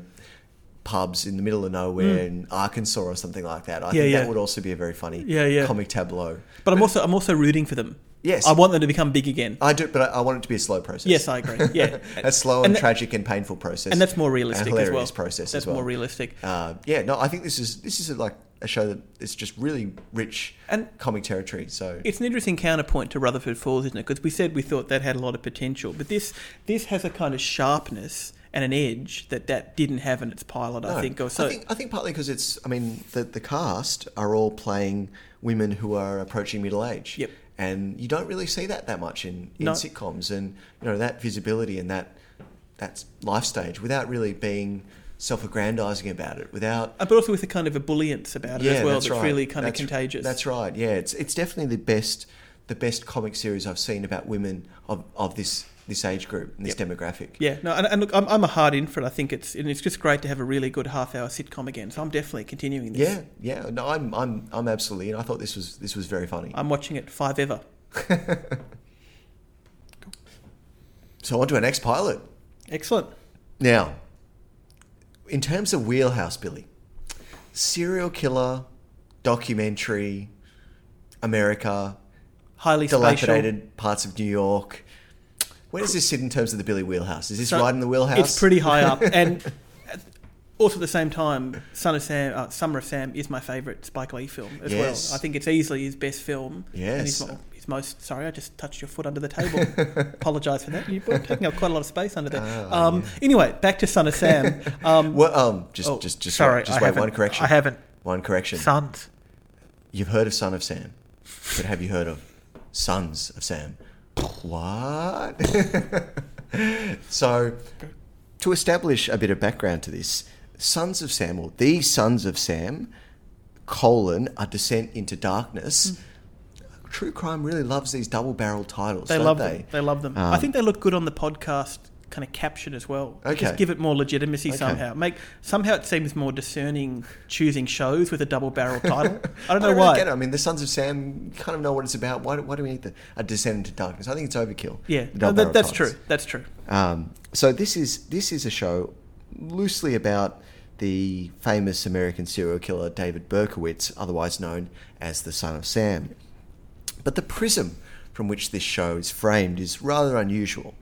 pubs 0.85 1.27
in 1.27 1.37
the 1.37 1.43
middle 1.43 1.65
of 1.65 1.71
nowhere 1.73 2.19
in 2.19 2.47
Arkansas 2.51 3.01
or 3.01 3.15
something 3.15 3.45
like 3.45 3.67
that. 3.67 3.83
I 3.85 3.91
Mm. 3.91 3.95
Yeah, 3.95 4.03
think 4.03 4.13
yeah. 4.13 4.19
that 4.21 4.29
would 4.29 4.37
also 4.37 4.61
be 4.61 4.73
a 4.73 4.77
very 4.77 4.93
funny 4.95 5.23
Yeah, 5.27 5.47
yeah. 5.47 5.67
comic 5.67 5.89
tableau. 5.89 6.39
But 6.65 6.75
I'm 6.75 6.83
also 6.83 7.03
I'm 7.03 7.15
also 7.15 7.35
rooting 7.35 7.67
for 7.67 7.75
them. 7.77 7.97
Yes. 8.25 8.47
I 8.47 8.53
want 8.53 8.71
them 8.71 8.81
to 8.81 8.87
become 8.87 9.11
big 9.11 9.27
again. 9.27 9.59
I 9.61 9.73
do, 9.73 9.89
but 9.89 10.03
I, 10.03 10.07
I 10.07 10.21
want 10.21 10.39
it 10.39 10.43
to 10.45 10.49
be 10.49 10.55
a 10.55 10.59
slow 10.61 10.81
process. 10.81 11.07
Yes, 11.07 11.27
I 11.27 11.39
agree. 11.39 11.59
Yeah, 11.75 11.99
a 12.23 12.31
slow 12.31 12.59
And 12.59 12.67
and, 12.67 12.75
that- 12.77 12.81
tragic 12.81 13.15
and 13.15 13.25
painful 13.27 13.57
process, 13.57 13.93
and 13.93 14.01
that's 14.01 14.17
more 14.17 14.31
realistic 14.31 14.67
as 14.69 14.73
hilarious 14.73 15.11
well. 15.11 15.15
process 15.25 15.51
That's 15.53 15.65
as 15.65 15.67
well. 15.67 15.75
more 15.77 15.85
realistic. 15.85 16.35
Uh, 16.43 16.75
yeah, 16.87 17.03
no, 17.03 17.19
I 17.19 17.27
think 17.29 17.43
this 17.43 17.59
is 17.59 17.81
this 17.83 17.99
is 18.01 18.11
a, 18.11 18.15
like 18.15 18.35
a 18.63 18.69
show 18.69 18.87
that 18.87 19.01
is 19.21 19.35
just 19.35 19.57
really 19.59 19.93
rich 20.13 20.55
And- 20.69 20.89
comic 20.99 21.25
territory. 21.25 21.67
So 21.69 22.01
It's 22.05 22.21
an 22.21 22.27
interesting 22.27 22.57
counterpoint 22.57 23.11
to 23.11 23.19
Rutherford 23.19 23.59
Falls, 23.59 23.85
isn't 23.87 23.99
it? 23.99 24.07
Because 24.07 24.23
we 24.23 24.31
said 24.31 24.55
we 24.55 24.63
thought 24.63 24.89
that 24.89 25.03
had 25.03 25.17
a 25.17 25.19
lot 25.19 25.35
of 25.35 25.43
potential, 25.43 25.93
but 25.93 26.09
this 26.09 26.33
this 26.67 26.87
has 26.87 27.05
a 27.05 27.11
kind 27.11 27.35
of 27.35 27.41
sharpness 27.41 28.33
and 28.55 28.65
an 28.65 28.73
edge 28.73 29.29
that 29.31 29.47
that 29.47 29.77
didn't 29.77 29.99
have 29.99 30.23
in 30.23 30.31
its 30.31 30.43
pilot. 30.43 30.85
I 30.85 31.01
think. 31.01 31.21
Or 31.21 31.29
so 31.31 31.47
I 31.47 31.49
think 31.49 31.67
I 31.69 31.75
think 31.75 31.91
partly 31.91 32.13
because 32.13 32.29
it's 32.29 32.59
I 32.65 32.69
mean 32.69 33.05
the 33.13 33.25
the 33.25 33.41
cast 33.41 34.09
are 34.17 34.35
all 34.35 34.51
playing 34.51 35.09
women 35.41 35.73
who 35.73 35.95
are 35.95 36.19
approaching 36.19 36.63
middle 36.63 36.85
age. 36.85 37.17
Yep. 37.19 37.31
And 37.59 38.01
you 38.01 38.09
don't 38.09 38.27
really 38.27 38.47
see 38.47 38.67
that 38.67 38.87
that 38.87 38.99
much 39.01 39.25
in, 39.25 39.51
in 39.59 39.67
No. 39.67 39.73
sitcoms, 39.73 40.31
and 40.31 40.55
you 40.81 40.89
know 40.89 40.99
that 40.99 41.21
visibility 41.21 41.79
and 41.79 41.91
that 41.91 42.17
that 42.79 43.05
life 43.23 43.45
stage 43.45 43.81
without 43.81 44.09
really 44.09 44.33
being 44.33 44.83
self-aggrandizing 45.23 46.09
about 46.11 46.39
it, 46.39 46.53
without 46.53 46.97
Uh, 46.99 47.05
but 47.05 47.15
also 47.15 47.31
with 47.31 47.43
a 47.45 47.47
kind 47.47 47.69
of 47.69 47.75
ebullience 47.75 48.35
about 48.35 48.61
it 48.61 48.67
as 48.67 48.85
well 48.85 48.95
that's, 48.95 49.09
really 49.09 49.47
kind 49.47 49.65
That's- 49.65 49.81
of 49.81 49.89
contagious. 49.89 50.25
That's 50.25 50.47
right. 50.47 50.75
Yeah, 50.75 50.95
it's 50.95 51.15
it's 51.15 51.33
definitely 51.35 51.77
the 51.77 51.83
best 51.83 52.27
the 52.67 52.75
best 52.75 53.07
comic 53.07 53.37
series 53.37 53.67
I've 53.67 53.79
seen 53.79 54.05
about 54.05 54.27
women 54.27 54.67
of, 54.89 55.05
of 55.17 55.37
this 55.37 55.67
this 55.87 56.05
age 56.05 56.27
group 56.29 56.57
and 56.57 56.67
this 56.67 56.75
demographic. 56.75 57.31
Yeah, 57.39 57.57
no, 57.63 57.73
and, 57.73 57.87
and 57.89 58.01
look, 58.01 58.15
I'm, 58.15 58.27
I'm 58.29 58.45
a 58.45 58.49
hard 58.49 58.73
in 58.75 58.87
for 58.87 59.01
it. 59.01 59.05
I 59.05 59.09
think 59.09 59.33
it's 59.33 59.55
and 59.55 59.69
it's 59.71 59.81
just 59.81 60.01
great 60.01 60.23
to 60.23 60.29
have 60.29 60.41
a 60.41 60.45
really 60.45 60.71
good 60.71 60.89
half 60.89 61.15
hour 61.15 61.29
sitcom 61.29 61.69
again. 61.69 61.91
So 61.93 62.03
I'm 62.03 62.09
definitely 62.11 62.45
continuing 62.45 62.93
this. 62.93 63.09
Yeah, 63.09 63.23
yeah. 63.65 63.71
No, 63.71 63.89
I'm 63.89 64.13
I'm 64.15 64.49
I'm 64.53 64.67
absolutely. 64.67 65.11
And 65.13 65.21
I 65.21 65.23
thought 65.23 65.39
this 65.39 65.55
was 65.55 65.77
this 65.79 65.95
was 65.95 66.07
very 66.07 66.27
funny. 66.27 66.51
I'm 66.55 66.69
watching 66.69 66.97
it 66.97 67.11
five 67.11 67.39
ever. 67.39 67.61
So 71.25 71.41
on 71.41 71.47
to 71.47 71.55
our 71.55 71.61
next 71.61 71.83
pilot. 71.83 72.21
Excellent. 72.69 73.07
Now, 73.61 73.95
in 75.33 75.41
terms 75.41 75.73
of 75.73 75.87
wheelhouse, 75.87 76.37
Billy, 76.37 76.67
serial 77.53 78.11
killer, 78.11 78.65
documentary, 79.23 80.29
America, 81.23 81.97
Highly 82.57 82.87
spatial. 82.87 83.01
dilapidated 83.01 83.77
parts 83.77 84.05
of 84.05 84.17
New 84.19 84.25
York. 84.27 84.85
Where 85.71 85.83
does 85.83 85.95
this 85.95 86.07
sit 86.09 86.21
in 86.21 86.29
terms 86.29 86.53
of 86.53 86.59
the 86.59 86.65
Billy 86.65 86.83
wheelhouse? 86.83 87.31
Is 87.31 87.39
this 87.39 87.49
So 87.49 87.59
right 87.61 87.73
in 87.73 87.81
the 87.81 87.89
wheelhouse? 87.89 88.19
It's 88.19 88.39
pretty 88.39 88.59
high 88.59 88.83
up, 88.83 89.01
and 89.13 89.43
also 90.59 90.75
at 90.77 90.81
the 90.81 90.87
same 90.87 91.09
time, 91.09 91.63
Son 91.73 91.95
of 91.95 92.03
Sam, 92.03 92.35
uh, 92.37 92.51
Summer 92.51 92.79
of 92.79 92.85
Sam 92.85 93.13
is 93.15 93.31
my 93.31 93.41
favourite 93.41 93.85
Spike 93.87 94.13
Lee 94.13 94.27
film 94.27 94.61
as 94.63 94.71
Yes. 94.71 95.09
well. 95.09 95.17
I 95.17 95.19
think 95.19 95.35
it's 95.35 95.49
easily 95.49 95.83
his 95.85 95.97
best 95.97 96.21
film. 96.21 96.67
Yes. 96.75 97.23
Mo- 97.69 97.77
most. 97.77 98.03
Sorry, 98.03 98.27
I 98.27 98.31
just 98.31 98.57
touched 98.59 98.81
your 98.81 98.89
foot 98.89 99.07
under 99.07 99.21
the 99.21 99.29
table. 99.29 99.61
Apologise 100.01 100.65
for 100.65 100.71
that. 100.73 100.89
You're 100.89 101.19
taking 101.19 101.47
up 101.47 101.55
quite 101.57 101.71
a 101.71 101.75
lot 101.75 101.81
of 101.81 101.87
space 101.87 102.17
under 102.17 102.31
there. 102.31 102.43
Ah, 102.45 102.87
um, 102.87 103.03
Anyway, 103.21 103.55
back 103.61 103.79
to 103.81 103.87
Son 103.87 104.07
of 104.07 104.15
Sam. 104.15 104.61
Um, 104.85 105.15
Well, 105.15 105.35
um, 105.39 105.67
just 105.73 105.89
oh, 105.89 105.99
just 105.99 106.21
just 106.21 106.37
sorry, 106.37 106.65
just 106.65 106.81
I 106.81 106.91
wait. 106.91 106.97
One 106.99 107.11
correction. 107.11 107.45
I 107.45 107.49
haven't. 107.49 107.79
One 108.03 108.21
correction. 108.21 108.59
Sons. 108.59 109.09
You've 109.93 110.09
heard 110.09 110.27
of 110.27 110.35
Son 110.35 110.55
of 110.55 110.63
Sam, 110.63 110.95
but 111.57 111.67
have 111.67 111.81
you 111.81 111.89
heard 111.89 112.09
of 112.09 112.21
Sons 112.73 113.31
of 113.37 113.45
Sam? 113.45 113.77
What? 114.43 115.41
so, 117.09 117.53
to 118.41 118.53
establish 118.53 119.09
a 119.09 119.19
bit 119.19 119.31
of 119.31 119.39
background 119.39 119.83
to 119.85 119.91
this, 119.91 120.25
Sons 120.59 121.03
of 121.03 121.13
Sam, 121.13 121.39
or 121.39 121.53
The 121.59 121.83
Sons 121.83 122.25
of 122.25 122.39
Sam, 122.39 122.93
colon, 123.67 124.29
A 124.37 124.47
Descent 124.47 124.91
into 124.95 125.17
Darkness. 125.17 126.01
True 126.93 127.11
crime 127.11 127.43
really 127.43 127.63
loves 127.63 127.91
these 127.91 128.07
double-barreled 128.07 128.69
titles. 128.69 129.09
They 129.09 129.17
don't 129.17 129.25
love 129.25 129.39
they? 129.39 129.59
them. 129.59 129.67
They 129.71 129.81
love 129.81 130.03
them. 130.03 130.17
Um, 130.17 130.33
I 130.35 130.39
think 130.39 130.53
they 130.53 130.61
look 130.61 130.79
good 130.79 130.93
on 130.95 131.05
the 131.07 131.11
podcast 131.11 131.79
kind 132.11 132.23
of 132.23 132.31
caption 132.33 132.75
as 132.75 132.87
well. 132.87 133.19
Okay. 133.25 133.41
Just 133.41 133.57
give 133.57 133.71
it 133.71 133.79
more 133.79 133.97
legitimacy 133.97 134.51
Okay. 134.51 134.59
somehow. 134.59 134.93
Make 134.93 135.15
somehow 135.41 135.73
it 135.77 135.87
seems 135.87 136.15
more 136.15 136.31
discerning 136.31 137.07
choosing 137.29 137.65
shows 137.65 138.11
with 138.11 138.21
a 138.21 138.27
double 138.27 138.51
barrel 138.51 138.79
title. 138.95 139.19
I 139.49 139.55
don't 139.55 139.63
know 139.63 139.69
I 139.69 139.71
really 139.71 139.75
why. 139.81 139.97
get 139.97 140.09
it. 140.09 140.11
I 140.11 140.15
mean, 140.17 140.31
the 140.31 140.37
Sons 140.37 140.61
of 140.61 140.69
Sam 140.69 141.31
kind 141.39 141.57
of 141.57 141.63
know 141.63 141.73
what 141.73 141.87
it's 141.87 141.95
about. 141.95 142.21
Why, 142.21 142.37
do- 142.37 142.43
why 142.43 142.57
do 142.57 142.63
we 142.65 142.69
need 142.73 142.83
the, 142.83 142.93
a 143.17 143.23
descent 143.23 143.57
into 143.57 143.73
darkness? 143.73 144.07
I 144.09 144.13
think 144.15 144.27
it's 144.27 144.37
overkill. 144.37 144.77
Yeah, 144.87 145.07
no, 145.15 145.33
that, 145.33 145.55
that's 145.55 145.71
titles. 145.73 145.93
true. 145.93 146.01
That's 146.09 146.27
true. 146.27 146.45
Um, 146.69 147.15
so 147.33 147.51
this 147.51 147.79
is 147.79 148.05
this 148.09 148.31
is 148.31 148.45
a 148.45 148.51
show 148.51 148.93
loosely 149.39 149.95
about 149.95 150.43
the 150.77 151.31
famous 151.41 151.87
American 151.87 152.27
serial 152.27 152.59
killer 152.59 152.91
David 152.91 153.31
Berkowitz, 153.31 153.91
otherwise 153.97 154.39
known 154.39 154.69
as 155.01 155.23
the 155.23 155.33
Son 155.33 155.57
of 155.57 155.65
Sam. 155.65 156.15
But 157.05 157.15
the 157.15 157.23
prism 157.23 157.77
from 158.13 158.29
which 158.29 158.51
this 158.51 158.63
show 158.63 158.97
is 158.97 159.11
framed 159.11 159.59
is 159.59 159.83
rather 159.83 160.17
unusual. 160.17 160.75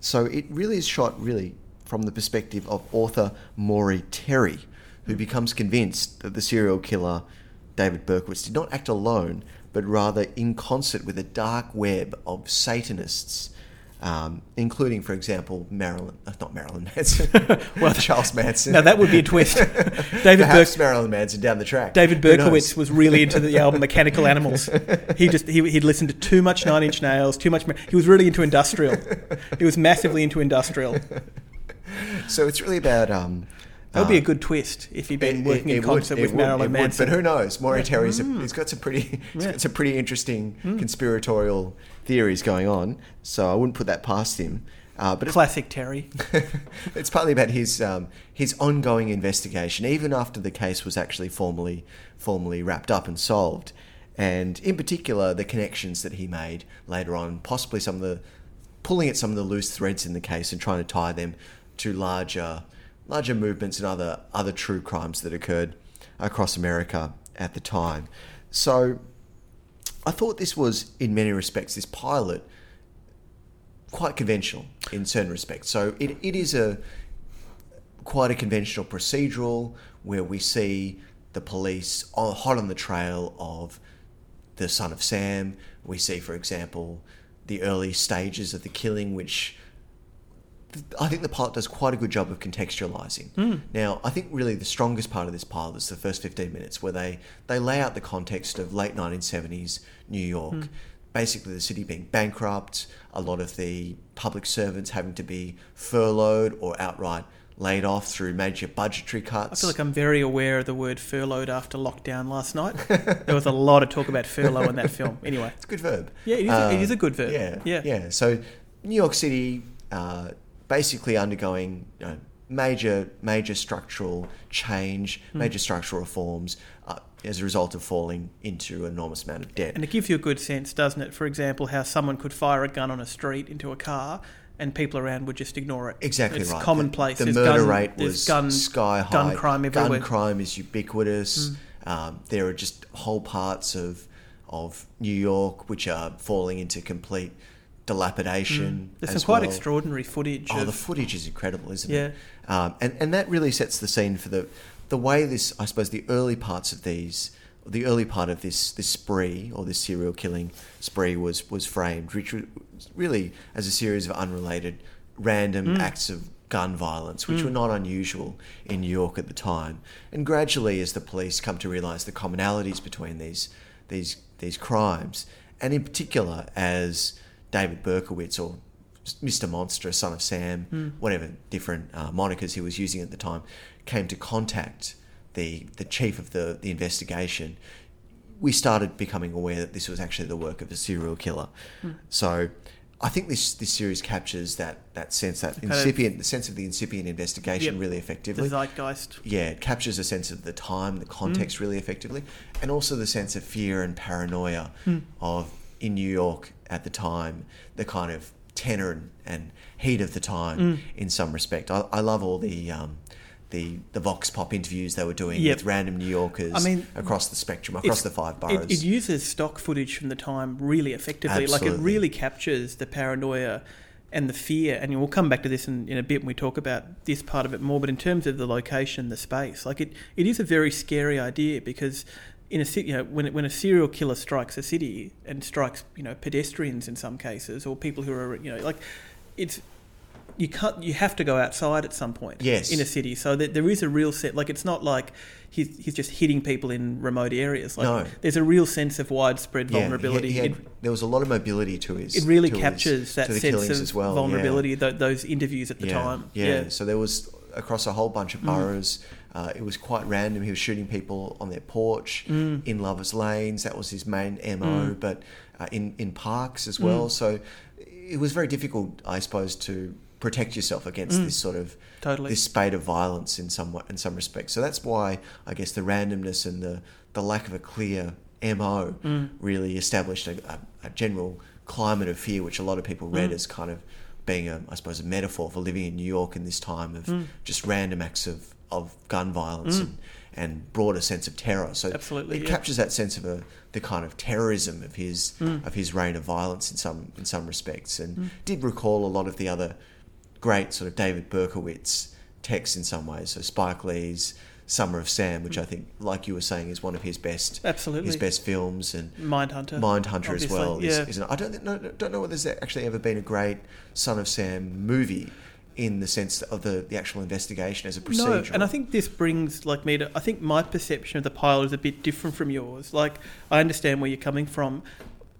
So 0.00 0.26
it 0.26 0.46
really 0.48 0.78
is 0.78 0.86
shot 0.86 1.20
really 1.20 1.54
from 1.84 2.02
the 2.02 2.12
perspective 2.12 2.68
of 2.68 2.82
author 2.92 3.32
Maury 3.56 4.02
Terry, 4.10 4.60
who 5.04 5.16
becomes 5.16 5.52
convinced 5.52 6.20
that 6.20 6.34
the 6.34 6.40
serial 6.40 6.78
killer 6.78 7.22
David 7.76 8.06
Berkowitz 8.06 8.42
did 8.42 8.54
not 8.54 8.72
act 8.72 8.88
alone, 8.88 9.44
but 9.72 9.84
rather 9.84 10.26
in 10.34 10.54
concert 10.54 11.04
with 11.04 11.18
a 11.18 11.22
dark 11.22 11.74
web 11.74 12.18
of 12.26 12.50
Satanists, 12.50 13.50
um, 14.02 14.42
including, 14.56 15.00
for 15.02 15.14
example, 15.14 15.66
Marilyn, 15.70 16.16
uh, 16.26 16.32
not 16.40 16.54
Marilyn 16.54 16.84
Manson, 16.96 17.28
well, 17.80 17.94
Charles 17.94 18.34
Manson. 18.34 18.72
Now 18.72 18.82
that 18.82 18.98
would 18.98 19.10
be 19.10 19.18
a 19.20 19.22
twist. 19.22 19.56
David 20.22 20.44
Perhaps 20.46 20.72
Berk- 20.72 20.78
Marilyn 20.78 21.10
Manson 21.10 21.40
down 21.40 21.58
the 21.58 21.64
track. 21.64 21.94
David 21.94 22.20
Berkowitz 22.20 22.76
was 22.76 22.90
really 22.90 23.22
into 23.22 23.40
the 23.40 23.58
album 23.58 23.80
Mechanical 23.80 24.26
Animals. 24.26 24.68
He 25.16 25.28
just 25.28 25.48
he, 25.48 25.68
he'd 25.70 25.84
listened 25.84 26.10
to 26.10 26.16
too 26.16 26.42
much 26.42 26.66
Nine 26.66 26.82
Inch 26.82 27.00
Nails, 27.02 27.36
too 27.36 27.50
much. 27.50 27.64
He 27.88 27.96
was 27.96 28.06
really 28.06 28.26
into 28.26 28.42
industrial. 28.42 28.96
He 29.58 29.64
was 29.64 29.76
massively 29.78 30.22
into 30.22 30.40
industrial. 30.40 30.98
So 32.28 32.46
it's 32.48 32.60
really 32.60 32.76
about. 32.76 33.10
Um, 33.10 33.46
That 33.92 34.00
would 34.00 34.08
be 34.08 34.16
uh, 34.16 34.18
a 34.18 34.24
good 34.24 34.42
twist 34.42 34.88
if 34.92 35.08
he'd 35.08 35.20
been 35.20 35.40
It- 35.40 35.46
working 35.46 35.68
it- 35.70 35.78
in 35.78 35.82
it 35.84 35.86
would- 35.86 35.94
concert 36.00 36.18
it 36.18 36.22
with 36.22 36.32
would- 36.32 36.36
Marilyn 36.36 36.60
it 36.60 36.64
would, 36.64 36.72
Manson. 36.80 37.06
But 37.08 37.14
who 37.14 37.22
knows? 37.22 37.60
Maury 37.60 37.82
Terry's 37.82 38.20
a, 38.20 38.24
he's 38.24 38.52
got 38.52 38.68
some 38.68 38.78
pretty. 38.78 39.22
Yeah. 39.34 39.52
Got 39.52 39.60
some 39.62 39.72
pretty 39.72 39.96
interesting 39.96 40.56
conspiratorial 40.62 41.74
theories 42.06 42.42
going 42.42 42.66
on. 42.68 42.98
So 43.22 43.50
I 43.50 43.54
wouldn't 43.54 43.74
put 43.74 43.86
that 43.86 44.02
past 44.02 44.38
him. 44.38 44.64
Uh, 44.98 45.14
but 45.14 45.28
it's, 45.28 45.34
Classic 45.34 45.68
Terry. 45.68 46.08
it's 46.94 47.10
partly 47.10 47.32
about 47.32 47.50
his 47.50 47.82
um, 47.82 48.08
his 48.32 48.56
ongoing 48.58 49.10
investigation, 49.10 49.84
even 49.84 50.12
after 50.12 50.40
the 50.40 50.50
case 50.50 50.84
was 50.84 50.96
actually 50.96 51.28
formally 51.28 51.84
formally 52.16 52.62
wrapped 52.62 52.90
up 52.90 53.06
and 53.06 53.18
solved, 53.18 53.72
and 54.16 54.58
in 54.60 54.74
particular 54.74 55.34
the 55.34 55.44
connections 55.44 56.02
that 56.02 56.14
he 56.14 56.26
made 56.26 56.64
later 56.86 57.14
on, 57.14 57.40
possibly 57.40 57.78
some 57.78 57.96
of 57.96 58.00
the 58.00 58.20
pulling 58.82 59.08
at 59.08 59.16
some 59.16 59.30
of 59.30 59.36
the 59.36 59.42
loose 59.42 59.70
threads 59.76 60.06
in 60.06 60.14
the 60.14 60.20
case 60.20 60.52
and 60.52 60.60
trying 60.60 60.78
to 60.78 60.84
tie 60.84 61.12
them 61.12 61.34
to 61.76 61.92
larger 61.92 62.62
larger 63.06 63.34
movements 63.34 63.78
and 63.78 63.86
other 63.86 64.20
other 64.32 64.52
true 64.52 64.80
crimes 64.80 65.20
that 65.20 65.32
occurred 65.34 65.74
across 66.18 66.56
America 66.56 67.12
at 67.36 67.52
the 67.52 67.60
time. 67.60 68.08
So 68.50 68.98
I 70.06 70.12
thought 70.12 70.38
this 70.38 70.56
was, 70.56 70.92
in 71.00 71.14
many 71.14 71.32
respects, 71.32 71.74
this 71.74 71.84
pilot 71.84 72.48
quite 73.90 74.16
conventional 74.16 74.66
in 74.92 75.04
certain 75.04 75.30
respects. 75.30 75.68
So 75.68 75.94
it, 75.98 76.16
it 76.22 76.36
is 76.36 76.54
a 76.54 76.78
quite 78.04 78.30
a 78.30 78.34
conventional 78.34 78.86
procedural 78.86 79.74
where 80.04 80.22
we 80.22 80.38
see 80.38 81.00
the 81.32 81.40
police 81.40 82.04
on, 82.14 82.34
hot 82.34 82.56
on 82.56 82.68
the 82.68 82.74
trail 82.74 83.34
of 83.38 83.80
the 84.56 84.68
son 84.68 84.92
of 84.92 85.02
Sam. 85.02 85.56
We 85.84 85.98
see, 85.98 86.20
for 86.20 86.34
example, 86.34 87.02
the 87.46 87.62
early 87.62 87.92
stages 87.92 88.54
of 88.54 88.62
the 88.62 88.68
killing, 88.68 89.14
which 89.14 89.56
I 91.00 91.08
think 91.08 91.22
the 91.22 91.28
pilot 91.28 91.54
does 91.54 91.66
quite 91.66 91.94
a 91.94 91.96
good 91.96 92.10
job 92.10 92.30
of 92.30 92.38
contextualizing. 92.38 93.30
Hmm. 93.34 93.54
Now, 93.72 94.00
I 94.04 94.10
think 94.10 94.28
really 94.30 94.54
the 94.54 94.64
strongest 94.64 95.10
part 95.10 95.26
of 95.26 95.32
this 95.32 95.44
pilot 95.44 95.76
is 95.76 95.88
the 95.88 95.96
first 95.96 96.22
15 96.22 96.52
minutes 96.52 96.82
where 96.82 96.92
they, 96.92 97.18
they 97.46 97.58
lay 97.58 97.80
out 97.80 97.94
the 97.94 98.00
context 98.00 98.58
of 98.58 98.74
late 98.74 98.94
1970s 98.94 99.80
New 100.08 100.18
York. 100.26 100.68
Basically, 101.12 101.54
the 101.54 101.60
city 101.60 101.82
being 101.82 102.08
bankrupt, 102.12 102.86
a 103.14 103.20
lot 103.22 103.40
of 103.40 103.56
the 103.56 103.96
public 104.16 104.44
servants 104.44 104.90
having 104.90 105.14
to 105.14 105.22
be 105.22 105.56
furloughed 105.74 106.56
or 106.60 106.78
outright 106.80 107.24
laid 107.58 107.86
off 107.86 108.06
through 108.08 108.34
major 108.34 108.68
budgetary 108.68 109.22
cuts. 109.22 109.60
I 109.60 109.62
feel 109.62 109.70
like 109.70 109.78
I'm 109.78 109.92
very 109.92 110.20
aware 110.20 110.58
of 110.58 110.66
the 110.66 110.74
word 110.74 111.00
furloughed 111.00 111.48
after 111.48 111.78
lockdown 111.78 112.28
last 112.28 112.54
night. 112.54 112.74
there 112.88 113.34
was 113.34 113.46
a 113.46 113.50
lot 113.50 113.82
of 113.82 113.88
talk 113.88 114.08
about 114.08 114.26
furlough 114.26 114.68
in 114.68 114.76
that 114.76 114.90
film. 114.90 115.16
Anyway, 115.24 115.50
It's 115.56 115.64
a 115.64 115.68
good 115.68 115.80
verb. 115.80 116.10
Yeah, 116.26 116.36
it 116.36 116.44
is 116.46 116.52
a- 116.52 116.72
it 116.74 116.80
is 116.82 116.90
a 116.90 116.96
good 116.96 117.16
verb. 117.16 117.32
Yeah, 117.32 117.60
Yeah. 117.64 117.80
yeah. 117.82 118.08
So 118.10 118.42
New 118.84 118.94
York 118.94 119.14
City, 119.14 119.62
uh, 119.90 120.32
basically 120.68 121.16
undergoing 121.16 121.86
you 121.98 122.06
know, 122.06 122.18
major, 122.50 123.08
major 123.22 123.54
structural 123.54 124.28
change, 124.50 125.22
Hmm. 125.32 125.38
major 125.38 125.58
structural 125.58 126.00
reforms 126.00 126.58
uh, 126.58 126.75
as 127.26 127.40
a 127.40 127.44
result 127.44 127.74
of 127.74 127.82
falling 127.82 128.30
into 128.42 128.86
an 128.86 128.92
enormous 128.92 129.24
amount 129.24 129.44
of 129.44 129.54
debt. 129.54 129.74
and 129.74 129.82
it 129.84 129.90
gives 129.90 130.08
you 130.08 130.16
a 130.16 130.18
good 130.18 130.38
sense, 130.40 130.72
doesn't 130.72 131.02
it? 131.02 131.12
For 131.12 131.26
example, 131.26 131.66
how 131.66 131.82
someone 131.82 132.16
could 132.16 132.32
fire 132.32 132.62
a 132.64 132.68
gun 132.68 132.90
on 132.90 133.00
a 133.00 133.06
street 133.06 133.48
into 133.48 133.72
a 133.72 133.76
car. 133.76 134.20
And 134.58 134.74
people 134.74 134.98
around 134.98 135.26
would 135.26 135.36
just 135.36 135.58
ignore 135.58 135.90
it. 135.90 135.98
Exactly 136.00 136.40
it's 136.40 136.50
right. 136.50 136.62
commonplace. 136.62 137.18
The, 137.18 137.26
the 137.26 137.32
murder 137.34 137.58
gun- 137.58 137.68
rate 137.68 137.96
was 137.98 138.24
gun, 138.24 138.50
sky 138.50 139.02
high. 139.02 139.10
Gun 139.12 139.36
crime 139.36 139.66
everywhere. 139.66 139.98
Gun 139.98 140.00
crime 140.00 140.40
is 140.40 140.56
ubiquitous. 140.56 141.50
Um, 141.84 142.20
there 142.30 142.46
are 142.46 142.54
just 142.54 142.86
whole 142.92 143.20
parts 143.20 143.74
of 143.74 144.06
of 144.48 144.86
New 144.98 145.12
York 145.12 145.68
which 145.68 145.86
are 145.86 146.14
falling 146.16 146.58
into 146.58 146.80
complete 146.80 147.32
dilapidation. 147.84 148.90
There's 149.00 149.14
as 149.14 149.22
some 149.22 149.26
quite 149.26 149.40
well. 149.42 149.48
extraordinary 149.50 150.02
footage. 150.02 150.48
Oh, 150.50 150.60
of, 150.60 150.66
the 150.66 150.72
footage 150.72 151.14
is 151.14 151.26
incredible, 151.26 151.72
isn't 151.72 151.90
Yeah. 151.92 152.06
it? 152.06 152.14
Um, 152.48 152.74
and 152.80 152.96
and 153.00 153.14
that 153.14 153.28
really 153.28 153.50
sets 153.50 153.78
the 153.78 153.88
scene 153.88 154.16
for 154.16 154.28
the 154.28 154.46
the 154.88 154.96
way 154.98 155.24
this, 155.24 155.52
I 155.58 155.64
suppose, 155.64 155.90
the 155.90 156.04
early 156.08 156.36
parts 156.36 156.72
of 156.72 156.82
these, 156.82 157.30
the 157.66 157.84
early 157.86 158.04
part 158.04 158.28
of 158.28 158.42
this 158.42 158.70
this 158.72 158.86
spree 158.88 159.50
or 159.54 159.64
this 159.64 159.78
serial 159.78 160.12
killing 160.12 160.52
spree 160.80 161.16
was 161.16 161.50
was 161.50 161.66
framed, 161.66 162.12
which 162.14 162.32
was 162.32 162.44
really 162.94 163.32
as 163.54 163.66
a 163.66 163.70
series 163.72 164.06
of 164.06 164.12
unrelated, 164.12 164.78
random 165.18 165.66
Mm. 165.66 165.78
acts 165.80 166.08
of 166.10 166.28
gun 166.48 166.76
violence, 166.76 167.26
which 167.26 167.42
were 167.42 167.50
not 167.50 167.70
unusual 167.72 168.38
in 168.64 168.80
New 168.82 168.88
York 169.02 169.18
at 169.18 169.26
the 169.26 169.34
time. 169.34 169.80
And 170.12 170.24
gradually, 170.24 170.80
as 170.80 170.92
the 170.92 171.00
police 171.00 171.40
come 171.40 171.58
to 171.58 171.68
realise 171.68 172.04
the 172.04 172.12
commonalities 172.12 172.82
between 172.82 173.18
these 173.18 173.48
these 173.88 174.16
these 174.38 174.56
crimes, 174.56 175.26
and 175.60 175.74
in 175.74 175.82
particular 175.82 176.46
as 176.54 177.18
David 177.50 177.82
Berkowitz 177.82 178.38
or 178.38 178.58
Mr. 179.22 179.48
Monster, 179.48 179.90
Son 179.92 180.12
of 180.12 180.20
Sam, 180.22 180.94
whatever 181.00 181.30
different 181.50 181.90
uh, 181.94 182.10
monikers 182.10 182.54
he 182.54 182.60
was 182.60 182.78
using 182.78 183.00
at 183.00 183.10
the 183.12 183.16
time, 183.16 183.42
came 183.86 184.06
to 184.08 184.16
contact 184.16 184.96
the 185.34 185.66
the 185.76 185.84
chief 185.84 186.18
of 186.18 186.30
the 186.30 186.58
the 186.60 186.70
investigation, 186.70 187.56
we 188.40 188.52
started 188.52 188.96
becoming 188.96 189.32
aware 189.32 189.56
that 189.56 189.72
this 189.72 189.88
was 189.88 189.98
actually 190.00 190.28
the 190.28 190.36
work 190.36 190.60
of 190.60 190.70
a 190.70 190.76
serial 190.76 191.16
killer. 191.16 191.48
Hmm. 191.82 191.92
So. 192.10 192.50
I 192.98 193.10
think 193.10 193.28
this 193.28 193.52
this 193.52 193.70
series 193.70 194.00
captures 194.00 194.56
that, 194.56 194.78
that 194.94 195.12
sense, 195.12 195.42
that 195.42 195.60
kind 195.60 195.70
of- 195.70 195.78
incipient, 195.78 196.16
the 196.16 196.24
sense 196.24 196.48
of 196.48 196.56
the 196.56 196.64
incipient 196.64 197.06
investigation 197.06 197.74
Yep. 197.74 197.80
really 197.82 197.96
The 197.96 198.02
effectively 198.02 198.48
zeitgeist. 198.48 199.18
yeah, 199.22 199.50
it 199.50 199.60
captures 199.60 199.98
a 199.98 200.04
sense 200.04 200.30
of 200.30 200.44
the 200.44 200.52
time, 200.54 200.96
the 200.96 201.04
hmm. 201.04 201.10
context 201.10 201.60
really 201.60 201.76
effectively, 201.76 202.22
and 202.62 202.70
also 202.70 202.96
the 202.96 203.06
sense 203.06 203.36
of 203.36 203.44
fear 203.44 203.82
and 203.82 203.94
paranoia 203.94 204.72
hmm. 204.86 205.00
of 205.20 205.52
in 205.78 205.92
New 205.92 206.10
York 206.10 206.54
at 206.70 206.84
the 206.84 206.90
time, 206.90 207.44
the 207.76 207.84
kind 207.84 208.10
of 208.10 208.32
tenor 208.54 208.90
and, 208.92 209.10
and 209.26 209.50
heat 209.76 210.00
of 210.00 210.14
the 210.14 210.20
time 210.20 210.80
in 210.96 211.10
some 211.10 211.32
respect. 211.32 211.70
I, 211.70 211.84
I 211.92 212.00
love 212.00 212.22
all 212.22 212.38
the 212.38 212.70
um, 212.70 212.96
the 213.50 213.78
the 213.92 214.00
vox 214.00 214.28
pop 214.30 214.52
interviews 214.52 214.96
they 214.96 215.04
were 215.04 215.14
doing 215.14 215.40
Yep. 215.40 215.56
with 215.58 215.64
random 215.64 215.96
New 215.96 216.06
Yorkers 216.06 216.52
I 216.54 216.60
mean, 216.60 216.86
across 216.94 217.28
the 217.28 217.36
spectrum, 217.36 217.76
across 217.76 218.02
the 218.02 218.10
five 218.10 218.40
boroughs. 218.40 218.66
it 218.70 218.82
uses 218.82 219.24
stock 219.24 219.58
footage 219.58 219.96
from 219.96 220.08
the 220.08 220.16
time 220.16 220.56
really 220.58 220.92
effectively. 220.92 221.46
Like 221.46 221.62
it 221.62 221.78
really 221.78 222.08
captures 222.08 222.76
the 222.76 222.86
paranoia 222.86 223.62
and 224.12 224.28
the 224.28 224.34
fear. 224.34 224.78
And 224.80 224.98
we'll 224.98 225.08
come 225.08 225.28
back 225.28 225.42
to 225.42 225.48
this 225.48 225.68
in, 225.68 225.88
in 225.88 225.98
a 225.98 226.02
bit 226.02 226.22
when 226.22 226.28
we 226.28 226.34
talk 226.34 226.56
about 226.56 227.04
this 227.04 227.22
part 227.22 227.46
of 227.46 227.54
it 227.54 227.60
more. 227.60 227.78
But 227.78 227.88
in 227.88 227.96
terms 227.96 228.26
of 228.26 228.38
the 228.38 228.46
location, 228.46 229.08
the 229.08 229.16
space, 229.16 229.66
like 229.66 229.80
it, 229.80 229.92
it 230.16 230.26
is 230.26 230.40
a 230.40 230.44
very 230.44 230.70
scary 230.70 231.18
idea 231.18 231.60
because 231.60 232.04
in 232.48 232.60
a 232.60 232.64
city, 232.64 232.88
you 232.88 232.96
know, 232.96 233.04
when 233.04 233.32
when 233.32 233.44
a 233.44 233.50
serial 233.50 233.88
killer 233.88 234.14
strikes 234.14 234.56
a 234.56 234.62
city 234.62 235.12
and 235.24 235.42
strikes, 235.42 235.84
you 235.96 236.02
know, 236.02 236.14
pedestrians 236.14 236.88
in 236.88 236.96
some 236.96 237.18
cases 237.18 237.66
or 237.66 237.76
people 237.76 238.04
who 238.04 238.12
are, 238.12 238.36
you 238.36 238.54
know, 238.54 238.62
like 238.62 238.76
it's 239.36 239.60
you 240.38 240.48
can't 240.48 240.82
you 240.82 240.92
have 240.94 241.16
to 241.16 241.24
go 241.24 241.36
outside 241.38 241.84
at 241.84 241.92
some 241.92 242.12
point 242.12 242.42
Yes. 242.42 242.70
in 242.70 242.80
a 242.80 242.84
city 242.84 243.14
so 243.14 243.36
that 243.36 243.54
there 243.54 243.68
is 243.70 243.82
a 243.82 243.88
real 243.88 244.12
set 244.12 244.34
like 244.34 244.50
it's 244.50 244.64
not 244.64 244.84
like 244.84 245.12
he's, 245.50 245.76
he's 245.78 245.94
just 245.94 246.10
hitting 246.10 246.40
people 246.42 246.70
in 246.70 247.00
remote 247.00 247.32
areas 247.32 247.78
like 247.78 247.84
No. 247.86 248.04
there's 248.20 248.36
a 248.36 248.42
real 248.42 248.66
sense 248.66 248.98
of 248.98 249.10
widespread 249.10 249.70
Yeah, 249.70 249.76
he 249.78 249.82
had- 249.82 249.90
vulnerability 249.90 250.32
he 250.32 250.38
had- 250.38 250.50
it, 250.52 250.82
there 250.82 250.90
was 250.90 251.02
a 251.02 251.06
lot 251.06 251.22
of 251.22 251.28
mobility 251.28 251.78
to 251.78 251.94
his. 251.96 252.16
it 252.16 252.24
really 252.26 252.50
to 252.50 252.56
his- 252.56 252.62
captures 252.62 253.14
that 253.14 253.32
sense 253.32 253.44
of 253.44 253.70
as 253.70 253.94
well, 253.94 254.10
yeah. 254.10 254.14
vulnerability 254.14 254.76
th- 254.76 254.96
those 254.98 255.24
interviews 255.24 255.70
at 255.70 255.78
the 255.80 255.88
time 255.88 256.24
Yeah. 256.34 256.68
So 256.68 256.84
there 256.84 256.98
was 256.98 257.30
across 257.54 257.86
a 257.86 257.92
whole 257.94 258.10
bunch 258.10 258.32
Mm. 258.32 258.34
of 258.36 258.42
boroughs. 258.44 258.98
Uh, 259.34 259.52
it 259.54 259.62
was 259.64 259.76
quite 259.76 260.06
random. 260.06 260.42
He 260.42 260.50
was 260.50 260.58
shooting 260.58 260.86
people 260.86 261.36
on 261.40 261.48
their 261.50 261.60
porch 261.60 262.24
Mm. 262.28 262.62
in 262.66 262.78
lovers' 262.80 263.12
lanes. 263.14 263.62
That 263.64 263.76
was 263.76 263.88
his 263.90 264.06
main 264.06 264.38
mo. 264.58 264.94
But 264.98 265.22
uh, 265.60 265.66
in 265.72 265.94
in 265.98 266.12
parks 266.12 266.68
as 266.68 266.78
well. 266.80 267.08
So 267.08 267.40
it 268.10 268.18
was 268.20 268.32
very 268.32 268.46
difficult, 268.46 269.00
I 269.06 269.18
suppose, 269.20 269.54
to 269.56 269.94
protect 270.20 270.56
yourself 270.56 270.86
against 270.86 271.18
this 271.22 271.36
sort 271.36 271.56
of 271.56 271.76
Mm. 271.76 272.00
Totally. 272.02 272.30
this 272.30 272.42
spate 272.42 272.72
of 272.74 272.82
violence 272.82 273.38
in 273.38 273.50
some 273.50 273.76
in 273.90 273.96
some 273.96 274.14
respects. 274.14 274.52
So 274.52 274.60
that's 274.60 274.84
why 274.84 275.18
I 275.46 275.54
guess 275.54 275.72
the 275.72 275.80
randomness 275.82 276.46
and 276.46 276.62
the 276.62 276.82
the 277.14 277.22
lack 277.22 277.46
of 277.48 277.54
a 277.54 277.58
clear 277.58 278.14
mo 278.42 278.94
Mm. 279.04 279.30
really 279.40 279.76
established 279.76 280.26
a, 280.28 280.36
a, 280.52 280.58
a 280.84 280.90
general 280.90 281.40
climate 281.64 282.08
of 282.08 282.18
fear, 282.18 282.42
which 282.42 282.58
a 282.58 282.62
lot 282.62 282.78
of 282.78 282.84
people 282.84 283.08
read 283.08 283.30
Mm. 283.30 283.34
as 283.34 283.46
kind 283.46 283.70
of 283.70 283.78
being 284.24 284.48
a, 284.48 284.60
I 284.68 284.74
suppose, 284.74 285.00
a 285.00 285.04
metaphor 285.04 285.50
for 285.50 285.60
living 285.60 285.84
in 285.84 285.96
New 285.96 286.04
York 286.04 286.36
in 286.36 286.44
this 286.44 286.60
time 286.60 286.94
of 286.96 287.06
Mm. 287.06 287.26
just 287.44 287.64
random 287.66 288.00
acts 288.02 288.26
of, 288.26 288.54
of 288.70 288.94
gun 289.08 289.32
violence 289.32 289.78
and, 289.78 289.98
and 290.34 290.72
broader 290.72 291.00
sense 291.00 291.26
of 291.28 291.36
terror. 291.36 291.70
So 291.74 291.90
Absolutely, 291.92 292.36
it 292.38 292.42
yeah. 292.42 292.48
captures 292.50 292.76
that 292.76 292.92
sense 292.92 293.16
of 293.16 293.24
a, 293.24 293.42
the 293.72 293.80
kind 293.80 294.04
of 294.04 294.16
terrorism 294.16 294.82
of 294.82 294.94
his 294.96 295.32
Mm. 295.40 295.66
of 295.66 295.74
his 295.74 295.92
reign 295.94 296.14
of 296.16 296.22
violence 296.24 296.70
in 296.70 296.76
some 296.76 297.12
in 297.18 297.24
some 297.24 297.46
respects, 297.46 297.98
and 298.00 298.30
did 298.44 298.62
recall 298.62 299.04
a 299.06 299.08
lot 299.18 299.26
of 299.26 299.36
the 299.36 299.48
other 299.48 299.76
great 300.40 300.72
sort 300.72 300.88
of 300.88 300.96
David 300.96 301.30
Berkowitz 301.30 302.14
texts 302.42 302.76
in 302.76 302.84
some 302.84 303.06
ways. 303.06 303.30
So 303.30 303.40
Spike 303.40 303.84
Lee's 303.84 304.34
Summer 304.68 304.98
of 304.98 305.08
Sam, 305.08 305.44
which 305.44 305.58
I 305.58 305.64
think, 305.64 305.86
like 306.00 306.26
you 306.26 306.34
were 306.34 306.40
saying, 306.40 306.70
is 306.70 306.82
one 306.82 306.96
of 306.96 307.02
his 307.02 307.18
best. 307.18 307.60
Absolutely. 307.64 308.06
his 308.06 308.16
best 308.16 308.42
films, 308.42 308.94
and 308.94 309.14
Mindhunter 309.16 309.78
Mindhunter 309.78 310.34
as 310.34 310.50
well. 310.50 310.82
yeah. 310.82 310.90
Is, 310.90 311.08
is 311.10 311.18
an, 311.18 311.24
I 311.30 311.36
don't 311.36 311.62
no, 311.62 311.78
don't 311.78 312.10
know 312.10 312.20
whether 312.20 312.30
there's 312.36 312.46
actually 312.46 312.84
ever 312.84 312.98
been 312.98 313.16
a 313.16 313.20
great 313.20 313.58
Son 313.94 314.18
of 314.18 314.26
Sam 314.26 314.84
movie 314.86 315.30
in 315.76 316.00
the 316.00 316.06
sense 316.06 316.40
of 316.42 316.62
the, 316.62 316.84
the 316.88 316.96
actual 316.96 317.20
investigation 317.22 317.86
as 317.86 317.96
a 317.96 318.00
No, 318.00 318.06
procedure. 318.06 318.52
and 318.54 318.64
I 318.64 318.66
think 318.66 318.90
this 318.90 319.06
brings 319.08 319.66
like 319.66 319.84
me 319.84 319.98
to. 319.98 320.10
I 320.16 320.20
think 320.20 320.40
my 320.40 320.62
perception 320.62 321.18
of 321.18 321.22
the 321.24 321.30
pilot 321.30 321.66
is 321.66 321.72
a 321.72 321.78
bit 321.78 322.02
different 322.02 322.34
from 322.34 322.50
yours. 322.50 322.92
Like 322.92 323.20
I 323.50 323.60
understand 323.60 324.00
where 324.00 324.08
you're 324.08 324.16
coming 324.16 324.46
from. 324.46 324.82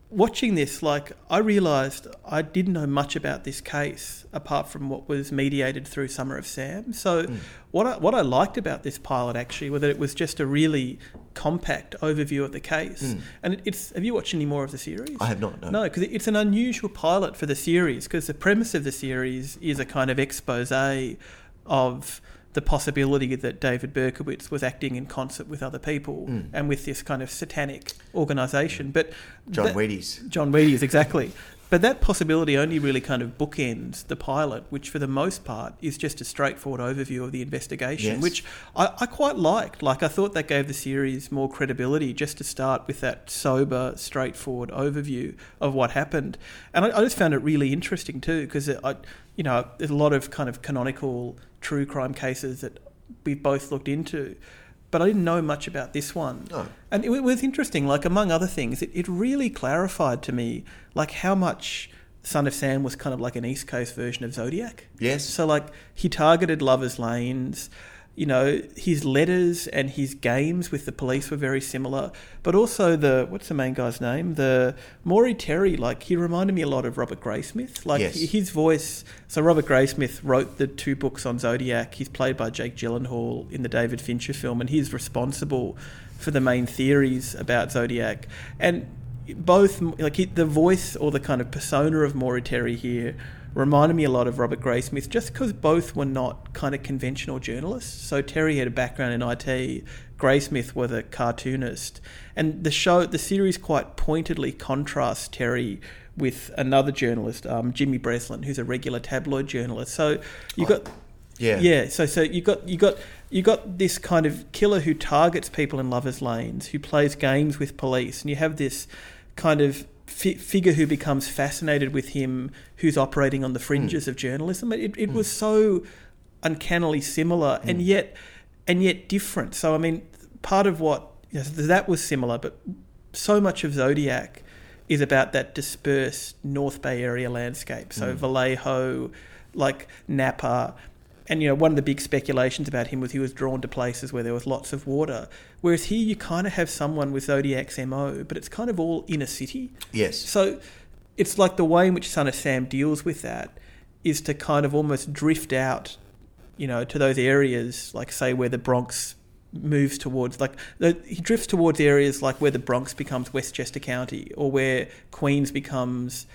Watching 0.08 0.54
this, 0.54 0.84
like 0.84 1.12
I 1.28 1.38
realised 1.38 2.06
I 2.24 2.40
didn't 2.40 2.74
know 2.74 2.86
much 2.86 3.16
about 3.16 3.42
this 3.42 3.60
case 3.60 4.24
apart 4.32 4.68
from 4.68 4.88
what 4.88 5.08
was 5.08 5.32
mediated 5.32 5.86
through 5.86 6.08
Summer 6.08 6.36
of 6.38 6.46
Sam. 6.46 6.92
So 6.92 7.26
Hmm. 7.26 7.34
what 7.72 7.86
I, 7.88 7.96
what 7.98 8.14
I 8.14 8.20
liked 8.20 8.56
about 8.56 8.84
this 8.84 8.98
pilot 8.98 9.34
actually 9.34 9.68
was 9.70 9.80
that 9.80 9.90
it 9.90 9.98
was 9.98 10.14
just 10.14 10.38
a 10.38 10.46
really 10.46 11.00
compact 11.34 11.96
overview 12.02 12.44
of 12.44 12.52
the 12.52 12.60
case. 12.60 13.16
And 13.42 13.60
it's 13.64 13.90
have 13.92 14.04
you 14.04 14.14
watched 14.14 14.32
any 14.32 14.46
more 14.46 14.62
of 14.62 14.70
the 14.70 14.78
series? 14.78 15.16
I 15.20 15.26
have 15.26 15.40
not. 15.40 15.60
No. 15.60 15.70
No, 15.70 15.82
because 15.84 16.04
it's 16.04 16.28
an 16.28 16.36
unusual 16.36 16.88
pilot 16.88 17.36
for 17.36 17.46
the 17.46 17.56
series. 17.56 18.04
Because 18.04 18.28
the 18.28 18.34
premise 18.34 18.76
of 18.76 18.84
the 18.84 18.92
series 18.92 19.56
is 19.60 19.80
a 19.80 19.84
kind 19.84 20.08
of 20.08 20.20
expose 20.20 20.70
of 21.66 22.20
the 22.56 22.62
possibility 22.62 23.36
that 23.36 23.60
David 23.60 23.92
Berkowitz 23.92 24.50
was 24.50 24.62
acting 24.62 24.96
in 24.96 25.04
concert 25.04 25.46
with 25.46 25.62
other 25.62 25.78
people 25.78 26.24
hmm. 26.24 26.40
and 26.54 26.68
with 26.70 26.86
this 26.86 27.02
kind 27.02 27.22
of 27.22 27.30
satanic 27.30 27.92
organisation. 28.14 28.90
But 28.92 29.12
John 29.50 29.66
that- 29.66 29.76
Wheaties. 29.76 30.26
John 30.28 30.50
Wheaties, 30.50 30.82
exactly. 30.82 31.32
But 31.68 31.82
that 31.82 32.00
possibility 32.00 32.56
only 32.56 32.78
really 32.78 33.00
kind 33.00 33.22
of 33.22 33.36
bookends 33.36 34.06
the 34.06 34.14
pilot, 34.14 34.64
which 34.70 34.88
for 34.88 35.00
the 35.00 35.08
most 35.08 35.44
part 35.44 35.74
is 35.82 35.98
just 35.98 36.20
a 36.20 36.24
straightforward 36.24 36.80
overview 36.80 37.24
of 37.24 37.32
the 37.32 37.42
investigation, 37.42 38.14
Yes. 38.14 38.22
which 38.22 38.44
I, 38.74 38.92
I 39.00 39.06
quite 39.06 39.36
liked. 39.36 39.82
Like, 39.82 40.02
I 40.02 40.08
thought 40.08 40.32
that 40.34 40.46
gave 40.46 40.68
the 40.68 40.74
series 40.74 41.32
more 41.32 41.50
credibility 41.50 42.14
just 42.14 42.38
to 42.38 42.44
start 42.44 42.86
with 42.86 43.00
that 43.00 43.28
sober, 43.30 43.94
straightforward 43.96 44.70
overview 44.70 45.34
of 45.60 45.74
what 45.74 45.90
happened. 45.90 46.38
And 46.72 46.84
I, 46.84 46.98
I 46.98 47.00
just 47.02 47.18
found 47.18 47.34
it 47.34 47.38
really 47.38 47.72
interesting 47.72 48.20
too, 48.20 48.46
because 48.46 48.70
I, 48.70 48.94
you 49.34 49.42
know, 49.42 49.66
there's 49.78 49.90
a 49.90 49.96
lot 49.96 50.12
of 50.12 50.30
kind 50.30 50.48
of 50.48 50.62
canonical 50.62 51.36
true 51.60 51.86
crime 51.86 52.14
cases 52.14 52.60
that 52.60 52.78
we've 53.24 53.42
both 53.42 53.70
looked 53.70 53.88
into. 53.88 54.36
But 54.90 55.02
I 55.02 55.06
didn't 55.06 55.24
know 55.24 55.42
much 55.42 55.66
about 55.66 55.92
this 55.92 56.14
one. 56.14 56.46
No. 56.50 56.68
And 56.90 57.04
it 57.04 57.10
was 57.10 57.42
interesting, 57.42 57.86
like 57.86 58.04
among 58.04 58.30
other 58.30 58.46
things, 58.46 58.82
it, 58.82 58.90
it 58.94 59.08
really 59.08 59.50
clarified 59.50 60.22
to 60.24 60.32
me 60.32 60.64
like 60.94 61.10
how 61.10 61.34
much 61.34 61.90
Son 62.22 62.46
of 62.46 62.54
Sam 62.54 62.82
was 62.82 62.96
kind 62.96 63.14
of 63.14 63.20
like 63.20 63.36
an 63.36 63.44
East 63.44 63.66
Coast 63.66 63.94
version 63.94 64.24
of 64.24 64.34
Zodiac. 64.34 64.88
Yes. 64.98 65.24
So 65.24 65.46
like 65.46 65.66
he 65.94 66.08
targeted 66.08 66.62
lovers' 66.62 66.98
lanes, 66.98 67.70
you 68.16 68.24
know, 68.24 68.62
his 68.76 69.04
letters 69.04 69.66
and 69.66 69.90
his 69.90 70.14
games 70.14 70.70
with 70.70 70.86
the 70.86 70.92
police 70.92 71.30
were 71.30 71.36
very 71.36 71.60
similar. 71.60 72.10
But 72.42 72.54
also 72.54 72.96
the 72.96 73.26
what's 73.28 73.48
the 73.48 73.54
main 73.54 73.74
guy's 73.74 74.00
name? 74.00 74.34
The 74.34 74.74
Maury 75.04 75.34
Terry, 75.34 75.76
like 75.76 76.04
he 76.04 76.16
reminded 76.16 76.54
me 76.54 76.62
a 76.62 76.66
lot 76.66 76.86
of 76.86 76.96
Robert 76.96 77.20
Graysmith. 77.20 77.84
Like 77.84 78.00
Yes. 78.00 78.14
his 78.14 78.50
voice 78.50 79.04
so 79.28 79.42
Robert 79.42 79.66
Graysmith 79.66 80.20
wrote 80.24 80.56
the 80.56 80.66
two 80.66 80.96
books 80.96 81.26
on 81.26 81.38
Zodiac. 81.38 81.94
He's 81.94 82.08
played 82.08 82.38
by 82.38 82.48
Jake 82.48 82.74
Gyllenhaal 82.74 83.50
in 83.52 83.62
the 83.62 83.68
David 83.68 84.00
Fincher 84.00 84.32
film 84.32 84.62
and 84.62 84.70
he's 84.70 84.94
responsible 84.94 85.76
for 86.18 86.30
the 86.30 86.40
main 86.40 86.64
theories 86.64 87.34
about 87.34 87.70
Zodiac. 87.70 88.26
And 88.58 88.86
both 89.34 89.82
like 89.82 90.16
he, 90.16 90.24
the 90.24 90.46
voice 90.46 90.96
or 90.96 91.10
the 91.10 91.20
kind 91.20 91.42
of 91.42 91.50
persona 91.50 91.98
of 91.98 92.14
Maury 92.14 92.40
Terry 92.40 92.76
here 92.76 93.14
reminded 93.56 93.94
me 93.94 94.04
a 94.04 94.10
lot 94.10 94.28
of 94.28 94.38
Robert 94.38 94.60
Graysmith 94.60 95.08
just 95.08 95.32
because 95.32 95.52
both 95.54 95.96
were 95.96 96.04
not 96.04 96.52
kind 96.52 96.74
of 96.74 96.82
conventional 96.82 97.38
journalists. 97.38 98.06
So 98.06 98.20
Terry 98.20 98.58
had 98.58 98.66
a 98.68 98.70
background 98.70 99.14
in 99.14 99.22
IT, 99.22 99.82
Graysmith 100.18 100.74
was 100.74 100.92
a 100.92 101.02
cartoonist, 101.02 102.02
and 102.36 102.62
the 102.64 102.70
show, 102.70 103.06
the 103.06 103.18
series 103.18 103.56
quite 103.56 103.96
pointedly 103.96 104.52
contrasts 104.52 105.28
Terry 105.28 105.80
with 106.18 106.50
another 106.58 106.92
journalist, 106.92 107.46
um, 107.46 107.72
Jimmy 107.72 107.96
Breslin, 107.96 108.42
who's 108.42 108.58
a 108.58 108.64
regular 108.64 109.00
tabloid 109.00 109.46
journalist. 109.46 109.94
So 109.94 110.20
you 110.54 110.66
got 110.66 110.88
Yeah. 111.38 111.58
yeah, 111.58 111.88
so 111.88 112.04
so 112.04 112.20
you 112.22 112.42
got 112.42 112.68
you 112.68 112.76
got 112.76 112.96
you 113.30 113.40
got 113.42 113.78
this 113.78 113.96
kind 113.96 114.26
of 114.26 114.50
killer 114.52 114.80
who 114.80 114.92
targets 114.92 115.48
people 115.48 115.80
in 115.80 115.88
lovers' 115.88 116.20
lanes, 116.20 116.68
who 116.68 116.78
plays 116.78 117.14
games 117.14 117.58
with 117.58 117.78
police, 117.78 118.20
and 118.20 118.28
you 118.30 118.36
have 118.36 118.56
this 118.56 118.86
kind 119.34 119.60
of 119.62 119.86
fi- 120.06 120.34
figure 120.34 120.72
who 120.72 120.86
becomes 120.86 121.28
fascinated 121.28 121.92
with 121.92 122.10
him, 122.10 122.50
who's 122.76 122.96
operating 122.96 123.44
on 123.44 123.52
the 123.52 123.58
hmm. 123.58 123.66
fringes 123.66 124.08
of 124.08 124.16
journalism. 124.16 124.72
It, 124.72 124.96
it 124.96 125.10
hmm. 125.10 125.16
was 125.16 125.30
so 125.30 125.84
uncannily 126.42 127.00
similar, 127.00 127.58
hmm. 127.62 127.70
and 127.70 127.82
yet 127.82 128.16
and 128.66 128.82
yet 128.82 129.08
different. 129.08 129.54
So 129.54 129.74
I 129.74 129.78
mean, 129.78 130.06
part 130.42 130.66
of 130.66 130.80
what 130.80 131.08
you 131.30 131.40
know, 131.40 131.44
that 131.44 131.88
was 131.88 132.02
similar, 132.02 132.38
but 132.38 132.58
so 133.12 133.40
much 133.40 133.64
of 133.64 133.74
Zodiac 133.74 134.42
is 134.88 135.00
about 135.00 135.32
that 135.32 135.54
dispersed 135.54 136.36
North 136.44 136.80
Bay 136.80 137.02
area 137.02 137.28
landscape. 137.28 137.92
So 137.92 138.14
Vallejo, 138.14 139.10
like 139.54 139.88
Napa, 140.06 140.74
and 141.28 141.42
you 141.42 141.48
know 141.48 141.54
one 141.54 141.72
of 141.72 141.76
the 141.76 141.82
big 141.82 142.00
speculations 142.00 142.68
about 142.68 142.88
him 142.88 143.00
was 143.00 143.12
he 143.12 143.18
was 143.18 143.32
drawn 143.32 143.60
to 143.60 143.68
places 143.68 144.12
where 144.12 144.22
there 144.22 144.34
was 144.34 144.46
lots 144.46 144.72
of 144.72 144.86
water. 144.86 145.28
Whereas 145.60 145.84
here 145.84 145.98
you 145.98 146.16
kind 146.16 146.46
of 146.46 146.54
have 146.54 146.70
someone 146.70 147.12
with 147.12 147.24
Zodiac's 147.24 147.78
mo, 147.78 148.24
but 148.24 148.36
it's 148.36 148.48
kind 148.48 148.70
of 148.70 148.78
all 148.78 149.04
in 149.08 149.22
a 149.22 149.26
city. 149.26 149.72
Yes. 149.92 150.18
So 150.18 150.60
it's 151.16 151.38
like 151.38 151.56
the 151.56 151.64
way 151.64 151.88
in 151.88 151.94
which 151.94 152.08
Son 152.08 152.28
of 152.28 152.34
Sam 152.34 152.66
deals 152.66 153.04
with 153.04 153.22
that 153.22 153.58
is 154.04 154.20
to 154.22 154.34
kind 154.34 154.64
of 154.64 154.74
almost 154.74 155.12
drift 155.12 155.52
out, 155.52 155.96
you 156.56 156.66
know, 156.66 156.84
to 156.84 156.98
those 156.98 157.18
areas, 157.18 157.94
like 157.94 158.12
say 158.12 158.32
where 158.32 158.48
the 158.48 158.58
Bronx 158.58 159.16
moves 159.52 159.98
towards, 159.98 160.40
like 160.40 160.52
the, 160.78 160.96
he 161.04 161.16
drifts 161.16 161.46
towards 161.46 161.80
areas 161.80 162.22
like 162.22 162.40
where 162.40 162.50
the 162.50 162.58
Bronx 162.58 162.94
becomes 162.94 163.32
Westchester 163.32 163.80
County 163.80 164.30
or 164.36 164.50
where 164.50 164.88
Queens 165.10 165.50
becomes 165.50 166.26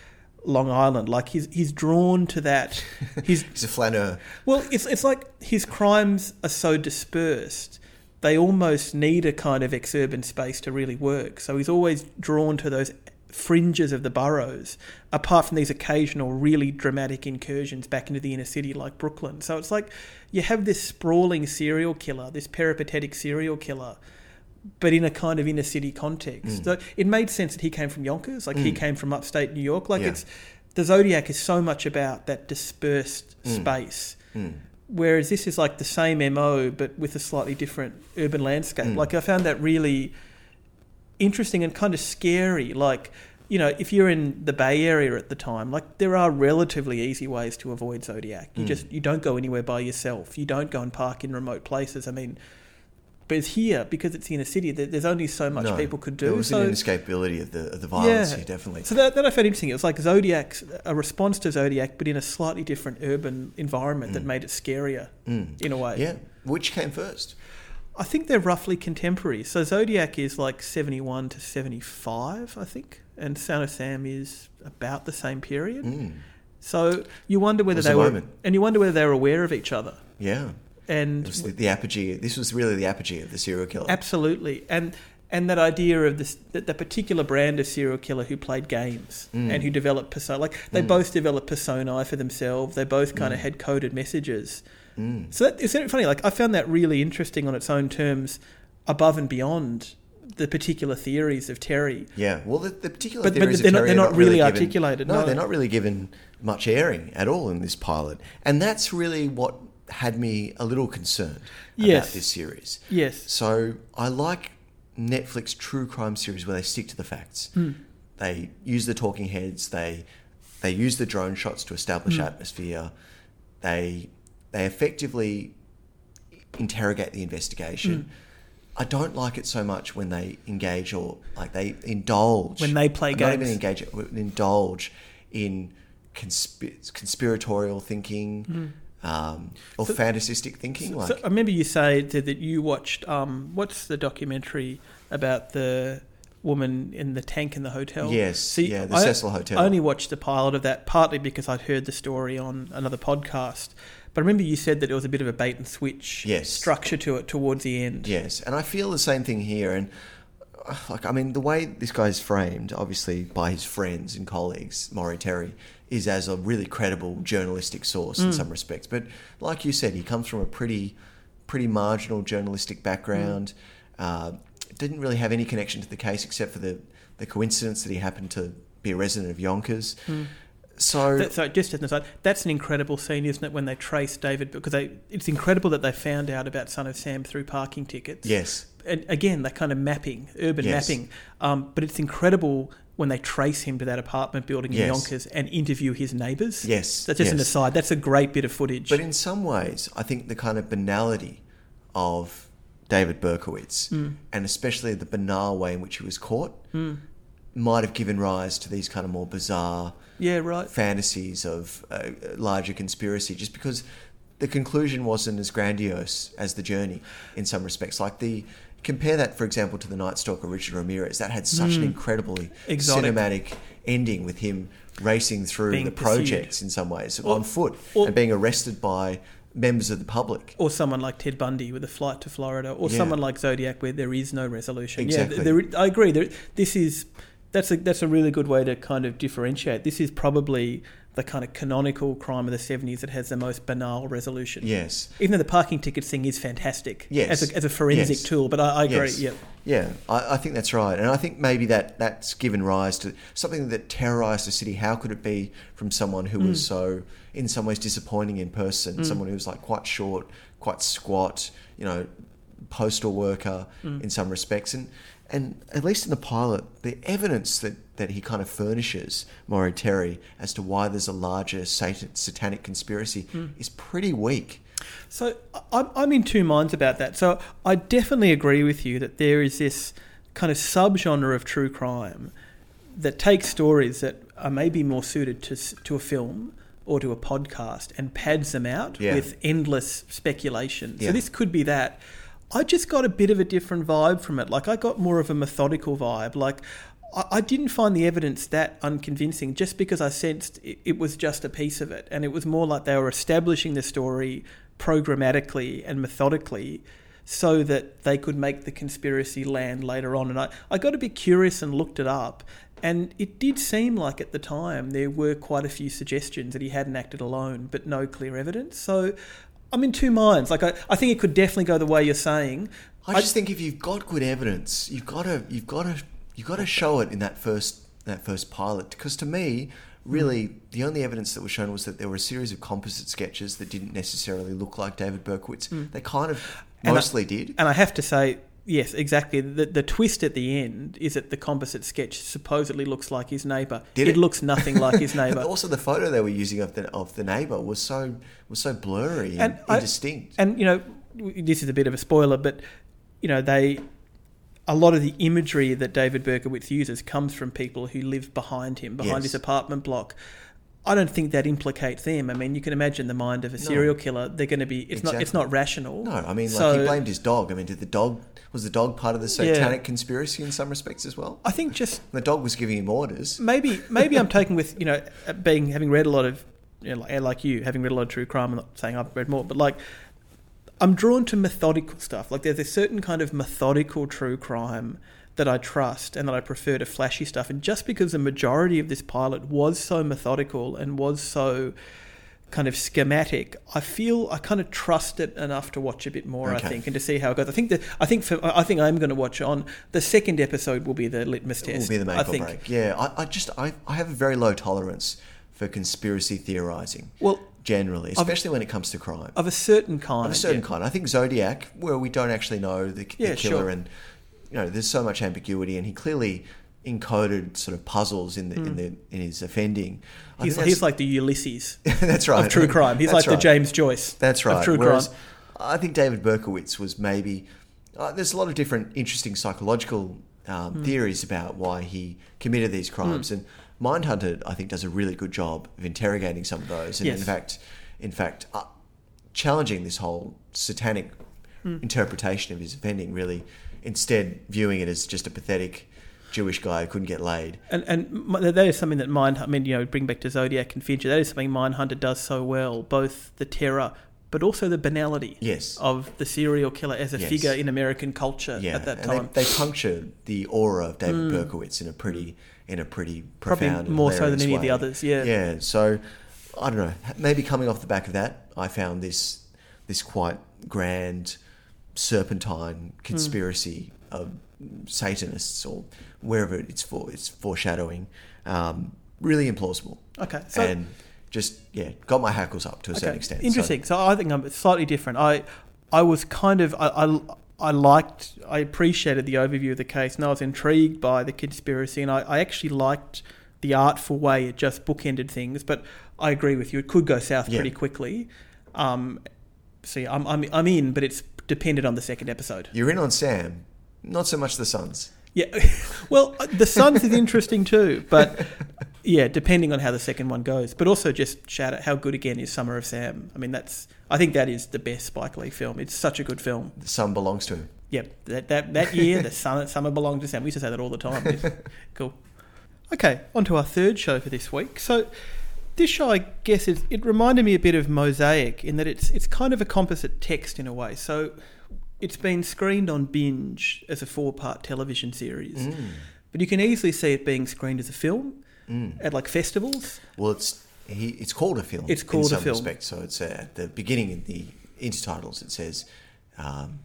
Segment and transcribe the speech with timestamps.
[0.45, 1.09] Long Island.
[1.09, 2.83] Like he's he's drawn to that.
[3.23, 4.19] He's He's a flaneur.
[4.45, 7.79] well, it's it's like his crimes are so dispersed.
[8.21, 11.39] They almost need a kind of exurban space to really work.
[11.39, 12.91] So he's always drawn to those
[13.29, 14.77] fringes of the boroughs,
[15.11, 19.41] apart from these occasional really dramatic incursions back into the inner city like Brooklyn.
[19.41, 19.89] So it's like
[20.31, 23.97] you have this sprawling serial killer, this peripatetic serial killer,
[24.79, 26.61] but in a kind of inner city context.
[26.61, 26.65] Mm.
[26.65, 28.75] So it made sense that he came from Yonkers, like he mm.
[28.75, 29.89] came from upstate New York.
[29.89, 30.09] Like Yeah.
[30.09, 30.25] it's
[30.75, 33.55] the Zodiac is so much about that dispersed mm.
[33.55, 34.17] space.
[34.87, 38.95] Whereas this is like the same MO but with a slightly different urban landscape.
[38.95, 40.13] Like I found that really
[41.17, 42.73] interesting and kind of scary.
[42.73, 43.11] Like,
[43.47, 47.01] you know, if you're in the Bay Area at the time, like there are relatively
[47.01, 48.51] easy ways to avoid Zodiac.
[48.55, 50.37] You just you don't go anywhere by yourself.
[50.37, 52.07] You don't go and park in remote places.
[52.07, 52.37] I mean,
[53.27, 54.71] but it's here because it's in a city.
[54.71, 56.25] There's only so much No, people could do.
[56.27, 58.83] There was so an inescapability of the of the violence here, definitely.
[58.83, 59.69] so that, that I found interesting.
[59.69, 64.13] It was like Zodiac's a response to Zodiac, but in a slightly different urban environment
[64.13, 65.95] that made it scarier in a way.
[65.95, 65.99] Mm.
[65.99, 66.13] yeah.
[66.43, 67.35] Which came first?
[67.97, 69.43] I think they're roughly contemporary.
[69.43, 75.11] So Zodiac is like 71 to 75, I think, and of Sam is about the
[75.11, 76.13] same period.
[76.59, 77.83] So you wonder whether Mm.
[77.83, 78.27] they the were, moment.
[78.43, 79.97] and you wonder whether they were aware of each other.
[80.19, 80.49] Yeah.
[80.91, 82.13] And It was the, the apogee.
[82.15, 83.85] This was really the apogee of the serial killer.
[83.89, 84.93] Absolutely, and
[85.33, 89.29] and that idea of this that the particular brand of serial killer who played games
[89.33, 89.49] Mm.
[89.53, 92.75] and who developed persona, like they both developed personae for themselves.
[92.75, 93.43] They both kind of Mm.
[93.43, 94.63] had coded messages.
[95.31, 96.05] So that, isn't it funny?
[96.05, 98.39] Like I found that really interesting on its own terms,
[98.85, 99.95] above and beyond
[100.35, 102.05] the particular theories of Terry.
[102.15, 104.37] Yeah, well, the, the particular But- but theories of they're not- Terry they're not really
[104.37, 105.25] given- articulated, No, no.
[105.25, 106.09] they're not really given
[106.41, 109.55] much airing at all in this pilot, and that's really what
[109.91, 111.39] had me a little concerned
[111.75, 112.05] Yes.
[112.05, 112.79] about this series.
[112.89, 113.29] Yes.
[113.31, 114.51] So I like
[114.97, 117.49] Netflix true crime series where they stick to the facts.
[117.53, 117.71] Hmm.
[118.17, 119.69] They use the talking heads.
[119.69, 120.05] They
[120.61, 122.21] they use the drone shots to establish Hmm.
[122.21, 122.91] atmosphere.
[123.61, 124.09] They
[124.51, 125.53] they effectively
[126.59, 127.93] interrogate the investigation.
[128.03, 128.09] Hmm.
[128.77, 132.89] I don't like it so much when they engage or like they indulge When they
[132.89, 133.51] play not even games.
[133.51, 133.81] engage
[134.13, 134.91] indulge
[135.31, 135.73] in
[136.15, 139.85] consp- conspiratorial thinking um, or.
[139.85, 140.95] So- fantasistic thinking.
[140.95, 146.01] like So I remember you say that, you watched um, what's the documentary about the
[146.43, 148.11] woman in the tank in the hotel?
[148.11, 149.59] Yes, yeah, the I- Cecil Hotel.
[149.59, 152.97] I only watched the pilot of that partly because I'd heard the story on another
[152.97, 153.69] podcast.
[154.13, 156.25] But I remember you said that it was a bit of a bait and switch
[156.25, 156.49] Yes.
[156.49, 158.07] structure to it towards the end.
[158.07, 159.71] Yes, and I feel the same thing here.
[159.71, 159.89] And
[160.89, 165.17] like, I mean, the way this guy's framed, obviously by his friends and colleagues, Maury
[165.17, 165.53] Terry,
[165.91, 168.87] is as a really credible journalistic source in some respects.
[168.87, 169.03] But
[169.39, 170.95] like you said, he comes from a pretty,
[171.45, 173.53] pretty marginal journalistic background.
[173.99, 174.31] Uh,
[174.79, 176.79] didn't really have any connection to the case except for the
[177.17, 178.51] the coincidence that he happened to
[178.81, 179.95] be a resident of Yonkers.
[180.77, 183.51] So That, so just as an aside, that's an incredible scene, isn't it?
[183.51, 186.95] When they trace David, because they, it's incredible that they found out about Son of
[186.95, 188.27] Sam through parking tickets.
[188.27, 190.89] yes, and again, that kind of mapping, urban Yes.
[190.89, 191.09] mapping.
[191.39, 194.87] Um, but it's incredible when they trace him to that apartment building in Yes.
[194.87, 196.63] Yonkers and interview his neighbours.
[196.63, 197.73] Yes, That's just an aside.
[197.73, 198.89] That's a great bit of footage.
[198.89, 201.41] But in some ways, I think the kind of banality
[201.95, 202.47] of
[202.89, 204.09] David Berkowitz, Hmm.
[204.31, 206.53] and especially the banal way in which he was caught,
[207.55, 210.69] might have given rise to these kind of more bizarre yeah, right.
[210.69, 213.83] fantasies of a larger conspiracy, just because
[214.39, 217.01] the conclusion wasn't as grandiose as the journey
[217.35, 217.99] in some respects.
[217.99, 218.43] Like the
[218.83, 221.17] compare that, for example, to the Night Stalker Richard Ramirez.
[221.19, 222.71] That had such an incredibly Hmm.
[222.71, 223.13] Exotic.
[223.15, 223.53] cinematic
[223.85, 224.69] ending with him
[225.01, 226.27] racing through Being the pursued.
[226.27, 229.19] projects in some ways Or- on foot or- and being arrested by
[229.53, 230.55] members of the public.
[230.57, 232.97] Or someone like Ted Bundy with a flight to Florida, or Yeah.
[232.97, 235.03] someone like Zodiac where there is no resolution.
[235.03, 235.37] Exactly.
[235.37, 236.11] Yeah, there, I agree.
[236.11, 237.05] There, this is
[237.51, 239.83] that's a that's a really good way to kind of differentiate.
[239.83, 240.83] This is probably
[241.15, 244.65] the kind of canonical crime of the seventies that has the most banal resolution.
[244.65, 245.09] Yes.
[245.19, 247.41] Even though the parking ticket thing is fantastic Yes.
[247.41, 248.23] as a, as a forensic Yes.
[248.23, 248.97] tool, but I, I agree.
[248.97, 249.19] Yes.
[249.19, 249.31] Yeah.
[249.63, 253.13] Yeah, I, I think that's right, and I think maybe that that's given rise to
[253.35, 254.73] something that terrorized the city.
[254.73, 256.47] How could it be from someone who Mm.
[256.47, 257.03] was so,
[257.35, 259.03] in some ways, disappointing in person?
[259.03, 260.27] Someone who was like quite short,
[260.59, 262.07] quite squat, you know,
[262.71, 264.01] postal worker Mm.
[264.03, 264.87] in some respects, and
[265.31, 269.71] and at least in the pilot, the evidence that that he kind of furnishes Maury
[269.71, 273.49] Terry as to why there's a larger satan, satanic conspiracy Mm.
[273.59, 274.61] is pretty weak.
[275.07, 275.35] So
[275.71, 277.15] I'm, I'm in two minds about that.
[277.15, 279.93] So I definitely agree with you that there is this
[280.33, 282.31] kind of subgenre of true crime
[282.97, 286.53] that takes stories that are maybe more suited to to a film
[286.87, 289.13] or to a podcast and pads them out Yeah.
[289.13, 290.97] with endless speculation.
[290.99, 291.09] Yeah.
[291.09, 291.99] So this could be that.
[292.53, 294.49] I just got a bit of a different vibe from it.
[294.49, 296.35] Like I got more of a methodical vibe.
[296.35, 296.61] Like
[297.13, 301.49] I, didn't find the evidence that unconvincing just because I sensed it was just a
[301.49, 304.45] piece of it, and it was more like they were establishing the story
[304.79, 306.83] programmatically and methodically
[307.25, 310.29] so that they could make the conspiracy land later on.
[310.29, 312.43] And I, I got a bit curious and looked it up.
[312.83, 316.63] And it did seem like at the time there were quite a few suggestions that
[316.63, 318.77] he hadn't acted alone, but no clear evidence.
[318.77, 319.13] So
[319.73, 320.51] I'm in two minds.
[320.51, 322.69] Like I, I think it could definitely go the way you're saying.
[323.07, 326.03] I just think if you've got good evidence, you've got to you've got to
[326.35, 328.91] you've got to show it in that first that first pilot.
[328.91, 329.69] Because to me,
[330.05, 333.07] really, the only evidence that was shown was that there were a series of composite
[333.07, 335.69] sketches that didn't necessarily look like David Berkowitz.
[335.69, 335.85] Hmm.
[335.91, 337.55] They kind of And I- mostly did.
[337.57, 339.41] And I have to say, yes, exactly.
[339.41, 343.45] The, the twist at the end is that the composite sketch supposedly looks like his
[343.45, 343.83] neighbour.
[343.93, 344.17] Did it it?
[344.17, 345.41] looks nothing like his neighbour.
[345.41, 348.15] also, the photo they were using of the of the neighbor was so
[348.49, 350.35] was so blurry and, And I- indistinct.
[350.37, 350.81] And you know,
[351.15, 352.59] this is a bit of a spoiler, but
[353.21, 353.79] you know, they
[354.67, 358.79] a lot of the imagery that David Berkowitz uses comes from people who live behind
[358.79, 359.23] him, behind Yes.
[359.23, 360.15] his apartment block.
[360.83, 362.29] I don't think that implicates them.
[362.31, 364.27] I mean, you can imagine the mind of a serial killer.
[364.27, 364.81] They're going to be.
[364.81, 365.15] It's not.
[365.21, 366.03] It's not rational.
[366.03, 367.51] no, I mean, like So- he blamed his dog.
[367.51, 370.69] I mean, did the dog was the dog part of the satanic conspiracy in some
[370.69, 371.39] respects as well?
[371.45, 373.39] I think just The dog was giving him orders.
[373.39, 375.01] maybe maybe I'm taking with you know
[375.43, 376.43] being having read a lot of
[376.81, 378.49] you know, like, like you having read a lot of true crime.
[378.51, 379.77] I'm not saying I've read more, but like
[380.81, 382.31] I'm drawn to methodical stuff.
[382.31, 384.97] Like there's a certain kind of methodical true crime
[385.35, 387.49] that I trust and that I prefer to flashy stuff.
[387.49, 391.73] And just because the majority of this pilot was so methodical and was so
[392.51, 396.25] kind of schematic, I feel I kind of trust it enough to watch a bit
[396.25, 396.53] more.
[396.53, 396.65] Okay.
[396.65, 397.47] I think and to see how it goes.
[397.47, 400.39] I think that I think for I think I'm going to watch on the second
[400.39, 401.89] episode will be the litmus It test.
[401.89, 402.45] will be the make I or think.
[402.45, 402.69] break.
[402.69, 405.17] Yeah, I, I just I, I have a very low tolerance
[405.53, 407.11] for conspiracy theorizing.
[407.19, 409.31] Well, generally, especially when it comes to crime.
[409.35, 410.25] of a certain kind.
[410.25, 410.67] Of a certain yeah.
[410.67, 410.83] kind.
[410.83, 413.69] I think Zodiac, where we don't actually know the, the killer, sure.
[413.69, 413.87] and
[414.51, 416.45] you know, there's so much ambiguity, and he clearly
[416.85, 420.01] encoded sort of puzzles in the in the in his offending.
[420.37, 420.43] I Hmm.
[420.45, 422.97] He's, he's like the Ulysses that's right of true crime.
[422.97, 423.35] He's That's like right.
[423.35, 424.13] the James Joyce.
[424.13, 424.57] That's right.
[424.57, 425.17] Of true Whereas crime.
[425.59, 427.45] I think David Berkowitz was maybe.
[427.95, 430.83] Uh, there's a lot of different interesting psychological um, Hmm.
[430.83, 433.45] theories about why he committed these crimes, and
[433.79, 437.19] Mindhunter I think does a really good job of interrogating some of those, and Yes.
[437.19, 437.59] in fact,
[437.99, 438.63] in fact, uh,
[439.33, 441.11] challenging this whole satanic
[441.63, 441.77] Hmm.
[441.83, 443.13] interpretation of his offending.
[443.13, 443.43] Really,
[443.83, 445.89] instead viewing it as just a pathetic
[446.31, 447.59] Jewish guy who couldn't get laid.
[447.69, 449.37] And and that is something that Mind.
[449.37, 451.09] I mean, you know, bring back to Zodiac and Fincher.
[451.09, 452.81] That is something Mindhunter does so well.
[452.83, 453.93] Both the terror,
[454.31, 455.37] but also the banality.
[455.39, 455.77] Yes.
[455.77, 457.29] Of the serial killer as a Yes.
[457.29, 459.29] figure in American culture Yeah, at that and time.
[459.33, 461.31] They, they puncture the aura of David mm.
[461.31, 462.35] Berkowitz in a pretty
[462.67, 465.23] in a pretty Probably profound, more so than any of the others, yeah.
[465.23, 465.55] yeah.
[465.59, 465.99] So
[466.59, 466.93] I don't know.
[467.17, 469.45] Maybe coming off the back of that, I found this
[469.87, 470.37] this quite
[470.69, 471.37] grand
[471.95, 474.31] serpentine conspiracy of
[474.85, 475.83] Satanists or
[476.21, 478.07] wherever it's for it's foreshadowing.
[478.45, 479.97] Um, really implausible.
[480.19, 480.87] Okay, so- and
[481.29, 483.43] just yeah, got my hackles up to a certain extent.
[483.43, 483.83] Interesting.
[483.83, 485.17] So, I think I'm slightly different.
[485.17, 485.43] I
[485.91, 487.19] I was kind of I, I
[487.59, 491.31] I liked I appreciated the overview of the case, and I was intrigued by the
[491.31, 493.23] conspiracy, and I, I actually liked
[493.61, 495.63] the artful way it just bookended things.
[495.63, 495.83] But
[496.19, 497.59] I agree with you; it could go south Yeah.
[497.59, 498.27] pretty quickly.
[498.75, 499.19] Um,
[499.83, 502.69] see, I'm I'm I'm in, but it's dependent on the second episode.
[502.71, 503.65] You're in on Sam,
[504.03, 505.11] not so much the Sons.
[505.33, 505.47] Yeah.
[506.09, 508.47] well, uh, the Sons is interesting too, but
[509.03, 510.73] yeah, depending on how the second one goes.
[510.73, 513.31] But also just shout out how good again is Summer of Sam.
[513.35, 515.77] I mean, that's I think that is the best Spike Lee film.
[515.77, 516.71] It's such a good film.
[516.77, 517.69] The son belongs to him.
[517.89, 518.25] Yep.
[518.25, 520.43] That that, that year, the sun, summer belonged to Sam.
[520.43, 521.37] We used to say that all the time.
[521.95, 522.13] Cool.
[522.93, 524.79] Okay, on to our third show for this week.
[524.79, 525.07] So.
[525.75, 529.09] This show, I guess, is, it reminded me a bit of Mosaic in that it's
[529.11, 530.95] it's kind of a composite text in a way.
[530.95, 531.31] So,
[531.99, 535.89] it's been screened on binge as a four part television series, Mm.
[536.31, 538.97] but you can easily see it being screened as a film Mm.
[539.01, 539.99] at like festivals.
[540.17, 541.09] Well, it's he.
[541.09, 541.85] It's called a film.
[541.87, 542.55] It's called in a some film.
[542.57, 542.85] Respects.
[542.87, 544.45] So it's uh, at the beginning in the
[544.79, 545.41] intertitles.
[545.41, 545.85] It says,
[546.37, 546.79] um,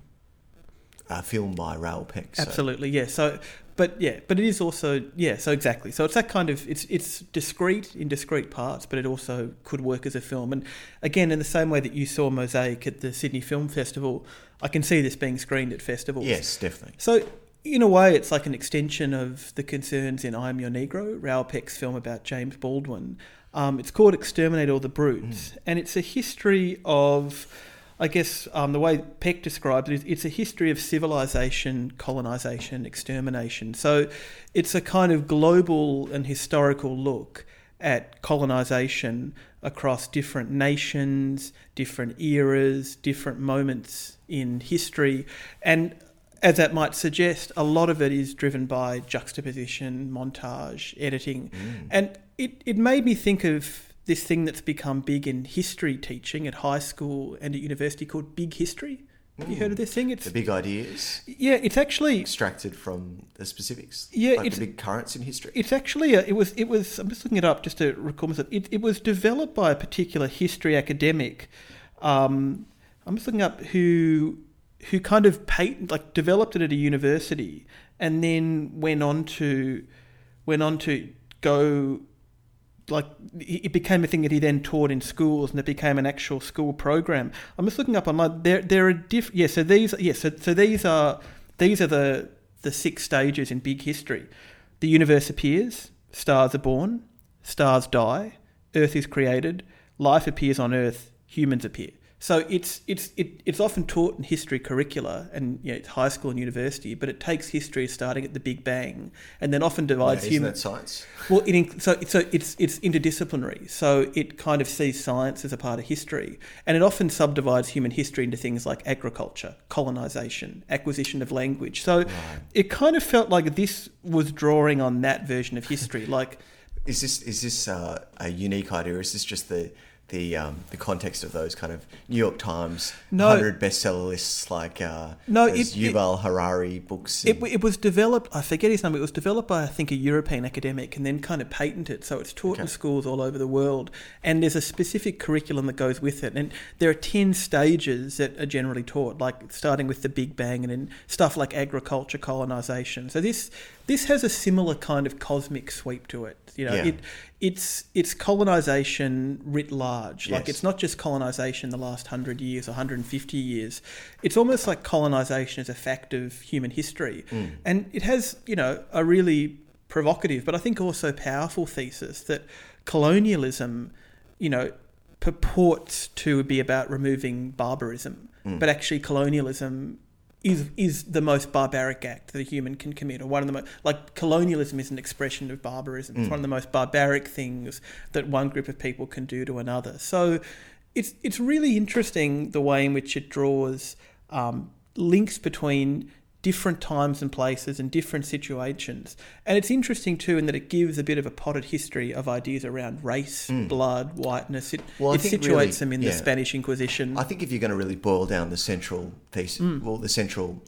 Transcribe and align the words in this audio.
"A 1.11 1.23
film 1.23 1.55
by 1.55 1.77
Raoul 1.77 2.05
Peck." 2.05 2.37
So, 2.37 2.43
Absolutely, 2.43 2.91
yeah. 2.91 3.07
So, 3.07 3.39
but 3.77 4.01
yeah, 4.01 4.21
but 4.27 4.39
it 4.39 4.45
is 4.45 4.61
also 4.61 5.05
yeah. 5.15 5.37
So 5.37 5.53
exactly. 5.53 5.93
So 5.93 6.05
it's 6.05 6.15
that 6.15 6.29
kind 6.29 6.51
of 6.51 6.69
it's 6.69 6.85
it's 6.85 7.21
discrete 7.21 7.95
in 7.95 8.09
discrete 8.09 8.51
parts, 8.51 8.87
but 8.87 8.99
it 8.99 9.07
also 9.07 9.53
could 9.65 9.81
work 9.81 10.07
as 10.07 10.15
a 10.15 10.21
film. 10.21 10.53
And 10.53 10.65
again, 11.03 11.31
in 11.31 11.39
the 11.39 11.45
same 11.45 11.71
way 11.71 11.81
that 11.81 11.93
you 11.93 12.07
saw 12.07 12.31
Mosaic 12.31 12.87
at 12.87 13.01
the 13.01 13.13
Sydney 13.13 13.41
Film 13.41 13.69
Festival, 13.69 14.27
I 14.63 14.69
can 14.69 14.83
see 14.83 15.01
this 15.03 15.17
being 15.17 15.39
screened 15.39 15.73
at 15.73 15.83
festivals. 15.83 16.27
Yes, 16.27 16.57
definitely. 16.57 16.95
So 16.99 17.27
in 17.65 17.83
a 17.83 17.89
way, 17.89 18.15
it's 18.15 18.31
like 18.31 18.47
an 18.47 18.55
extension 18.55 19.13
of 19.13 19.55
the 19.57 19.63
concerns 19.63 20.25
in 20.25 20.35
I 20.35 20.49
Am 20.49 20.61
Your 20.61 20.71
Negro, 20.71 21.19
Raoul 21.21 21.45
Peck's 21.45 21.77
film 21.77 21.97
about 21.97 22.25
James 22.25 22.57
Baldwin. 22.57 23.19
Um, 23.53 23.81
it's 23.81 23.91
called 23.91 24.15
Exterminate 24.15 24.69
All 24.69 24.81
the 24.81 24.89
Brutes, 24.89 25.55
and 25.67 25.79
it's 25.79 25.97
a 25.97 26.01
history 26.01 26.81
of 26.85 27.47
I 27.99 28.09
guess 28.09 28.47
um, 28.53 28.73
the 28.73 28.81
way 28.81 28.99
Peck 28.99 29.43
describes 29.43 29.89
it 29.89 29.95
is 29.95 30.05
it's 30.05 30.25
a 30.25 30.29
history 30.29 30.71
of 30.71 30.79
civilization, 30.79 31.93
colonization, 31.97 32.85
extermination. 32.85 33.73
So 33.75 34.09
it's 34.53 34.75
a 34.75 34.81
kind 34.81 35.13
of 35.13 35.27
global 35.27 36.11
and 36.13 36.27
historical 36.27 36.97
look 36.97 37.47
at 37.81 38.23
colonization 38.23 39.35
across 39.63 40.07
different 40.09 40.51
nations, 40.51 41.53
different 41.75 42.21
eras, 42.21 42.97
different 42.97 43.39
moments 43.39 44.19
in 44.29 44.61
history. 44.61 45.27
And 45.63 45.95
as 46.43 46.57
that 46.57 46.75
might 46.75 46.95
suggest, 46.95 47.51
a 47.57 47.65
lot 47.65 47.89
of 47.89 48.03
it 48.03 48.13
is 48.13 48.35
driven 48.35 48.67
by 48.67 49.01
juxtaposition, 49.01 50.11
montage, 50.11 50.95
editing. 50.99 51.51
Mm. 51.51 51.89
And 51.91 52.19
it, 52.39 52.63
it 52.67 52.77
made 52.77 53.05
me 53.05 53.15
think 53.15 53.45
of 53.45 53.86
this 54.07 54.25
thing 54.25 54.45
that's 54.45 54.61
become 54.61 55.01
big 55.01 55.27
in 55.29 55.45
history 55.45 55.97
teaching 55.97 56.47
at 56.47 56.55
high 56.57 56.79
school 56.79 57.37
and 57.41 57.55
at 57.55 57.61
university 57.61 58.07
called 58.07 58.35
big 58.35 58.55
history. 58.55 59.05
Have 59.39 59.51
you 59.51 59.57
heard 59.57 59.73
of 59.73 59.77
this 59.77 59.93
thing? 59.93 60.09
It's 60.09 60.25
The 60.25 60.31
big 60.31 60.49
ideas 60.49 61.21
yeah, 61.27 61.59
it's 61.63 61.77
actually 61.77 62.19
extracted 62.21 62.75
from 62.75 63.27
the 63.35 63.45
specifics. 63.45 64.09
Yeah, 64.13 64.37
like 64.37 64.47
it's- 64.47 64.59
the 64.59 64.67
big 64.67 64.79
currents 64.79 65.15
in 65.15 65.23
history. 65.23 65.53
It's 65.55 65.73
actually 65.73 66.15
a, 66.15 66.23
it 66.25 66.33
was 66.33 66.53
it 66.53 66.65
was 66.69 66.99
I'm 66.99 67.09
just 67.09 67.23
looking 67.25 67.37
it 67.37 67.45
up 67.45 67.63
just 67.63 67.77
to 67.79 67.93
recall 67.99 68.29
myself. 68.31 68.49
It, 68.51 68.69
it 68.71 68.81
was 68.81 68.99
developed 68.99 69.55
by 69.55 69.73
a 69.73 69.77
particular 69.77 70.27
history 70.27 70.75
academic. 70.75 71.51
Um, 72.01 72.65
I'm 73.07 73.17
just 73.17 73.27
looking 73.27 73.43
up 73.43 73.61
who 73.61 74.39
who 74.91 75.01
kind 75.01 75.27
of 75.27 75.47
patent 75.47 75.91
like 75.91 76.15
developed 76.15 76.57
it 76.57 76.63
at 76.63 76.73
a 76.73 76.75
university 76.77 77.67
and 77.99 78.25
then 78.25 78.71
went 78.81 79.03
on 79.03 79.25
to 79.25 79.87
went 80.47 80.63
on 80.63 80.79
to 80.79 81.13
go 81.43 82.01
like 82.89 83.07
it 83.39 83.73
became 83.73 84.05
a 84.05 84.07
thing 84.07 84.23
that 84.23 84.33
he 84.33 84.39
then 84.39 84.63
taught 84.63 84.91
in 84.91 85.01
schools 85.01 85.51
and 85.51 85.59
it 85.59 85.67
became 85.67 85.99
an 85.99 86.07
actual 86.07 86.41
school 86.41 86.73
program. 86.73 87.33
I'm 87.59 87.65
just 87.65 87.79
looking 87.79 87.97
up 87.97 88.07
online. 88.07 88.43
There 88.43 88.63
there 88.63 88.87
are 88.87 88.93
diff 88.93 89.31
yeah, 89.35 89.47
so 89.47 89.63
these 89.63 89.95
yeah, 89.99 90.13
so, 90.13 90.31
so 90.39 90.55
these 90.55 90.85
are 90.85 91.21
these 91.59 91.81
are 91.81 91.87
the 91.87 92.29
the 92.63 92.73
six 92.73 93.03
stages 93.03 93.51
in 93.51 93.59
big 93.61 93.83
history. 93.83 94.27
The 94.81 94.89
universe 94.89 95.31
appears, 95.31 95.91
stars 96.13 96.55
are 96.55 96.59
born, 96.59 97.05
stars 97.43 97.87
die, 97.87 98.39
earth 98.75 98.95
is 98.95 99.07
created, 99.07 99.63
life 99.99 100.27
appears 100.27 100.59
on 100.59 100.75
earth, 100.75 101.13
humans 101.27 101.65
appear. 101.65 101.91
So 102.27 102.45
it's 102.49 102.81
it's 102.89 103.11
it, 103.17 103.41
it's 103.47 103.61
often 103.61 103.87
taught 103.87 104.19
in 104.19 104.25
history 104.25 104.59
curricula 104.59 105.29
and 105.33 105.61
you 105.63 105.71
know, 105.71 105.79
it's 105.79 105.91
high 105.91 106.09
school 106.09 106.31
and 106.33 106.41
university, 106.41 106.97
but 106.97 107.09
it 107.09 107.21
takes 107.21 107.51
history 107.51 107.87
starting 107.87 108.25
at 108.25 108.35
the 108.35 108.41
Big 108.41 108.65
Bang 108.65 109.13
and 109.41 109.55
then 109.55 109.63
often 109.63 109.85
Yeah, 109.85 109.95
divides 109.95 110.23
isn't 110.23 110.33
human 110.33 110.51
that 110.55 110.59
science? 110.59 111.07
well, 111.31 111.43
it, 111.47 111.81
so 111.81 111.97
so 112.05 112.25
it's 112.33 112.57
it's 112.59 112.81
interdisciplinary. 112.81 113.71
So 113.71 114.11
it 114.17 114.39
kind 114.39 114.61
of 114.61 114.67
sees 114.67 115.05
science 115.05 115.45
as 115.45 115.53
a 115.53 115.57
part 115.57 115.79
of 115.79 115.85
history, 115.85 116.41
and 116.67 116.77
it 116.77 116.83
often 116.83 117.11
subdivides 117.11 117.69
human 117.69 117.93
history 117.93 118.25
into 118.25 118.37
things 118.37 118.67
like 118.67 118.83
agriculture, 118.89 119.55
colonization, 119.69 120.65
acquisition 120.69 121.23
of 121.23 121.31
language. 121.31 121.83
So 121.83 122.07
it 122.55 122.69
kind 122.71 122.97
of 122.97 123.05
felt 123.05 123.29
like 123.29 123.55
this 123.55 123.89
was 124.03 124.33
drawing 124.33 124.81
on 124.81 125.03
that 125.03 125.29
version 125.29 125.57
of 125.57 125.69
history. 125.69 126.07
Like, 126.07 126.41
Is 126.87 127.01
this 127.03 127.23
is 127.23 127.41
this 127.43 127.69
uh, 127.69 128.05
a 128.17 128.31
unique 128.31 128.73
idea? 128.73 128.95
Or 128.97 129.01
is 129.01 129.13
this 129.13 129.25
just 129.25 129.49
the 129.49 129.71
the 130.09 130.37
um, 130.37 130.57
the 130.71 130.77
context 130.77 131.25
of 131.25 131.33
those 131.33 131.57
kind 131.57 131.73
of 131.73 131.85
New 132.09 132.17
York 132.17 132.39
Times 132.39 132.93
No. 133.11 133.29
hundred 133.29 133.61
bestseller 133.61 134.07
lists 134.07 134.51
like 134.53 134.81
uh, 134.81 135.15
No, 135.27 135.47
it- 135.47 135.59
it- 135.59 135.67
Yuval 135.75 136.21
Harari 136.23 136.79
books? 136.79 137.25
It, 137.25 137.43
it 137.43 137.61
was 137.61 137.77
developed, 137.77 138.35
I 138.35 138.41
forget 138.43 138.71
his 138.71 138.85
name, 138.85 138.95
it 138.95 139.01
was 139.01 139.11
developed 139.11 139.49
by, 139.49 139.65
I 139.65 139.67
think, 139.67 139.91
a 139.91 139.97
European 139.97 140.45
academic 140.45 140.97
and 140.97 141.05
then 141.05 141.19
kind 141.21 141.43
of 141.43 141.51
patented. 141.51 142.05
So 142.05 142.21
it's 142.21 142.33
taught 142.33 142.61
in 142.61 142.69
schools 142.69 143.05
all 143.05 143.21
over 143.21 143.37
the 143.37 143.49
world. 143.49 143.91
And 144.23 144.43
there's 144.43 144.55
a 144.57 144.61
specific 144.61 145.19
curriculum 145.19 145.67
that 145.67 145.75
goes 145.77 146.01
with 146.01 146.23
it. 146.23 146.35
And 146.37 146.53
there 146.79 146.89
are 146.89 146.95
10 146.95 147.35
stages 147.35 148.17
that 148.19 148.39
are 148.39 148.47
generally 148.47 148.85
taught, 148.85 149.19
like 149.19 149.51
starting 149.53 149.89
with 149.89 150.03
the 150.03 150.09
Big 150.09 150.37
Bang 150.37 150.63
and 150.63 150.71
then 150.71 150.91
stuff 151.09 151.37
like 151.37 151.53
agriculture, 151.53 152.19
colonization. 152.19 153.11
So 153.11 153.21
this 153.21 153.51
this 153.87 154.07
has 154.07 154.25
a 154.25 154.29
similar 154.29 154.75
kind 154.75 155.07
of 155.07 155.19
cosmic 155.19 155.71
sweep 155.71 156.09
to 156.09 156.25
it. 156.25 156.37
You 156.57 156.67
know, 156.67 156.75
Yeah. 156.75 156.87
it 156.87 157.01
it's 157.41 157.85
it's 157.95 158.15
colonization 158.15 159.41
writ 159.45 159.71
large. 159.71 160.29
Like 160.31 160.49
it's 160.49 160.63
not 160.63 160.79
just 160.79 160.99
colonization 160.99 161.71
the 161.71 161.79
last 161.79 162.07
100 162.07 162.41
years 162.41 162.67
150 162.67 163.37
years. 163.37 163.83
It's 164.23 164.37
almost 164.37 164.67
like 164.67 164.83
colonization 164.83 165.61
is 165.61 165.69
a 165.69 165.75
fact 165.75 166.15
of 166.15 166.41
human 166.41 166.71
history. 166.71 167.25
Hmm. 167.31 167.45
And 167.65 167.91
it 167.93 168.03
has, 168.03 168.37
you 168.47 168.57
know, 168.57 168.83
a 168.93 169.05
really 169.05 169.59
provocative 169.89 170.45
but 170.45 170.55
I 170.55 170.59
think 170.59 170.81
also 170.81 171.13
powerful 171.13 171.65
thesis 171.65 172.21
that 172.23 172.43
colonialism, 172.85 173.93
you 174.39 174.51
know, 174.51 174.73
purports 175.21 176.09
to 176.09 176.43
be 176.43 176.59
about 176.59 176.91
removing 176.91 177.51
barbarism, 177.51 178.29
hmm. 178.43 178.59
but 178.59 178.69
actually 178.69 179.01
colonialism 179.01 179.99
is 180.47 180.71
is 180.77 181.03
the 181.03 181.21
most 181.21 181.51
barbaric 181.51 182.05
act 182.05 182.33
that 182.33 182.39
a 182.39 182.43
human 182.43 182.77
can 182.77 182.93
commit, 182.93 183.21
or 183.21 183.27
one 183.27 183.43
of 183.43 183.49
the 183.49 183.53
most 183.53 183.67
like 183.83 184.15
colonialism 184.15 184.79
is 184.79 184.93
an 184.93 184.99
expression 184.99 185.51
of 185.51 185.61
barbarism. 185.61 186.15
It's 186.17 186.31
one 186.31 186.39
of 186.39 186.43
the 186.43 186.49
most 186.49 186.71
barbaric 186.71 187.27
things 187.27 187.81
that 188.13 188.29
one 188.29 188.49
group 188.49 188.69
of 188.69 188.79
people 188.79 189.09
can 189.09 189.25
do 189.25 189.45
to 189.45 189.59
another. 189.59 189.99
So 189.99 190.39
it's 190.95 191.15
it's 191.25 191.41
really 191.41 191.77
interesting 191.77 192.51
the 192.51 192.61
way 192.61 192.85
in 192.85 192.95
which 192.95 193.17
it 193.17 193.29
draws 193.29 193.97
um, 194.31 194.71
links 194.95 195.37
between 195.37 196.13
different 196.47 196.81
times 196.81 197.23
and 197.23 197.33
places 197.33 197.81
and 197.81 197.91
different 197.91 198.25
situations. 198.25 199.17
And 199.45 199.59
it's 199.59 199.69
interesting 199.69 200.17
too 200.17 200.39
in 200.39 200.47
that 200.47 200.55
it 200.55 200.69
gives 200.71 200.97
a 200.97 201.03
bit 201.03 201.19
of 201.19 201.27
a 201.27 201.31
potted 201.31 201.65
history 201.65 202.15
of 202.15 202.29
ideas 202.29 202.65
around 202.65 203.03
race, 203.03 203.51
blood, 203.51 204.17
whiteness. 204.17 204.73
It, 204.73 204.81
Well, 205.01 205.13
it 205.15 205.23
situates 205.23 205.49
really- 205.49 205.67
them 205.73 205.93
in 205.93 206.01
the. 206.03 206.13
Spanish 206.13 206.55
Inquisition. 206.55 207.19
I 207.19 207.25
think 207.25 207.43
if 207.43 207.51
you're 207.51 207.59
going 207.61 207.73
to 207.73 207.77
really 207.77 207.97
boil 207.97 208.27
down 208.27 208.51
the 208.51 208.57
central 208.57 209.13
thesis, 209.33 209.61
Mm. 209.61 209.83
well, 209.83 209.97
the 209.97 210.09
central 210.09 210.63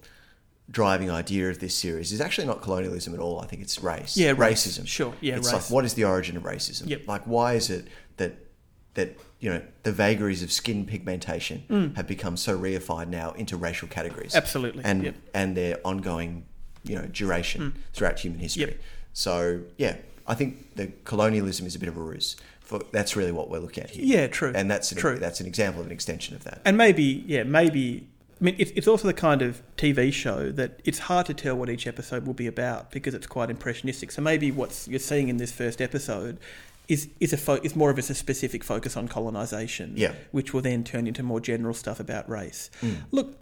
driving 0.68 1.11
idea 1.12 1.49
of 1.49 1.61
this 1.61 1.74
series 1.76 2.11
is 2.11 2.20
actually 2.20 2.47
not 2.49 2.61
colonialism 2.61 3.14
at 3.14 3.20
all. 3.20 3.41
I 3.41 3.47
think 3.47 3.62
it's 3.62 3.81
race. 3.81 4.16
Yeah, 4.16 4.33
race. 4.37 4.66
racism. 4.66 4.85
Sure, 4.87 5.14
yeah, 5.20 5.37
it's 5.37 5.47
race. 5.53 5.62
like 5.62 5.70
what 5.70 5.85
is 5.85 5.95
the 5.95 6.05
origin 6.05 6.37
of 6.37 6.43
racism? 6.43 6.89
Yep. 6.89 7.03
Like 7.07 7.22
why 7.24 7.55
is 7.55 7.70
it 7.70 7.87
that 8.99 9.16
you 9.38 9.49
know 9.49 9.62
the 9.84 9.92
vagaries 9.92 10.42
of 10.42 10.51
skin 10.51 10.84
pigmentation 10.84 11.92
have 11.96 12.09
become 12.09 12.36
so 12.36 12.59
reified 12.59 13.09
now 13.09 13.30
into 13.32 13.57
racial 13.57 13.88
categories? 13.88 14.32
Mm. 14.32 14.36
Absolutely, 14.36 14.84
and 14.84 15.05
yep. 15.05 15.14
and 15.32 15.57
their 15.57 15.78
ongoing 15.84 16.44
you 16.82 16.96
know 16.96 17.07
duration 17.07 17.74
throughout 17.94 18.18
human 18.18 18.40
history. 18.40 18.64
Mm. 18.64 18.68
Yep. 18.68 18.80
So 19.12 19.61
yeah, 19.78 19.96
I 20.26 20.34
think 20.34 20.74
the 20.74 20.88
colonialism 21.05 21.66
is 21.66 21.76
a 21.76 21.78
bit 21.78 21.88
of 21.88 21.96
a 21.96 22.01
ruse. 22.01 22.36
For, 22.61 22.80
that's 22.92 23.16
really 23.16 23.32
what 23.32 23.49
we're 23.49 23.61
looking 23.61 23.84
at 23.84 23.90
here. 23.90 24.05
Yeah, 24.05 24.26
true. 24.26 24.53
And 24.55 24.70
that's 24.70 24.92
an, 24.92 24.99
True. 24.99 25.18
that's 25.18 25.40
an 25.40 25.46
example 25.46 25.80
of 25.80 25.86
an 25.86 25.92
extension 25.92 26.34
of 26.36 26.44
that. 26.44 26.61
and 26.66 26.76
maybe 26.76 27.24
yeah 27.26 27.42
maybe 27.42 28.07
i 28.38 28.44
mean 28.44 28.55
it's, 28.59 28.70
it's 28.72 28.86
also 28.86 29.07
the 29.09 29.14
kind 29.14 29.40
of 29.40 29.62
tv 29.78 30.12
show 30.12 30.53
that 30.53 30.78
it's 30.84 30.99
hard 30.99 31.24
to 31.26 31.32
tell 31.32 31.57
what 31.57 31.70
each 31.70 31.86
episode 31.86 32.26
will 32.26 32.34
be 32.34 32.46
about 32.46 32.90
because 32.90 33.14
it's 33.14 33.26
quite 33.26 33.49
impressionistic 33.49 34.12
so 34.12 34.20
maybe 34.20 34.51
what 34.51 34.86
you're 34.86 34.99
seeing 34.99 35.28
in 35.28 35.38
this 35.38 35.51
first 35.51 35.80
episode 35.80 36.38
is 36.89 37.09
is 37.20 37.32
a 37.32 37.36
fo- 37.36 37.61
is 37.62 37.76
more 37.76 37.91
of 37.91 37.99
a 37.99 38.03
specific 38.03 38.64
focus 38.64 38.97
on 38.97 39.09
colonization 39.09 39.93
Yeah. 39.97 40.12
which 40.32 40.53
will 40.53 40.62
then 40.62 40.84
turn 40.84 41.07
into 41.07 41.22
more 41.22 41.41
general 41.41 41.74
stuff 41.74 42.01
about 42.01 42.28
race 42.28 42.70
hmm. 42.80 42.95
look 43.11 43.36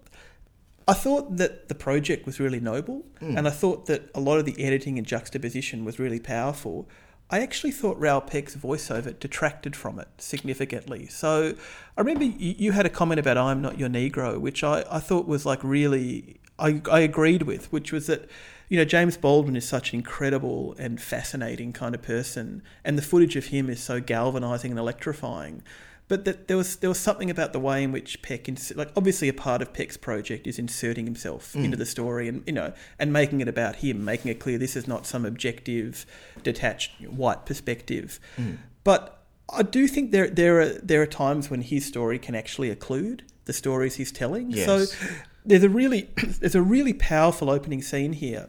I 0.89 0.95
thought 0.95 1.37
that 1.39 1.69
the 1.69 1.75
project 1.75 2.27
was 2.27 2.39
really 2.39 2.61
noble, 2.61 3.05
hmm. 3.19 3.37
and 3.37 3.49
I 3.49 3.51
thought 3.51 3.87
that 3.87 4.09
a 4.15 4.21
lot 4.21 4.39
of 4.39 4.45
the 4.45 4.63
editing 4.63 4.99
and 4.99 5.07
juxtaposition 5.07 5.85
was 5.85 5.99
really 5.99 6.21
powerful. 6.21 6.89
I 7.29 7.41
actually 7.41 7.73
thought 7.73 7.99
Raoul 7.99 8.21
Peck's 8.21 8.55
voiceover 8.55 9.19
detracted 9.19 9.75
from 9.75 9.99
it 9.99 10.07
significantly. 10.19 11.09
So 11.09 11.55
I 11.97 12.01
remember 12.01 12.25
you, 12.25 12.55
you 12.57 12.73
had 12.73 12.87
a 12.87 12.89
comment 12.89 13.19
about 13.19 13.37
"I'm 13.37 13.61
not 13.61 13.81
your 13.81 13.89
Negro," 13.89 14.39
which 14.39 14.63
I, 14.63 14.85
I 14.89 15.01
thought 15.01 15.27
was 15.27 15.45
like 15.45 15.59
really 15.65 16.39
I, 16.59 16.81
I 16.91 17.01
agreed 17.01 17.43
with, 17.43 17.73
which 17.73 17.93
was 17.93 18.07
that 18.07 18.29
you 18.69 18.77
know 18.77 18.85
James 18.85 19.17
Baldwin 19.17 19.57
is 19.57 19.67
such 19.67 19.93
an 19.93 19.99
incredible 19.99 20.75
and 20.79 21.01
fascinating 21.01 21.73
kind 21.73 21.95
of 21.95 22.03
person, 22.03 22.63
and 22.85 22.97
the 22.97 23.03
footage 23.03 23.37
of 23.37 23.47
him 23.47 23.71
is 23.71 23.83
so 23.83 24.01
galvanizing 24.01 24.71
and 24.71 24.79
electrifying 24.79 25.63
but 26.09 26.25
that 26.25 26.47
there 26.47 26.57
was 26.57 26.77
there 26.77 26.91
was 26.91 26.99
something 26.99 27.31
about 27.31 27.53
the 27.53 27.59
way 27.59 27.83
in 27.83 27.93
which 27.93 28.23
Peck, 28.23 28.49
ins- 28.49 28.75
like 28.77 28.91
obviously 28.97 29.29
a 29.29 29.33
part 29.33 29.61
of 29.61 29.73
Peck's 29.73 29.97
project 29.97 30.47
is 30.47 30.59
inserting 30.59 31.05
himself 31.05 31.53
mm. 31.53 31.65
into 31.65 31.77
the 31.77 31.87
story 31.87 32.29
and 32.29 32.43
you 32.47 32.53
know 32.53 32.73
and 32.99 33.13
making 33.13 33.41
it 33.41 33.49
about 33.49 33.77
him, 33.77 34.05
making 34.05 34.31
it 34.31 34.39
clear 34.39 34.59
this 34.59 34.77
is 34.77 34.87
not 34.87 35.07
some 35.07 35.25
objective, 35.25 36.07
detached 36.43 37.01
white 37.09 37.45
perspective. 37.45 38.21
Mm. 38.37 38.59
But 38.85 39.25
I 39.53 39.63
do 39.63 39.89
think 39.89 40.13
there 40.13 40.29
there 40.29 40.61
are 40.61 40.69
there 40.69 41.03
are 41.03 41.07
times 41.07 41.51
when 41.51 41.63
his 41.63 41.85
story 41.85 42.19
can 42.19 42.35
actually 42.35 42.75
occlude 42.75 43.23
the 43.47 43.53
stories 43.53 43.97
he's 43.97 44.13
telling. 44.13 44.53
Yes. 44.53 44.67
So 44.67 45.09
there's 45.47 45.65
a 45.65 45.69
really 45.69 46.11
there's 46.41 46.55
a 46.55 46.63
really 46.63 46.93
powerful 46.93 47.51
opening 47.51 47.83
scene 47.83 48.13
here 48.13 48.49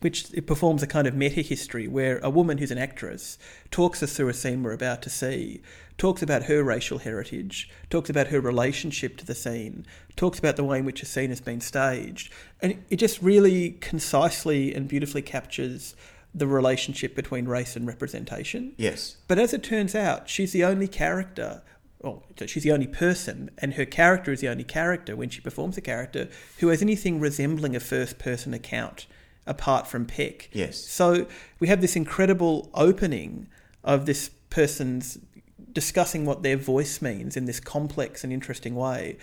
which 0.00 0.32
it 0.32 0.46
performs 0.46 0.82
a 0.82 0.86
kind 0.86 1.06
of 1.06 1.14
meta 1.14 1.40
history 1.40 1.88
where 1.88 2.18
a 2.18 2.30
woman 2.30 2.58
who's 2.58 2.70
an 2.70 2.78
actress 2.78 3.38
talks 3.70 4.02
us 4.02 4.16
through 4.16 4.28
a 4.28 4.34
scene 4.34 4.62
we're 4.62 4.72
about 4.72 5.02
to 5.02 5.10
see, 5.10 5.60
talks 5.96 6.22
about 6.22 6.44
her 6.44 6.62
racial 6.62 6.98
heritage, 6.98 7.68
talks 7.90 8.08
about 8.08 8.28
her 8.28 8.40
relationship 8.40 9.16
to 9.16 9.26
the 9.26 9.34
scene, 9.34 9.84
talks 10.14 10.38
about 10.38 10.56
the 10.56 10.64
way 10.64 10.78
in 10.78 10.84
which 10.84 11.02
a 11.02 11.06
scene 11.06 11.30
has 11.30 11.40
been 11.40 11.60
staged, 11.60 12.32
and 12.60 12.82
it 12.88 12.96
just 12.96 13.20
really 13.20 13.72
concisely 13.80 14.72
and 14.72 14.86
beautifully 14.86 15.22
captures 15.22 15.96
the 16.34 16.46
relationship 16.46 17.16
between 17.16 17.48
race 17.48 17.74
and 17.74 17.86
representation. 17.86 18.72
Yes. 18.76 19.16
But 19.26 19.38
as 19.38 19.52
it 19.52 19.64
turns 19.64 19.94
out, 19.94 20.28
she's 20.28 20.52
the 20.52 20.64
only 20.64 20.86
character 20.86 21.62
Oh, 22.04 22.22
well, 22.38 22.46
she's 22.46 22.62
the 22.62 22.70
only 22.72 22.86
person, 22.86 23.50
and 23.58 23.74
her 23.74 23.84
character 23.84 24.30
is 24.30 24.40
the 24.40 24.48
only 24.48 24.64
character 24.64 25.16
when 25.16 25.30
she 25.30 25.40
performs 25.40 25.76
a 25.76 25.80
character 25.80 26.28
who 26.58 26.68
has 26.68 26.80
anything 26.80 27.18
resembling 27.18 27.74
a 27.74 27.80
first 27.80 28.18
person 28.18 28.54
account 28.54 29.06
apart 29.46 29.86
from 29.86 30.04
Peck. 30.04 30.48
Yes. 30.52 30.76
So 30.76 31.26
we 31.58 31.68
have 31.68 31.80
this 31.80 31.96
incredible 31.96 32.70
opening 32.74 33.48
of 33.82 34.06
this 34.06 34.30
person's 34.50 35.18
discussing 35.72 36.24
what 36.24 36.42
their 36.42 36.56
voice 36.56 37.02
means 37.02 37.36
in 37.36 37.46
this 37.46 37.60
complex 37.60 38.22
and 38.22 38.32
interesting 38.32 38.74
way. 38.74 39.16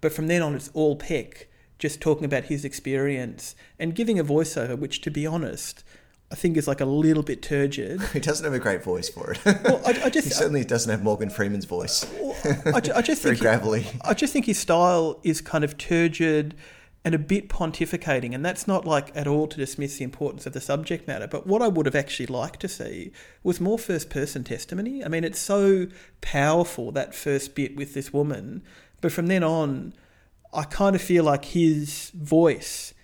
But 0.00 0.12
from 0.12 0.26
then 0.26 0.42
on, 0.42 0.54
it's 0.54 0.70
all 0.72 0.96
Peck 0.96 1.48
just 1.78 2.00
talking 2.00 2.24
about 2.24 2.44
his 2.44 2.64
experience 2.64 3.56
and 3.78 3.94
giving 3.94 4.18
a 4.18 4.24
voiceover, 4.24 4.78
which, 4.78 5.00
to 5.02 5.10
be 5.10 5.26
honest, 5.26 5.84
I 6.32 6.34
think 6.34 6.56
is 6.56 6.66
like 6.66 6.80
a 6.80 6.86
little 6.86 7.22
bit 7.22 7.42
turgid. 7.42 8.00
He 8.14 8.18
doesn't 8.20 8.42
have 8.44 8.54
a 8.54 8.58
great 8.58 8.82
voice 8.82 9.08
for 9.08 9.32
it. 9.32 9.40
Well, 9.44 9.80
I, 9.86 9.90
I 10.06 10.10
just 10.10 10.26
he 10.28 10.32
certainly 10.32 10.64
doesn't 10.64 10.90
have 10.90 11.02
Morgan 11.02 11.28
Freeman's 11.30 11.66
voice. 11.66 12.04
I, 12.66 12.80
I 12.94 13.02
just 13.02 13.22
Very 13.22 13.36
think 13.36 13.36
he- 13.36 13.40
gravelly. 13.42 13.86
I 14.02 14.14
just 14.14 14.32
think 14.32 14.46
his 14.46 14.58
style 14.58 15.20
is 15.22 15.40
kind 15.40 15.62
of 15.62 15.76
turgid 15.76 16.54
and 17.04 17.14
a 17.14 17.18
bit 17.18 17.48
pontificating, 17.48 18.32
and 18.34 18.44
that's 18.44 18.66
not 18.68 18.86
like 18.86 19.10
at 19.16 19.26
all 19.26 19.46
to 19.48 19.56
dismiss 19.56 19.98
the 19.98 20.04
importance 20.04 20.46
of 20.46 20.52
the 20.52 20.60
subject 20.60 21.06
matter. 21.08 21.26
But 21.26 21.46
what 21.48 21.60
I 21.60 21.68
would 21.68 21.84
have 21.86 21.96
actually 21.96 22.26
liked 22.26 22.60
to 22.60 22.68
see 22.68 23.12
was 23.42 23.60
more 23.60 23.78
first 23.78 24.08
person 24.08 24.44
testimony. 24.44 25.04
I 25.04 25.08
mean, 25.08 25.24
it's 25.24 25.40
so 25.40 25.88
powerful 26.20 26.92
that 26.92 27.14
first 27.14 27.54
bit 27.54 27.76
with 27.76 27.92
this 27.94 28.12
woman, 28.12 28.62
but 29.00 29.10
from 29.12 29.26
then 29.26 29.42
on, 29.42 29.94
I 30.54 30.62
kind 30.62 30.94
of 30.94 31.02
feel 31.02 31.24
like 31.24 31.44
his 31.46 32.10
voice 32.14 32.94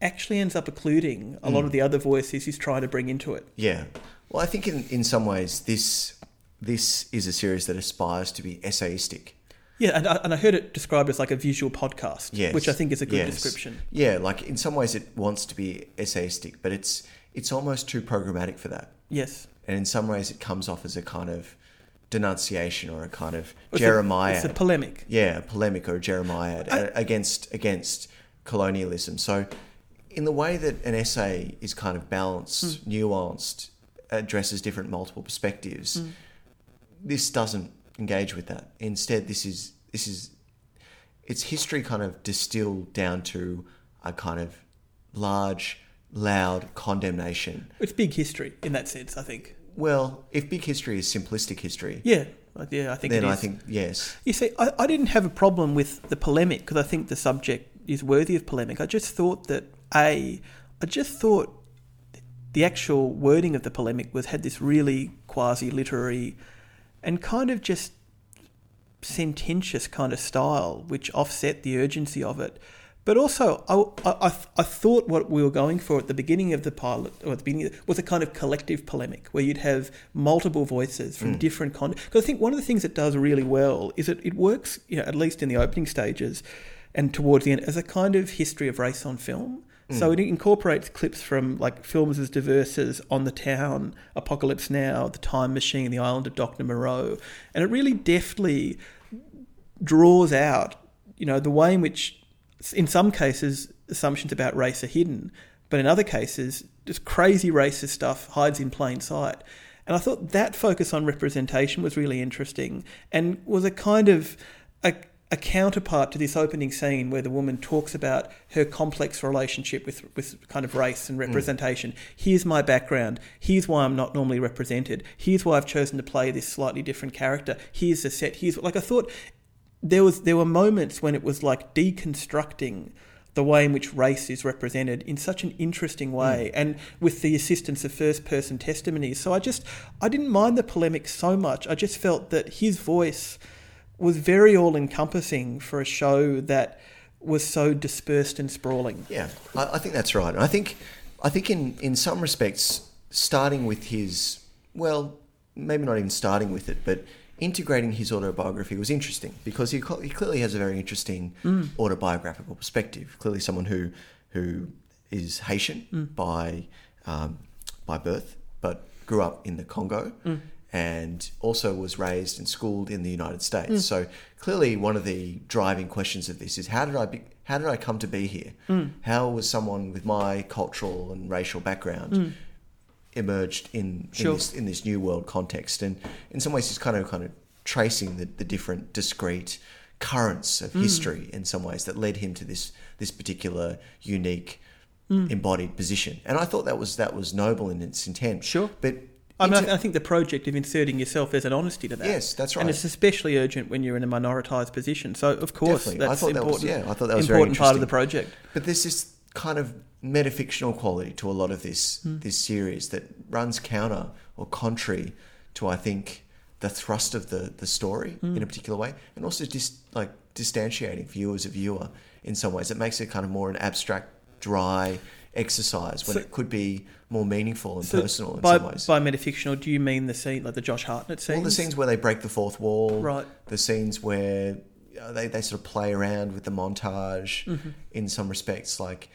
actually 0.00 0.38
ends 0.38 0.54
up 0.54 0.68
occluding 0.68 1.38
a 1.42 1.50
lot 1.50 1.64
of 1.64 1.70
mm. 1.70 1.72
the 1.72 1.80
other 1.80 1.98
voices 1.98 2.44
he's 2.44 2.58
trying 2.58 2.82
to 2.82 2.88
bring 2.88 3.08
into 3.08 3.34
it. 3.34 3.46
Yeah. 3.56 3.84
Well, 4.30 4.42
I 4.42 4.46
think 4.46 4.68
in, 4.68 4.84
in 4.90 5.04
some 5.04 5.26
ways 5.26 5.60
this 5.60 6.14
this 6.60 7.08
is 7.12 7.26
a 7.26 7.32
series 7.32 7.66
that 7.66 7.76
aspires 7.76 8.32
to 8.32 8.42
be 8.42 8.56
essayistic. 8.58 9.30
Yeah, 9.78 9.90
and 9.94 10.08
I, 10.08 10.16
and 10.24 10.34
I 10.34 10.36
heard 10.36 10.54
it 10.54 10.74
described 10.74 11.08
as 11.08 11.20
like 11.20 11.30
a 11.30 11.36
visual 11.36 11.70
podcast, 11.70 12.30
Yes. 12.32 12.52
which 12.52 12.68
I 12.68 12.72
think 12.72 12.90
is 12.90 13.00
a 13.00 13.06
good 13.06 13.18
Yes. 13.18 13.34
description. 13.40 13.78
Yeah, 13.92 14.18
like 14.20 14.42
in 14.42 14.56
some 14.56 14.74
ways 14.74 14.96
it 14.96 15.08
wants 15.16 15.46
to 15.46 15.54
be 15.54 15.86
essayistic, 15.96 16.56
but 16.62 16.72
it's 16.72 17.04
it's 17.34 17.52
almost 17.52 17.88
too 17.88 18.02
programmatic 18.02 18.58
for 18.58 18.68
that. 18.68 18.92
Yes. 19.08 19.46
And 19.68 19.76
in 19.76 19.84
some 19.84 20.08
ways 20.08 20.30
it 20.30 20.40
comes 20.40 20.68
off 20.68 20.84
as 20.84 20.96
a 20.96 21.02
kind 21.02 21.30
of 21.30 21.54
denunciation 22.10 22.90
or 22.90 23.04
a 23.04 23.08
kind 23.08 23.36
of 23.36 23.54
It's 23.72 23.80
a- 23.80 23.84
Jeremiah. 23.84 24.34
It's 24.34 24.44
a 24.44 24.48
polemic. 24.48 25.04
yeah, 25.08 25.38
a 25.38 25.42
polemic 25.42 25.88
or 25.88 25.96
a 25.96 26.00
Jeremiah 26.00 26.64
I- 26.70 26.90
against 27.00 27.52
against 27.54 28.08
colonialism. 28.44 29.18
So, 29.18 29.46
in 30.10 30.24
the 30.24 30.32
way 30.32 30.56
that 30.56 30.84
an 30.84 30.94
essay 30.94 31.56
is 31.60 31.74
kind 31.74 31.96
of 31.96 32.08
balanced, 32.10 32.80
Hmm. 32.84 32.90
nuanced, 32.90 33.70
addresses 34.10 34.60
different 34.62 34.90
multiple 34.90 35.22
perspectives, 35.22 35.94
Hmm. 36.00 36.08
this 37.04 37.30
doesn't 37.30 37.70
engage 37.98 38.34
with 38.34 38.46
that. 38.46 38.70
Instead, 38.80 39.28
this 39.28 39.44
is 39.44 39.72
this 39.92 40.06
is 40.06 40.30
it's 41.24 41.44
history 41.44 41.82
kind 41.82 42.02
of 42.02 42.22
distilled 42.22 42.92
down 42.92 43.22
to 43.22 43.64
a 44.04 44.12
kind 44.12 44.40
of 44.40 44.54
large, 45.12 45.78
loud 46.12 46.74
condemnation. 46.74 47.70
It's 47.80 47.92
big 47.92 48.14
history 48.14 48.54
in 48.62 48.72
that 48.72 48.88
sense, 48.88 49.16
I 49.16 49.22
think. 49.22 49.54
Well, 49.76 50.24
if 50.32 50.48
big 50.48 50.64
history 50.64 50.98
is 50.98 51.06
simplistic 51.06 51.60
history, 51.60 52.00
Yeah, 52.04 52.24
yeah, 52.70 52.92
I 52.92 52.96
think 52.96 53.12
then 53.12 53.24
I 53.24 53.36
think 53.36 53.60
yes. 53.68 54.16
You 54.24 54.32
see, 54.32 54.50
I, 54.58 54.72
I 54.78 54.86
didn't 54.86 55.08
have 55.08 55.24
a 55.24 55.30
problem 55.30 55.74
with 55.74 56.02
the 56.08 56.16
polemic 56.16 56.60
because 56.60 56.76
I 56.76 56.82
think 56.86 57.08
the 57.08 57.16
subject 57.16 57.70
is 57.86 58.02
worthy 58.02 58.34
of 58.36 58.44
polemic. 58.46 58.80
I 58.80 58.86
just 58.86 59.14
thought 59.14 59.46
that 59.48 59.64
a, 59.94 60.40
I 60.82 60.86
just 60.86 61.20
thought 61.20 61.54
the 62.52 62.64
actual 62.64 63.12
wording 63.12 63.54
of 63.54 63.62
the 63.62 63.70
polemic 63.70 64.12
was 64.12 64.26
had 64.26 64.42
this 64.42 64.60
really 64.60 65.12
quasi 65.26 65.70
literary 65.70 66.36
and 67.02 67.20
kind 67.22 67.50
of 67.50 67.60
just 67.60 67.92
sententious 69.02 69.86
kind 69.86 70.12
of 70.12 70.18
style, 70.18 70.84
which 70.88 71.12
offset 71.14 71.62
the 71.62 71.78
urgency 71.78 72.22
of 72.22 72.40
it. 72.40 72.60
But 73.04 73.16
also, 73.16 73.64
I, 73.68 74.10
I, 74.10 74.26
I- 74.26 74.46
I 74.58 74.62
thought 74.62 75.08
what 75.08 75.30
we 75.30 75.42
were 75.42 75.50
going 75.50 75.78
for 75.78 75.98
at 75.98 76.08
the 76.08 76.14
beginning 76.14 76.52
of 76.52 76.62
the 76.62 76.70
pilot, 76.70 77.14
or 77.24 77.32
at 77.32 77.38
the 77.38 77.44
beginning, 77.44 77.72
was 77.86 77.98
a 77.98 78.02
kind 78.02 78.22
of 78.22 78.34
collective 78.34 78.84
polemic 78.84 79.28
where 79.28 79.42
you'd 79.42 79.58
have 79.58 79.90
multiple 80.12 80.66
voices 80.66 81.16
from 81.16 81.34
mm. 81.34 81.38
different 81.38 81.72
con. 81.72 81.92
Because 81.92 82.22
I 82.22 82.26
think 82.26 82.40
one 82.40 82.52
of 82.52 82.58
the 82.58 82.64
things 82.64 82.84
it 82.84 82.94
does 82.94 83.16
really 83.16 83.42
well 83.44 83.92
is 83.96 84.06
that 84.06 84.24
it 84.26 84.34
works, 84.34 84.80
you 84.88 84.96
know, 84.98 85.04
at 85.04 85.14
least 85.14 85.42
in 85.42 85.48
the 85.48 85.56
opening 85.56 85.86
stages 85.86 86.42
and 86.94 87.14
towards 87.14 87.46
the 87.46 87.52
end, 87.52 87.62
as 87.62 87.78
a 87.78 87.82
kind 87.82 88.14
of 88.14 88.30
history 88.30 88.68
of 88.68 88.78
race 88.78 89.06
on 89.06 89.16
film. 89.16 89.62
So 89.90 90.08
hmm. 90.08 90.18
it 90.18 90.28
incorporates 90.28 90.88
clips 90.88 91.22
from 91.22 91.56
like 91.58 91.84
films 91.84 92.18
as 92.18 92.28
diverse 92.28 92.78
as 92.78 93.00
On 93.10 93.24
the 93.24 93.30
Town, 93.30 93.94
Apocalypse 94.14 94.68
Now, 94.68 95.08
The 95.08 95.18
Time 95.18 95.54
Machine, 95.54 95.90
The 95.90 95.98
Island 95.98 96.26
of 96.26 96.34
Dr. 96.34 96.64
Moreau, 96.64 97.16
and 97.54 97.64
it 97.64 97.70
really 97.70 97.94
deftly 97.94 98.78
draws 99.82 100.32
out, 100.32 100.76
you 101.16 101.26
know, 101.26 101.40
the 101.40 101.50
way 101.50 101.74
in 101.74 101.80
which, 101.80 102.20
in 102.74 102.86
some 102.86 103.10
cases, 103.10 103.72
assumptions 103.88 104.32
about 104.32 104.56
race 104.56 104.84
are 104.84 104.88
hidden, 104.88 105.32
but 105.70 105.80
in 105.80 105.86
other 105.86 106.02
cases, 106.02 106.64
just 106.84 107.04
crazy 107.04 107.50
racist 107.50 107.88
stuff 107.88 108.28
hides 108.28 108.60
in 108.60 108.70
plain 108.70 109.00
sight. 109.00 109.42
And 109.86 109.96
I 109.96 109.98
thought 109.98 110.32
that 110.32 110.54
focus 110.54 110.92
on 110.92 111.06
representation 111.06 111.82
was 111.82 111.96
really 111.96 112.20
interesting 112.20 112.84
and 113.10 113.40
was 113.46 113.64
a 113.64 113.70
kind 113.70 114.08
of 114.10 114.36
a, 114.84 114.94
a 115.30 115.36
counterpart 115.36 116.10
to 116.12 116.18
this 116.18 116.36
opening 116.36 116.72
scene 116.72 117.10
where 117.10 117.20
the 117.20 117.30
woman 117.30 117.58
talks 117.58 117.94
about 117.94 118.30
her 118.52 118.64
complex 118.64 119.22
relationship 119.22 119.84
with, 119.84 120.04
with 120.16 120.48
kind 120.48 120.64
of 120.64 120.74
race 120.74 121.10
and 121.10 121.18
mm. 121.18 121.26
representation. 121.26 121.94
Here's 122.16 122.46
my 122.46 122.62
background. 122.62 123.20
Here's 123.38 123.68
why 123.68 123.84
I'm 123.84 123.94
not 123.94 124.14
normally 124.14 124.40
represented. 124.40 125.04
Here's 125.16 125.44
why 125.44 125.58
I've 125.58 125.66
chosen 125.66 125.98
to 125.98 126.02
play 126.02 126.30
this 126.30 126.48
slightly 126.48 126.82
different 126.82 127.12
character. 127.12 127.58
Here's 127.70 128.02
the 128.02 128.10
set. 128.10 128.36
Here's 128.36 128.56
like 128.56 128.76
I 128.76 128.80
thought 128.80 129.12
there 129.82 130.02
was 130.02 130.22
there 130.22 130.36
were 130.36 130.46
moments 130.46 131.02
when 131.02 131.14
it 131.14 131.22
was 131.22 131.42
like 131.42 131.74
deconstructing 131.74 132.92
the 133.34 133.44
way 133.44 133.64
in 133.64 133.72
which 133.72 133.94
race 133.94 134.30
is 134.30 134.44
represented 134.44 135.02
in 135.02 135.16
such 135.16 135.44
an 135.44 135.52
interesting 135.58 136.10
mm. 136.10 136.14
way 136.14 136.50
and 136.54 136.76
with 137.00 137.22
the 137.22 137.36
assistance 137.36 137.84
of 137.84 137.92
first 137.92 138.24
person 138.24 138.58
testimonies 138.58 139.20
so 139.20 139.32
i 139.32 139.38
just 139.38 139.62
i 140.00 140.08
didn't 140.08 140.28
mind 140.28 140.58
the 140.58 140.62
polemic 140.64 141.06
so 141.06 141.36
much 141.36 141.68
i 141.68 141.74
just 141.76 141.98
felt 141.98 142.30
that 142.30 142.54
his 142.54 142.80
voice 142.80 143.38
was 143.98 144.16
very 144.16 144.56
all 144.56 144.76
encompassing 144.76 145.60
for 145.60 145.80
a 145.80 145.84
show 145.84 146.40
that 146.40 146.80
was 147.20 147.44
so 147.44 147.74
dispersed 147.74 148.38
and 148.38 148.50
sprawling 148.50 149.06
Yeah, 149.08 149.28
I, 149.56 149.74
I 149.74 149.78
think 149.78 149.94
that's 149.94 150.14
right. 150.14 150.32
And 150.32 150.42
I 150.42 150.46
think, 150.46 150.76
I 151.22 151.28
think 151.28 151.50
in 151.50 151.76
in 151.80 151.96
some 151.96 152.20
respects, 152.20 152.88
starting 153.10 153.66
with 153.66 153.84
his 153.84 154.40
well, 154.74 155.18
maybe 155.56 155.84
not 155.84 155.98
even 155.98 156.10
starting 156.10 156.52
with 156.52 156.68
it, 156.68 156.78
but 156.84 157.04
integrating 157.40 157.92
his 157.92 158.12
autobiography 158.12 158.76
was 158.76 158.90
interesting 158.90 159.34
because 159.44 159.70
he, 159.70 159.78
he 159.78 160.08
clearly 160.08 160.40
has 160.40 160.54
a 160.54 160.58
very 160.58 160.78
interesting 160.78 161.34
mm. 161.44 161.68
autobiographical 161.78 162.54
perspective. 162.54 163.16
Clearly, 163.18 163.40
someone 163.40 163.66
who 163.66 163.90
who 164.30 164.68
is 165.10 165.40
Haitian 165.40 165.86
mm. 165.92 166.14
by 166.14 166.66
um, 167.06 167.38
by 167.86 167.98
birth, 167.98 168.36
but 168.60 168.86
grew 169.06 169.22
up 169.22 169.46
in 169.46 169.56
the 169.56 169.64
Congo. 169.64 170.12
Mm. 170.24 170.40
And 170.72 171.30
also 171.40 171.74
was 171.74 171.98
raised 171.98 172.38
and 172.38 172.46
schooled 172.48 172.90
in 172.90 173.02
the 173.02 173.10
United 173.10 173.40
States. 173.42 173.86
So 173.86 174.06
clearly, 174.38 174.76
one 174.76 174.96
of 174.96 175.04
the 175.04 175.40
driving 175.48 175.88
questions 175.88 176.28
of 176.28 176.38
this 176.38 176.58
is 176.58 176.66
how 176.68 176.84
did 176.84 176.94
I 176.94 177.06
be, 177.06 177.22
how 177.44 177.56
did 177.56 177.68
I 177.68 177.76
come 177.78 177.98
to 178.00 178.06
be 178.06 178.26
here? 178.26 178.52
How 179.02 179.28
was 179.30 179.48
someone 179.48 179.92
with 179.94 180.04
my 180.04 180.42
cultural 180.42 181.10
and 181.12 181.30
racial 181.30 181.60
background 181.60 182.34
emerged 183.14 183.68
in, 183.72 184.08
Sure. 184.12 184.32
in 184.32 184.36
this 184.36 184.52
in 184.52 184.64
this 184.66 184.84
new 184.84 185.00
world 185.00 185.26
context? 185.26 185.82
And 185.82 185.96
in 186.30 186.40
some 186.40 186.52
ways, 186.52 186.68
he's 186.68 186.78
kind 186.78 186.96
of 186.96 187.08
kind 187.10 187.24
of 187.24 187.30
tracing 187.64 188.16
the, 188.18 188.26
the 188.26 188.44
different 188.44 188.92
discrete 188.92 189.58
currents 190.00 190.60
Mm. 190.60 190.64
of 190.66 190.72
history 190.74 191.28
in 191.32 191.44
some 191.44 191.64
ways 191.64 191.84
that 191.86 191.96
led 191.96 192.18
him 192.18 192.34
to 192.34 192.44
this 192.44 192.72
this 192.98 193.10
particular 193.10 193.78
unique 194.02 194.60
Mm. 195.10 195.30
embodied 195.30 195.74
position. 195.74 196.20
And 196.26 196.36
I 196.36 196.44
thought 196.44 196.66
that 196.66 196.76
was 196.78 196.96
that 196.96 197.14
was 197.14 197.32
noble 197.32 197.70
in 197.70 197.80
its 197.80 198.06
intent. 198.06 198.44
Sure. 198.44 198.68
but 198.82 198.94
I, 199.40 199.46
mean, 199.46 199.58
into- 199.58 199.72
I 199.72 199.76
think 199.76 199.94
the 199.94 200.00
project 200.00 200.48
of 200.48 200.56
inserting 200.56 200.98
yourself 200.98 201.30
there's 201.30 201.44
an 201.44 201.52
honesty 201.52 201.88
to 201.88 201.96
that. 201.96 202.06
Yes, 202.06 202.34
that's 202.34 202.56
right. 202.56 202.62
And 202.62 202.70
it's 202.70 202.84
especially 202.84 203.36
urgent 203.38 203.70
when 203.70 203.82
you're 203.82 203.96
in 203.96 204.02
a 204.04 204.08
minoritized 204.08 204.72
position. 204.72 205.14
So 205.14 205.30
of 205.32 205.54
course 205.54 205.84
Definitely. 205.84 206.06
That's 206.06 206.20
thought 206.20 206.34
that 206.34 206.44
was- 206.44 206.62
important. 206.62 206.84
yeah, 206.86 206.90
I 206.90 206.94
thought 206.94 207.08
that 207.08 207.16
was 207.16 207.26
very 207.26 207.40
important 207.40 207.58
part 207.58 207.74
of 207.74 207.80
the 207.80 207.86
project. 207.86 208.30
But 208.54 208.64
there's 208.64 208.82
this 208.84 209.12
kind 209.34 209.58
of 209.58 209.74
metafictional 210.02 210.76
quality 210.76 211.12
to 211.12 211.30
a 211.30 211.32
lot 211.32 211.50
of 211.50 211.62
this 211.62 212.00
Hmm. 212.02 212.18
this 212.20 212.36
series 212.38 212.88
that 212.90 213.04
runs 213.30 213.58
counter 213.60 214.06
or 214.36 214.46
contrary 214.46 215.12
to 215.54 215.66
I 215.68 215.76
think 215.76 216.24
the 216.60 216.68
thrust 216.68 217.14
of 217.14 217.30
the 217.30 217.52
the 217.56 217.66
story 217.66 218.12
Hmm. 218.20 218.36
in 218.36 218.42
a 218.42 218.46
particular 218.46 218.76
way, 218.78 218.94
and 219.14 219.24
also 219.24 219.44
just 219.44 219.74
like 219.94 220.10
distantiating 220.34 221.06
viewer 221.08 221.34
as 221.34 221.44
a 221.46 221.48
viewer 221.48 221.88
in 222.24 222.34
some 222.34 222.52
ways. 222.52 222.70
It 222.70 222.76
makes 222.76 223.00
it 223.00 223.06
kind 223.06 223.24
of 223.24 223.30
more 223.30 223.50
an 223.50 223.56
abstract, 223.56 224.08
dry 224.40 224.98
exercise 225.34 226.06
when 226.06 226.14
So- 226.14 226.20
it 226.20 226.30
could 226.30 226.48
be 226.48 226.86
more 227.10 227.24
meaningful 227.24 227.78
and 227.78 227.86
So 227.86 228.02
personal 228.02 228.34
in 228.34 228.40
by, 228.40 228.58
some 228.58 228.66
ways. 228.66 228.86
by 228.86 229.00
metafictional, 229.00 229.58
do 229.58 229.70
you 229.70 229.80
mean 229.80 230.06
the 230.06 230.14
scene 230.14 230.44
like 230.44 230.54
the 230.54 230.60
Josh 230.60 230.84
Hartnett 230.84 231.20
scenes? 231.20 231.38
All 231.38 231.44
the 231.44 231.50
scenes 231.50 231.74
where 231.76 231.86
they 231.86 231.96
break 231.96 232.20
the 232.20 232.28
fourth 232.28 232.60
wall, 232.60 233.00
Right. 233.00 233.26
The 233.46 233.56
scenes 233.58 234.02
where 234.02 234.58
uh, 235.00 235.12
they, 235.12 235.26
they 235.28 235.40
sort 235.40 235.60
of 235.60 235.64
play 235.64 235.92
around 235.92 236.32
with 236.32 236.44
the 236.44 236.50
montage 236.50 237.44
Mm-hmm. 237.46 237.70
in 237.92 238.08
some 238.08 238.28
respects, 238.28 238.78
like 238.80 239.08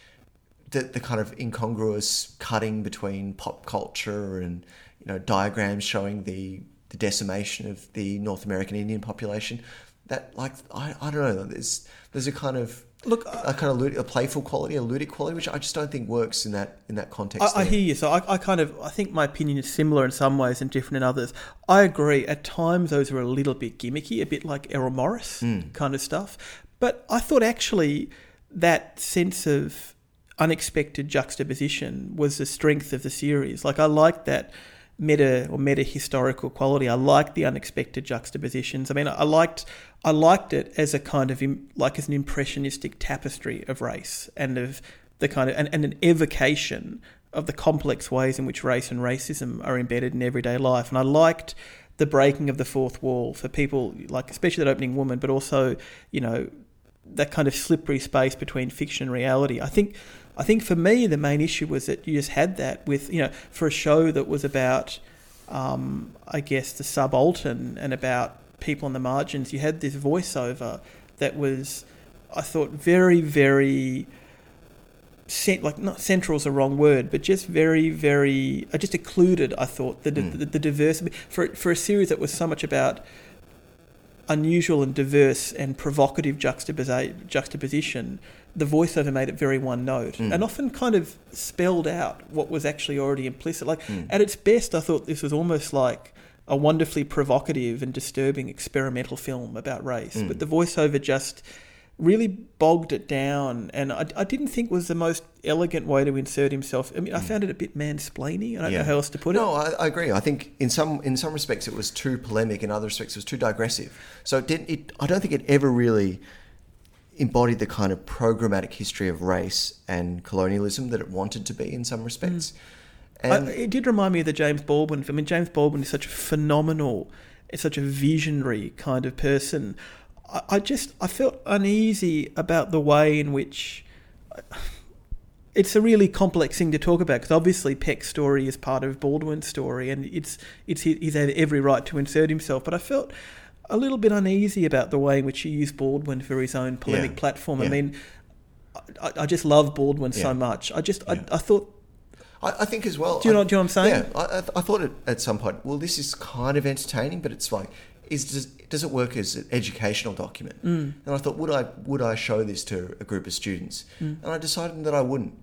the 0.71 0.81
the 0.81 0.99
kind 0.99 1.19
of 1.21 1.37
incongruous 1.39 2.35
cutting 2.39 2.81
between 2.83 3.33
pop 3.33 3.65
culture 3.65 4.39
and 4.39 4.65
you 4.99 5.05
know 5.05 5.19
diagrams 5.19 5.83
showing 5.83 6.23
the 6.23 6.61
the 6.89 6.97
decimation 6.97 7.69
of 7.69 7.91
the 7.93 8.17
North 8.19 8.45
American 8.45 8.75
Indian 8.77 9.01
population. 9.01 9.61
That 10.07 10.35
like 10.37 10.53
I, 10.73 10.95
I 11.01 11.11
don't 11.11 11.35
know. 11.35 11.43
There's 11.43 11.87
there's 12.11 12.27
a 12.27 12.31
kind 12.31 12.57
of 12.57 12.83
Look, 13.05 13.25
a 13.25 13.53
kind 13.53 13.71
of 13.71 13.81
lud- 13.81 13.95
a 13.95 14.03
playful 14.03 14.41
quality, 14.41 14.75
a 14.75 14.81
ludic 14.81 15.09
quality, 15.09 15.35
which 15.35 15.49
I 15.49 15.57
just 15.57 15.75
don't 15.75 15.91
think 15.91 16.07
works 16.07 16.45
in 16.45 16.53
that 16.53 16.79
in 16.87 16.95
that 16.95 17.09
context. 17.09 17.55
I, 17.55 17.61
I 17.61 17.65
hear 17.65 17.79
you. 17.79 17.95
So 17.95 18.09
I, 18.09 18.21
I 18.27 18.37
kind 18.37 18.61
of 18.61 18.79
I 18.79 18.89
think 18.89 19.11
my 19.11 19.25
opinion 19.25 19.57
is 19.57 19.71
similar 19.71 20.05
in 20.05 20.11
some 20.11 20.37
ways 20.37 20.61
and 20.61 20.71
different 20.71 20.97
in 20.97 21.03
others. 21.03 21.33
I 21.67 21.81
agree. 21.81 22.25
At 22.25 22.43
times 22.43 22.91
those 22.91 23.11
are 23.11 23.19
a 23.19 23.27
little 23.27 23.53
bit 23.53 23.77
gimmicky, 23.77 24.21
a 24.21 24.25
bit 24.25 24.45
like 24.45 24.73
Errol 24.73 24.91
Morris 24.91 25.41
hmm. 25.41 25.61
kind 25.73 25.93
of 25.93 26.01
stuff. 26.01 26.37
But 26.79 27.05
I 27.09 27.19
thought 27.19 27.43
actually 27.43 28.09
that 28.51 28.99
sense 28.99 29.47
of 29.47 29.93
unexpected 30.39 31.07
juxtaposition 31.07 32.15
was 32.15 32.37
the 32.37 32.45
strength 32.45 32.93
of 32.93 33.03
the 33.03 33.09
series. 33.09 33.63
Like 33.63 33.79
I 33.79 33.85
liked 33.85 34.25
that 34.25 34.51
meta 34.99 35.47
or 35.49 35.57
meta 35.57 35.83
historical 35.83 36.49
quality. 36.49 36.87
I 36.87 36.93
liked 36.93 37.35
the 37.35 37.45
unexpected 37.45 38.05
juxtapositions. 38.05 38.89
I 38.91 38.93
mean, 38.93 39.07
I 39.07 39.23
liked 39.23 39.65
I 40.03 40.11
liked 40.11 40.53
it 40.53 40.73
as 40.75 40.93
a 40.93 40.99
kind 40.99 41.31
of 41.31 41.41
like 41.75 41.97
as 41.97 42.07
an 42.07 42.13
impressionistic 42.13 42.97
tapestry 42.99 43.63
of 43.67 43.81
race 43.81 44.29
and 44.35 44.57
of 44.57 44.81
the 45.19 45.27
kind 45.27 45.49
of 45.49 45.55
and, 45.55 45.69
and 45.71 45.85
an 45.85 45.95
evocation 46.03 47.01
of 47.31 47.45
the 47.45 47.53
complex 47.53 48.11
ways 48.11 48.37
in 48.37 48.45
which 48.45 48.63
race 48.63 48.91
and 48.91 48.99
racism 48.99 49.65
are 49.65 49.79
embedded 49.79 50.13
in 50.13 50.21
everyday 50.21 50.57
life. 50.57 50.89
And 50.89 50.97
I 50.97 51.01
liked 51.01 51.55
the 51.97 52.05
breaking 52.05 52.49
of 52.49 52.57
the 52.57 52.65
fourth 52.65 53.01
wall 53.01 53.33
for 53.33 53.47
people 53.47 53.93
like 54.09 54.29
especially 54.29 54.63
that 54.63 54.69
opening 54.69 54.95
woman, 54.95 55.19
but 55.19 55.29
also 55.29 55.75
you 56.11 56.19
know 56.19 56.49
that 57.05 57.31
kind 57.31 57.47
of 57.47 57.55
slippery 57.55 57.99
space 57.99 58.35
between 58.35 58.69
fiction 58.69 59.05
and 59.07 59.13
reality. 59.13 59.61
I 59.61 59.67
think 59.67 59.95
I 60.35 60.43
think 60.43 60.63
for 60.63 60.75
me 60.75 61.07
the 61.07 61.17
main 61.17 61.39
issue 61.39 61.67
was 61.67 61.85
that 61.85 62.05
you 62.07 62.15
just 62.15 62.29
had 62.29 62.57
that 62.57 62.85
with 62.87 63.11
you 63.11 63.21
know 63.21 63.29
for 63.51 63.67
a 63.67 63.71
show 63.71 64.11
that 64.11 64.27
was 64.27 64.43
about 64.43 64.99
um, 65.47 66.13
I 66.27 66.41
guess 66.41 66.73
the 66.73 66.83
subaltern 66.83 67.77
and 67.79 67.93
about 67.93 68.37
people 68.63 68.85
on 68.87 68.93
the 68.93 68.99
margins. 68.99 69.53
You 69.53 69.59
had 69.59 69.81
this 69.81 69.95
voiceover 69.95 70.79
that 71.17 71.35
was 71.37 71.85
I 72.35 72.41
thought 72.41 72.71
very 72.71 73.21
very 73.21 74.07
cent- 75.27 75.63
like 75.63 75.77
not 75.77 76.01
central 76.01 76.35
is 76.35 76.45
a 76.45 76.51
wrong 76.51 76.77
word, 76.77 77.09
but 77.11 77.21
just 77.21 77.45
very, 77.47 77.89
very, 77.89 78.67
uh, 78.73 78.77
just 78.77 78.93
occluded. 78.93 79.53
I 79.57 79.65
thought 79.65 80.03
the, 80.03 80.11
Mm. 80.11 80.39
the 80.39 80.45
the 80.45 80.59
diversity 80.59 81.11
for 81.29 81.47
for 81.55 81.71
a 81.71 81.75
series 81.75 82.09
that 82.09 82.19
was 82.19 82.31
so 82.31 82.45
much 82.47 82.63
about 82.63 82.99
unusual 84.29 84.81
and 84.81 84.93
diverse 84.95 85.51
and 85.51 85.77
provocative 85.77 86.37
juxtaposi- 86.37 87.27
juxtaposition. 87.27 88.19
The 88.55 88.65
voiceover 88.65 89.11
made 89.11 89.27
it 89.29 89.37
very 89.37 89.57
one 89.57 89.83
note 89.83 90.15
Mm. 90.17 90.31
and 90.33 90.43
often 90.43 90.69
kind 90.69 90.95
of 90.95 91.15
spelled 91.31 91.87
out 91.87 92.21
what 92.31 92.49
was 92.49 92.63
actually 92.65 92.97
already 92.99 93.25
implicit. 93.25 93.67
Like 93.67 93.81
Mm. 93.87 94.05
at 94.09 94.21
its 94.21 94.35
best, 94.35 94.73
I 94.75 94.79
thought 94.79 95.07
this 95.07 95.21
was 95.21 95.33
almost 95.33 95.73
like 95.73 96.13
a 96.47 96.55
wonderfully 96.55 97.03
provocative 97.03 97.81
and 97.81 97.93
disturbing 97.93 98.49
experimental 98.49 99.17
film 99.17 99.55
about 99.55 99.83
race. 99.83 100.15
Mm. 100.15 100.27
But 100.27 100.39
the 100.39 100.45
voiceover 100.45 101.01
just 101.01 101.41
really 101.99 102.27
bogged 102.27 102.91
it 102.91 103.07
down, 103.07 103.69
and 103.73 103.93
I, 103.93 104.05
I 104.15 104.23
didn't 104.23 104.47
think 104.47 104.71
was 104.71 104.87
the 104.87 104.95
most 104.95 105.23
elegant 105.43 105.85
way 105.85 106.03
to 106.03 106.15
insert 106.17 106.51
himself. 106.51 106.91
I 106.97 106.99
mean, 106.99 107.13
I 107.13 107.19
found 107.19 107.43
it 107.43 107.49
a 107.49 107.53
bit 107.53 107.77
mansplaining. 107.77 108.57
I 108.57 108.63
don't 108.63 108.73
know 108.73 108.83
how 108.83 108.93
else 108.93 109.09
to 109.11 109.17
put 109.17 109.35
it. 109.35 109.39
Mm. 109.39 109.41
No, 109.43 109.53
I, 109.53 109.69
I 109.83 109.87
agree. 109.87 110.11
I 110.11 110.19
think 110.19 110.53
in 110.59 110.69
some 110.69 111.01
in 111.03 111.15
some 111.15 111.33
respects 111.33 111.67
it 111.67 111.73
was 111.73 111.91
too 111.91 112.17
polemic, 112.17 112.63
in 112.63 112.71
other 112.71 112.87
respects 112.87 113.15
it 113.15 113.19
was 113.19 113.25
too 113.25 113.37
digressive. 113.37 113.97
So 114.23 114.37
it 114.37 114.47
didn't. 114.47 114.69
It, 114.69 114.91
I 114.99 115.07
don't 115.07 115.21
think 115.21 115.33
it 115.33 115.45
ever 115.47 115.71
really 115.71 116.19
embodied 117.15 117.59
the 117.59 117.67
kind 117.67 117.93
of 117.93 118.05
programmatic 118.05 118.73
history 118.73 119.07
of 119.07 119.21
race 119.21 119.79
and 119.87 120.23
colonialism 120.23 120.89
that 120.89 120.99
it 120.99 121.09
wanted 121.09 121.45
to 121.45 121.53
be 121.53 121.71
in 121.71 121.85
some 121.85 122.03
respects. 122.03 122.53
And 123.23 123.47
I, 123.49 123.51
it 123.51 123.69
did 123.69 123.87
remind 123.87 124.13
me 124.13 124.19
of 124.19 124.25
the 124.25 124.33
James 124.33 124.61
Baldwin. 124.61 125.03
film. 125.03 125.15
I 125.15 125.17
mean, 125.17 125.25
James 125.25 125.49
Baldwin 125.49 125.81
is 125.83 125.89
such 125.89 126.05
a 126.05 126.09
phenomenal, 126.09 127.09
is 127.49 127.61
such 127.61 127.77
a 127.77 127.81
visionary 127.81 128.71
kind 128.77 129.05
of 129.05 129.15
person. 129.15 129.75
I, 130.31 130.41
I 130.49 130.59
just 130.59 130.93
I 130.99 131.07
felt 131.07 131.41
uneasy 131.45 132.31
about 132.35 132.71
the 132.71 132.79
way 132.81 133.19
in 133.19 133.31
which. 133.33 133.85
It's 135.55 135.75
a 135.75 135.81
really 135.81 136.07
complex 136.07 136.57
thing 136.57 136.71
to 136.71 136.79
talk 136.79 136.99
about 136.99 137.21
because 137.21 137.29
obviously 137.29 137.75
Peck's 137.75 138.09
story 138.09 138.47
is 138.47 138.57
part 138.57 138.83
of 138.83 138.99
Baldwin's 138.99 139.45
story, 139.47 139.91
and 139.91 140.05
it's 140.05 140.39
it's 140.65 140.81
he's 140.81 141.13
had 141.13 141.29
every 141.31 141.61
right 141.61 141.85
to 141.85 141.99
insert 141.99 142.31
himself. 142.31 142.63
But 142.63 142.73
I 142.73 142.79
felt 142.79 143.11
a 143.69 143.77
little 143.77 143.99
bit 143.99 144.11
uneasy 144.11 144.65
about 144.65 144.89
the 144.89 144.97
way 144.97 145.19
in 145.19 145.25
which 145.25 145.41
he 145.41 145.49
used 145.49 145.77
Baldwin 145.77 146.21
for 146.21 146.41
his 146.41 146.55
own 146.55 146.77
polemic 146.77 147.11
Yeah. 147.11 147.17
platform. 147.17 147.61
I 147.61 147.67
mean, 147.69 147.95
I, 148.99 149.11
I 149.15 149.25
just 149.27 149.45
love 149.45 149.75
Baldwin 149.75 150.11
Yeah. 150.15 150.23
so 150.23 150.33
much. 150.33 150.71
I 150.71 150.81
just 150.81 151.03
Yeah. 151.07 151.23
I, 151.31 151.35
I 151.35 151.37
thought 151.37 151.71
I, 152.43 152.61
I 152.61 152.65
think 152.65 152.85
as 152.85 152.97
well. 152.99 153.19
Do 153.19 153.29
you 153.29 153.33
know- 153.33 153.41
I- 153.41 153.43
do 153.45 153.55
you 153.55 153.57
know 153.57 153.61
what 153.63 153.63
I'm 153.63 153.69
saying? 153.69 154.05
Yeah, 154.13 154.19
I, 154.19 154.23
I, 154.39 154.43
I 154.57 154.61
thought 154.61 154.81
it, 154.81 154.91
at 155.07 155.21
some 155.21 155.39
point. 155.39 155.65
Well, 155.65 155.77
this 155.77 155.97
is 155.97 156.13
kind 156.15 156.57
of 156.57 156.65
entertaining, 156.65 157.21
but 157.21 157.31
it's 157.31 157.51
like, 157.51 157.69
is 158.09 158.25
does, 158.31 158.45
does 158.45 158.83
it 158.83 158.91
work 158.91 159.15
as 159.17 159.35
an 159.35 159.47
educational 159.51 160.13
document? 160.13 160.57
Mm. 160.63 160.93
And 161.05 161.15
I 161.15 161.17
thought, 161.17 161.37
would 161.37 161.49
I 161.49 161.65
would 161.85 162.01
I 162.01 162.15
show 162.15 162.43
this 162.43 162.63
to 162.65 162.95
a 162.99 163.03
group 163.03 163.25
of 163.27 163.33
students? 163.33 163.85
Mm. 164.01 164.21
And 164.23 164.31
I 164.31 164.37
decided 164.37 164.83
that 164.83 164.93
I 164.93 165.01
wouldn't, 165.01 165.33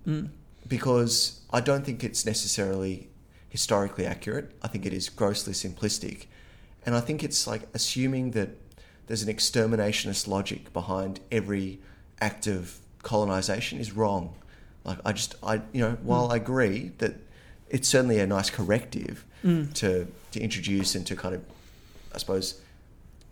because 0.69 1.41
I 1.51 1.61
don't 1.61 1.85
think 1.85 2.05
it's 2.05 2.25
necessarily 2.27 3.09
historically 3.49 4.07
accurate. 4.07 4.55
I 4.63 4.69
think 4.69 4.87
it 4.87 4.93
is 4.93 5.09
grossly 5.09 5.53
simplistic, 5.55 6.27
and 6.87 6.95
I 6.95 7.01
think 7.01 7.25
it's 7.25 7.47
like 7.47 7.63
assuming 7.75 8.33
that 8.33 8.51
there's 9.07 9.23
an 9.23 9.33
exterminationist 9.35 10.29
logic 10.29 10.73
behind 10.73 11.21
every 11.33 11.81
act 12.21 12.47
of 12.47 12.79
colonization 13.03 13.79
is 13.81 13.93
wrong. 13.93 14.35
Like 14.85 14.99
I 15.05 15.12
just 15.12 15.35
I 15.43 15.57
you 15.72 15.81
know 15.83 15.97
while 16.03 16.31
I 16.33 16.37
agree 16.37 16.93
that 16.99 17.14
it's 17.68 17.89
certainly 17.89 18.18
a 18.18 18.26
nice 18.26 18.51
corrective 18.51 19.24
Mm. 19.45 19.72
to 19.74 20.07
to 20.33 20.41
introduce 20.41 20.95
and 20.95 21.07
to 21.07 21.16
kind 21.16 21.35
of 21.35 21.43
I 22.14 22.18
suppose 22.18 22.61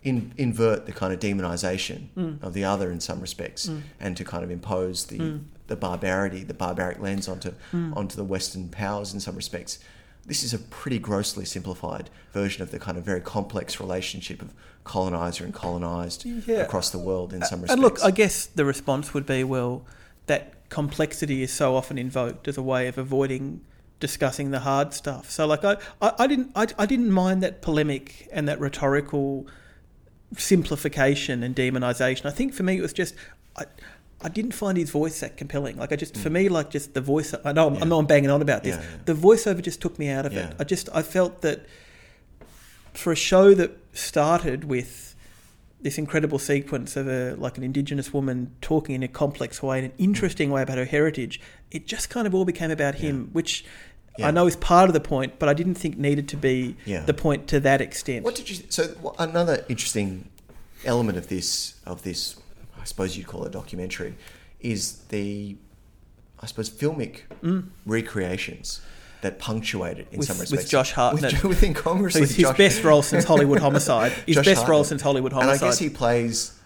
in, 0.03 0.31
invert 0.37 0.85
the 0.85 0.91
kind 0.91 1.13
of 1.13 1.19
demonization 1.19 2.07
Mm. 2.17 2.41
of 2.41 2.53
the 2.53 2.63
other 2.63 2.91
in 2.91 2.99
some 2.99 3.19
respects 3.21 3.69
and 3.99 4.15
to 4.17 4.23
kind 4.23 4.43
of 4.43 4.49
impose 4.51 5.05
the 5.05 5.19
Mm. 5.19 5.39
the 5.67 5.75
barbarity 5.75 6.43
the 6.43 6.53
barbaric 6.53 6.99
lens 6.99 7.27
onto 7.27 7.51
onto 7.73 8.15
the 8.15 8.23
western 8.23 8.69
powers 8.69 9.13
in 9.13 9.19
some 9.19 9.35
respects 9.35 9.77
this 10.25 10.43
is 10.43 10.53
a 10.53 10.59
pretty 10.59 10.99
grossly 10.99 11.45
simplified 11.45 12.09
version 12.33 12.61
of 12.63 12.71
the 12.71 12.79
kind 12.79 12.97
of 12.97 13.03
very 13.03 13.21
complex 13.21 13.79
relationship 13.79 14.41
of 14.41 14.53
colonizer 14.83 15.43
and 15.43 15.53
colonized 15.53 16.25
Yeah. 16.25 16.57
across 16.57 16.89
the 16.91 16.97
world 16.99 17.33
in 17.33 17.41
some 17.43 17.61
respects 17.61 17.73
And 17.73 17.81
look, 17.81 18.03
I 18.03 18.11
guess 18.11 18.45
the 18.47 18.65
response 18.65 19.13
would 19.13 19.25
be, 19.25 19.43
well, 19.43 19.85
that 20.27 20.53
complexity 20.69 21.43
is 21.43 21.51
so 21.51 21.75
often 21.75 21.97
invoked 21.97 22.47
as 22.47 22.57
a 22.57 22.63
way 22.63 22.87
of 22.87 22.97
avoiding 22.97 23.61
discussing 23.99 24.51
the 24.51 24.61
hard 24.61 24.93
stuff. 24.93 25.29
So, 25.29 25.45
like, 25.45 25.65
I, 25.65 25.77
I, 26.01 26.13
I 26.19 26.27
didn't, 26.27 26.51
I, 26.55 26.67
I 26.77 26.85
didn't 26.85 27.11
mind 27.11 27.43
that 27.43 27.61
polemic 27.61 28.29
and 28.31 28.47
that 28.47 28.59
rhetorical 28.59 29.45
simplification 30.37 31.43
and 31.43 31.55
demonization. 31.55 32.25
I 32.25 32.31
think 32.31 32.53
for 32.53 32.63
me, 32.63 32.77
it 32.77 32.81
was 32.81 32.93
just. 32.93 33.15
I, 33.57 33.65
I 34.21 34.27
didn't 34.27 34.51
find 34.51 34.77
his 34.77 34.89
voice 34.89 35.21
that 35.21 35.37
compelling. 35.37 35.77
Like 35.77 35.93
I 35.93 35.95
just, 35.95 36.17
for 36.17 36.29
mm. 36.29 36.33
me, 36.33 36.49
like 36.49 36.69
just 36.69 36.93
the 36.93 36.99
voice. 36.99 37.33
I 37.45 37.53
know 37.53 37.67
I'm, 37.67 37.81
I 37.81 37.85
know 37.85 37.99
I'm 37.99 38.05
banging 38.05 38.29
on 38.29 38.41
about 38.41 38.63
this. 38.63 38.75
Yeah, 38.75 38.81
yeah. 38.81 38.97
The 39.05 39.13
voiceover 39.13 39.61
just 39.61 39.81
took 39.81 39.97
me 39.97 40.09
out 40.09 40.25
of 40.25 40.33
Yeah. 40.33 40.49
it. 40.49 40.55
I 40.59 40.65
just, 40.65 40.89
I 40.93 41.03
felt 41.03 41.41
that 41.41 41.65
for 42.93 43.13
a 43.13 43.15
show 43.15 43.53
that 43.53 43.77
started 43.93 44.65
with 44.65 45.08
this 45.81 45.97
incredible 45.97 46.39
sequence 46.39 46.95
of 46.95 47.07
a 47.07 47.35
like 47.35 47.57
an 47.57 47.63
indigenous 47.63 48.13
woman 48.13 48.53
talking 48.61 48.95
in 48.95 49.03
a 49.03 49.07
complex 49.07 49.63
way 49.63 49.79
in 49.79 49.85
an 49.85 49.91
mm. 49.91 49.99
interesting 49.99 50.51
way 50.51 50.61
about 50.61 50.77
her 50.77 50.85
heritage 50.85 51.39
it 51.71 51.87
just 51.87 52.09
kind 52.09 52.27
of 52.27 52.35
all 52.35 52.45
became 52.45 52.71
about 52.71 52.95
him 52.95 53.29
which 53.31 53.63
Yeah. 54.17 54.27
i 54.27 54.31
know 54.31 54.45
is 54.47 54.55
part 54.57 54.89
of 54.89 54.93
the 54.93 54.99
point 54.99 55.39
but 55.39 55.47
i 55.47 55.53
didn't 55.53 55.75
think 55.75 55.97
needed 55.97 56.27
to 56.29 56.37
be 56.37 56.75
Yeah. 56.85 57.05
the 57.05 57.13
point 57.13 57.47
to 57.47 57.59
that 57.61 57.79
extent 57.81 58.25
What 58.25 58.35
did 58.35 58.49
you? 58.49 58.57
So 58.69 59.15
another 59.17 59.65
interesting 59.69 60.29
element 60.85 61.17
of 61.17 61.27
this 61.27 61.75
of 61.85 62.03
this, 62.03 62.35
I 62.79 62.85
suppose 62.85 63.17
you'd 63.17 63.27
call 63.27 63.43
it 63.43 63.47
a 63.47 63.51
documentary, 63.51 64.15
is 64.59 64.99
the, 65.09 65.57
I 66.39 66.45
suppose, 66.45 66.69
filmic 66.69 67.21
mm. 67.43 67.67
recreations 67.85 68.81
that 69.21 69.39
punctuate 69.39 69.97
it 69.99 70.07
in. 70.11 70.19
With- 70.19 70.27
some 70.27 70.37
with 70.37 70.51
respects. 70.51 70.69
Josh 70.69 70.91
Hartnett. 70.93 71.33
with, 71.33 71.43
with 71.61 71.63
incongruously 71.63 72.21
his, 72.21 72.35
his 72.35 72.45
Josh- 72.45 72.57
best 72.57 72.83
role 72.83 73.01
since 73.01 73.23
hollywood 73.25 73.59
homicide 73.67 74.11
his 74.25 74.35
Josh 74.37 74.45
best 74.45 74.67
role 74.67 74.83
since 74.83 75.01
hollywood 75.01 75.33
Homicide. 75.33 75.53
And 75.55 75.63
I 75.63 75.67
guess 75.67 75.79
he 75.79 75.89
plays 75.89 76.57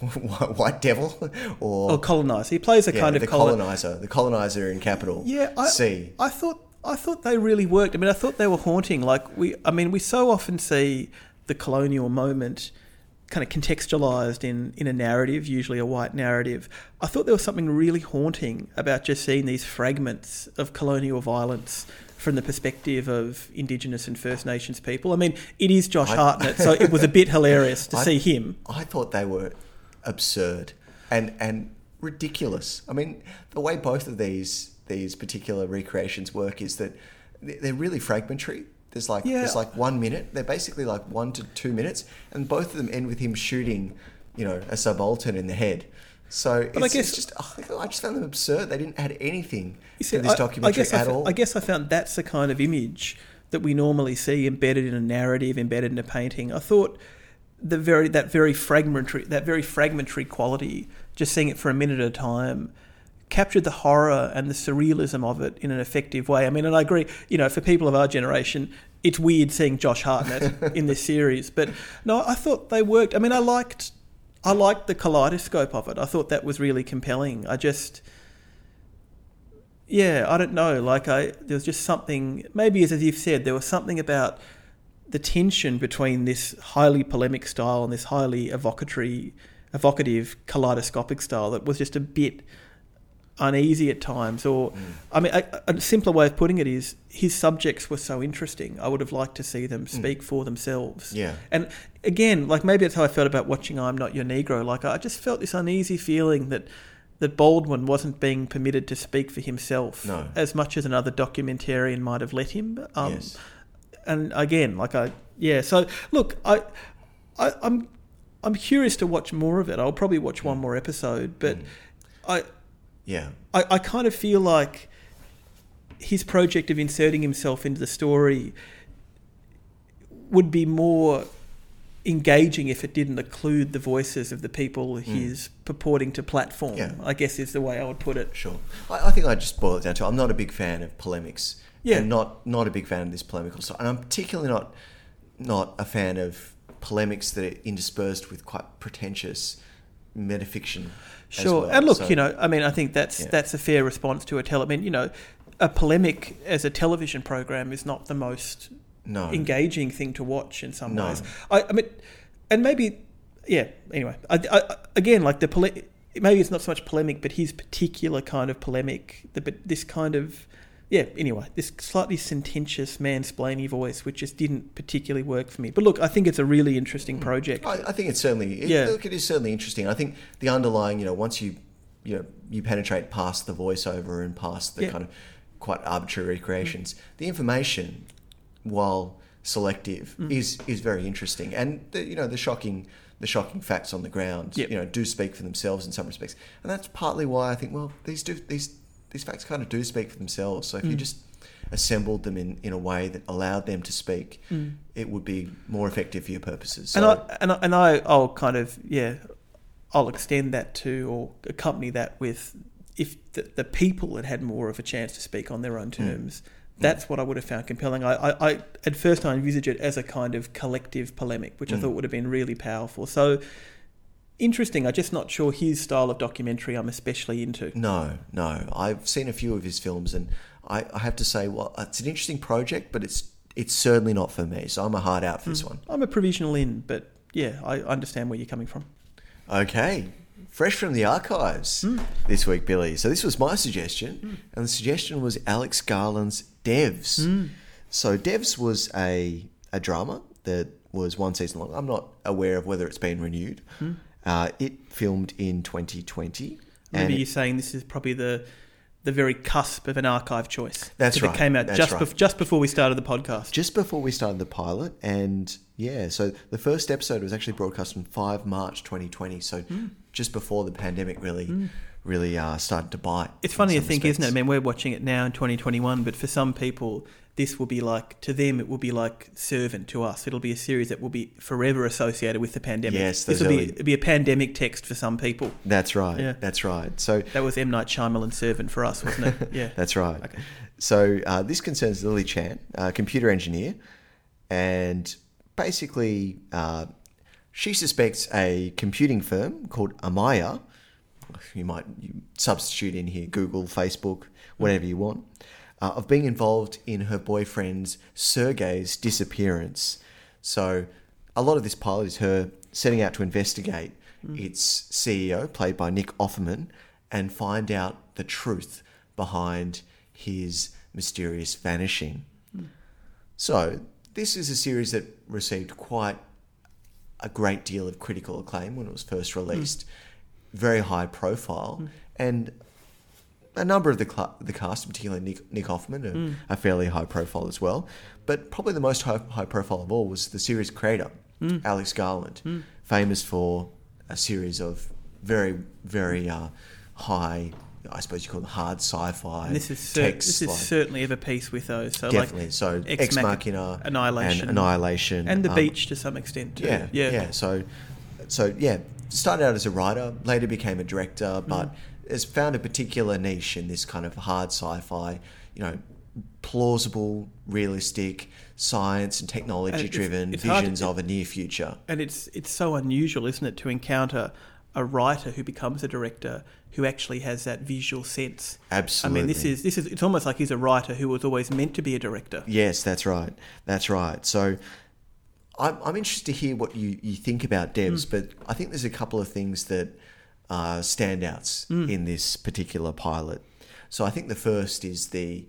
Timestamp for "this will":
277.36-277.66, 283.24-283.48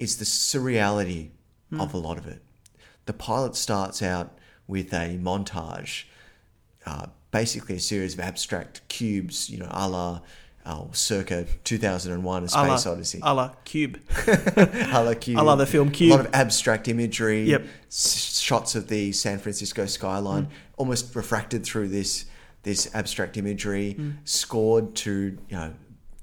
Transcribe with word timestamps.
is 0.00 0.18
the 0.18 0.24
surreality 0.24 1.30
Mm. 1.72 1.82
of 1.82 1.92
a 1.92 1.98
lot 1.98 2.18
of 2.18 2.26
it. 2.26 2.42
The 3.06 3.12
pilot 3.12 3.56
starts 3.56 4.00
out 4.02 4.38
with 4.66 4.92
a 4.92 5.18
montage, 5.18 6.04
uh, 6.86 7.06
basically 7.30 7.76
a 7.76 7.80
series 7.80 8.14
of 8.14 8.20
abstract 8.20 8.86
cubes, 8.88 9.50
you 9.50 9.58
know, 9.58 9.68
a 9.70 9.88
la 9.88 10.20
uh, 10.68 10.84
circa 10.92 11.46
2001: 11.64 12.42
A 12.42 12.44
A 12.44 12.48
Space 12.48 12.86
la, 12.86 12.92
Odyssey 12.92 13.20
a 13.22 13.34
la 13.34 13.48
Cube. 13.64 13.98
a 14.56 15.02
la 15.02 15.14
Cube. 15.14 15.38
A 15.38 15.42
la 15.42 15.56
the 15.56 15.66
film 15.66 15.90
Cube. 15.90 16.12
A 16.12 16.16
lot 16.16 16.26
of 16.26 16.34
abstract 16.34 16.86
imagery. 16.88 17.44
Yep. 17.44 17.66
s- 17.88 18.38
shots 18.38 18.74
of 18.74 18.88
the 18.88 19.12
San 19.12 19.38
Francisco 19.38 19.86
skyline, 19.86 20.44
Mm. 20.46 20.50
almost 20.76 21.14
refracted 21.16 21.64
through 21.64 21.88
this 21.88 22.26
this 22.64 22.88
abstract 22.94 23.36
imagery, 23.36 23.96
Mm. 23.98 24.16
scored 24.24 24.94
to 24.96 25.38
you 25.48 25.56
know 25.56 25.72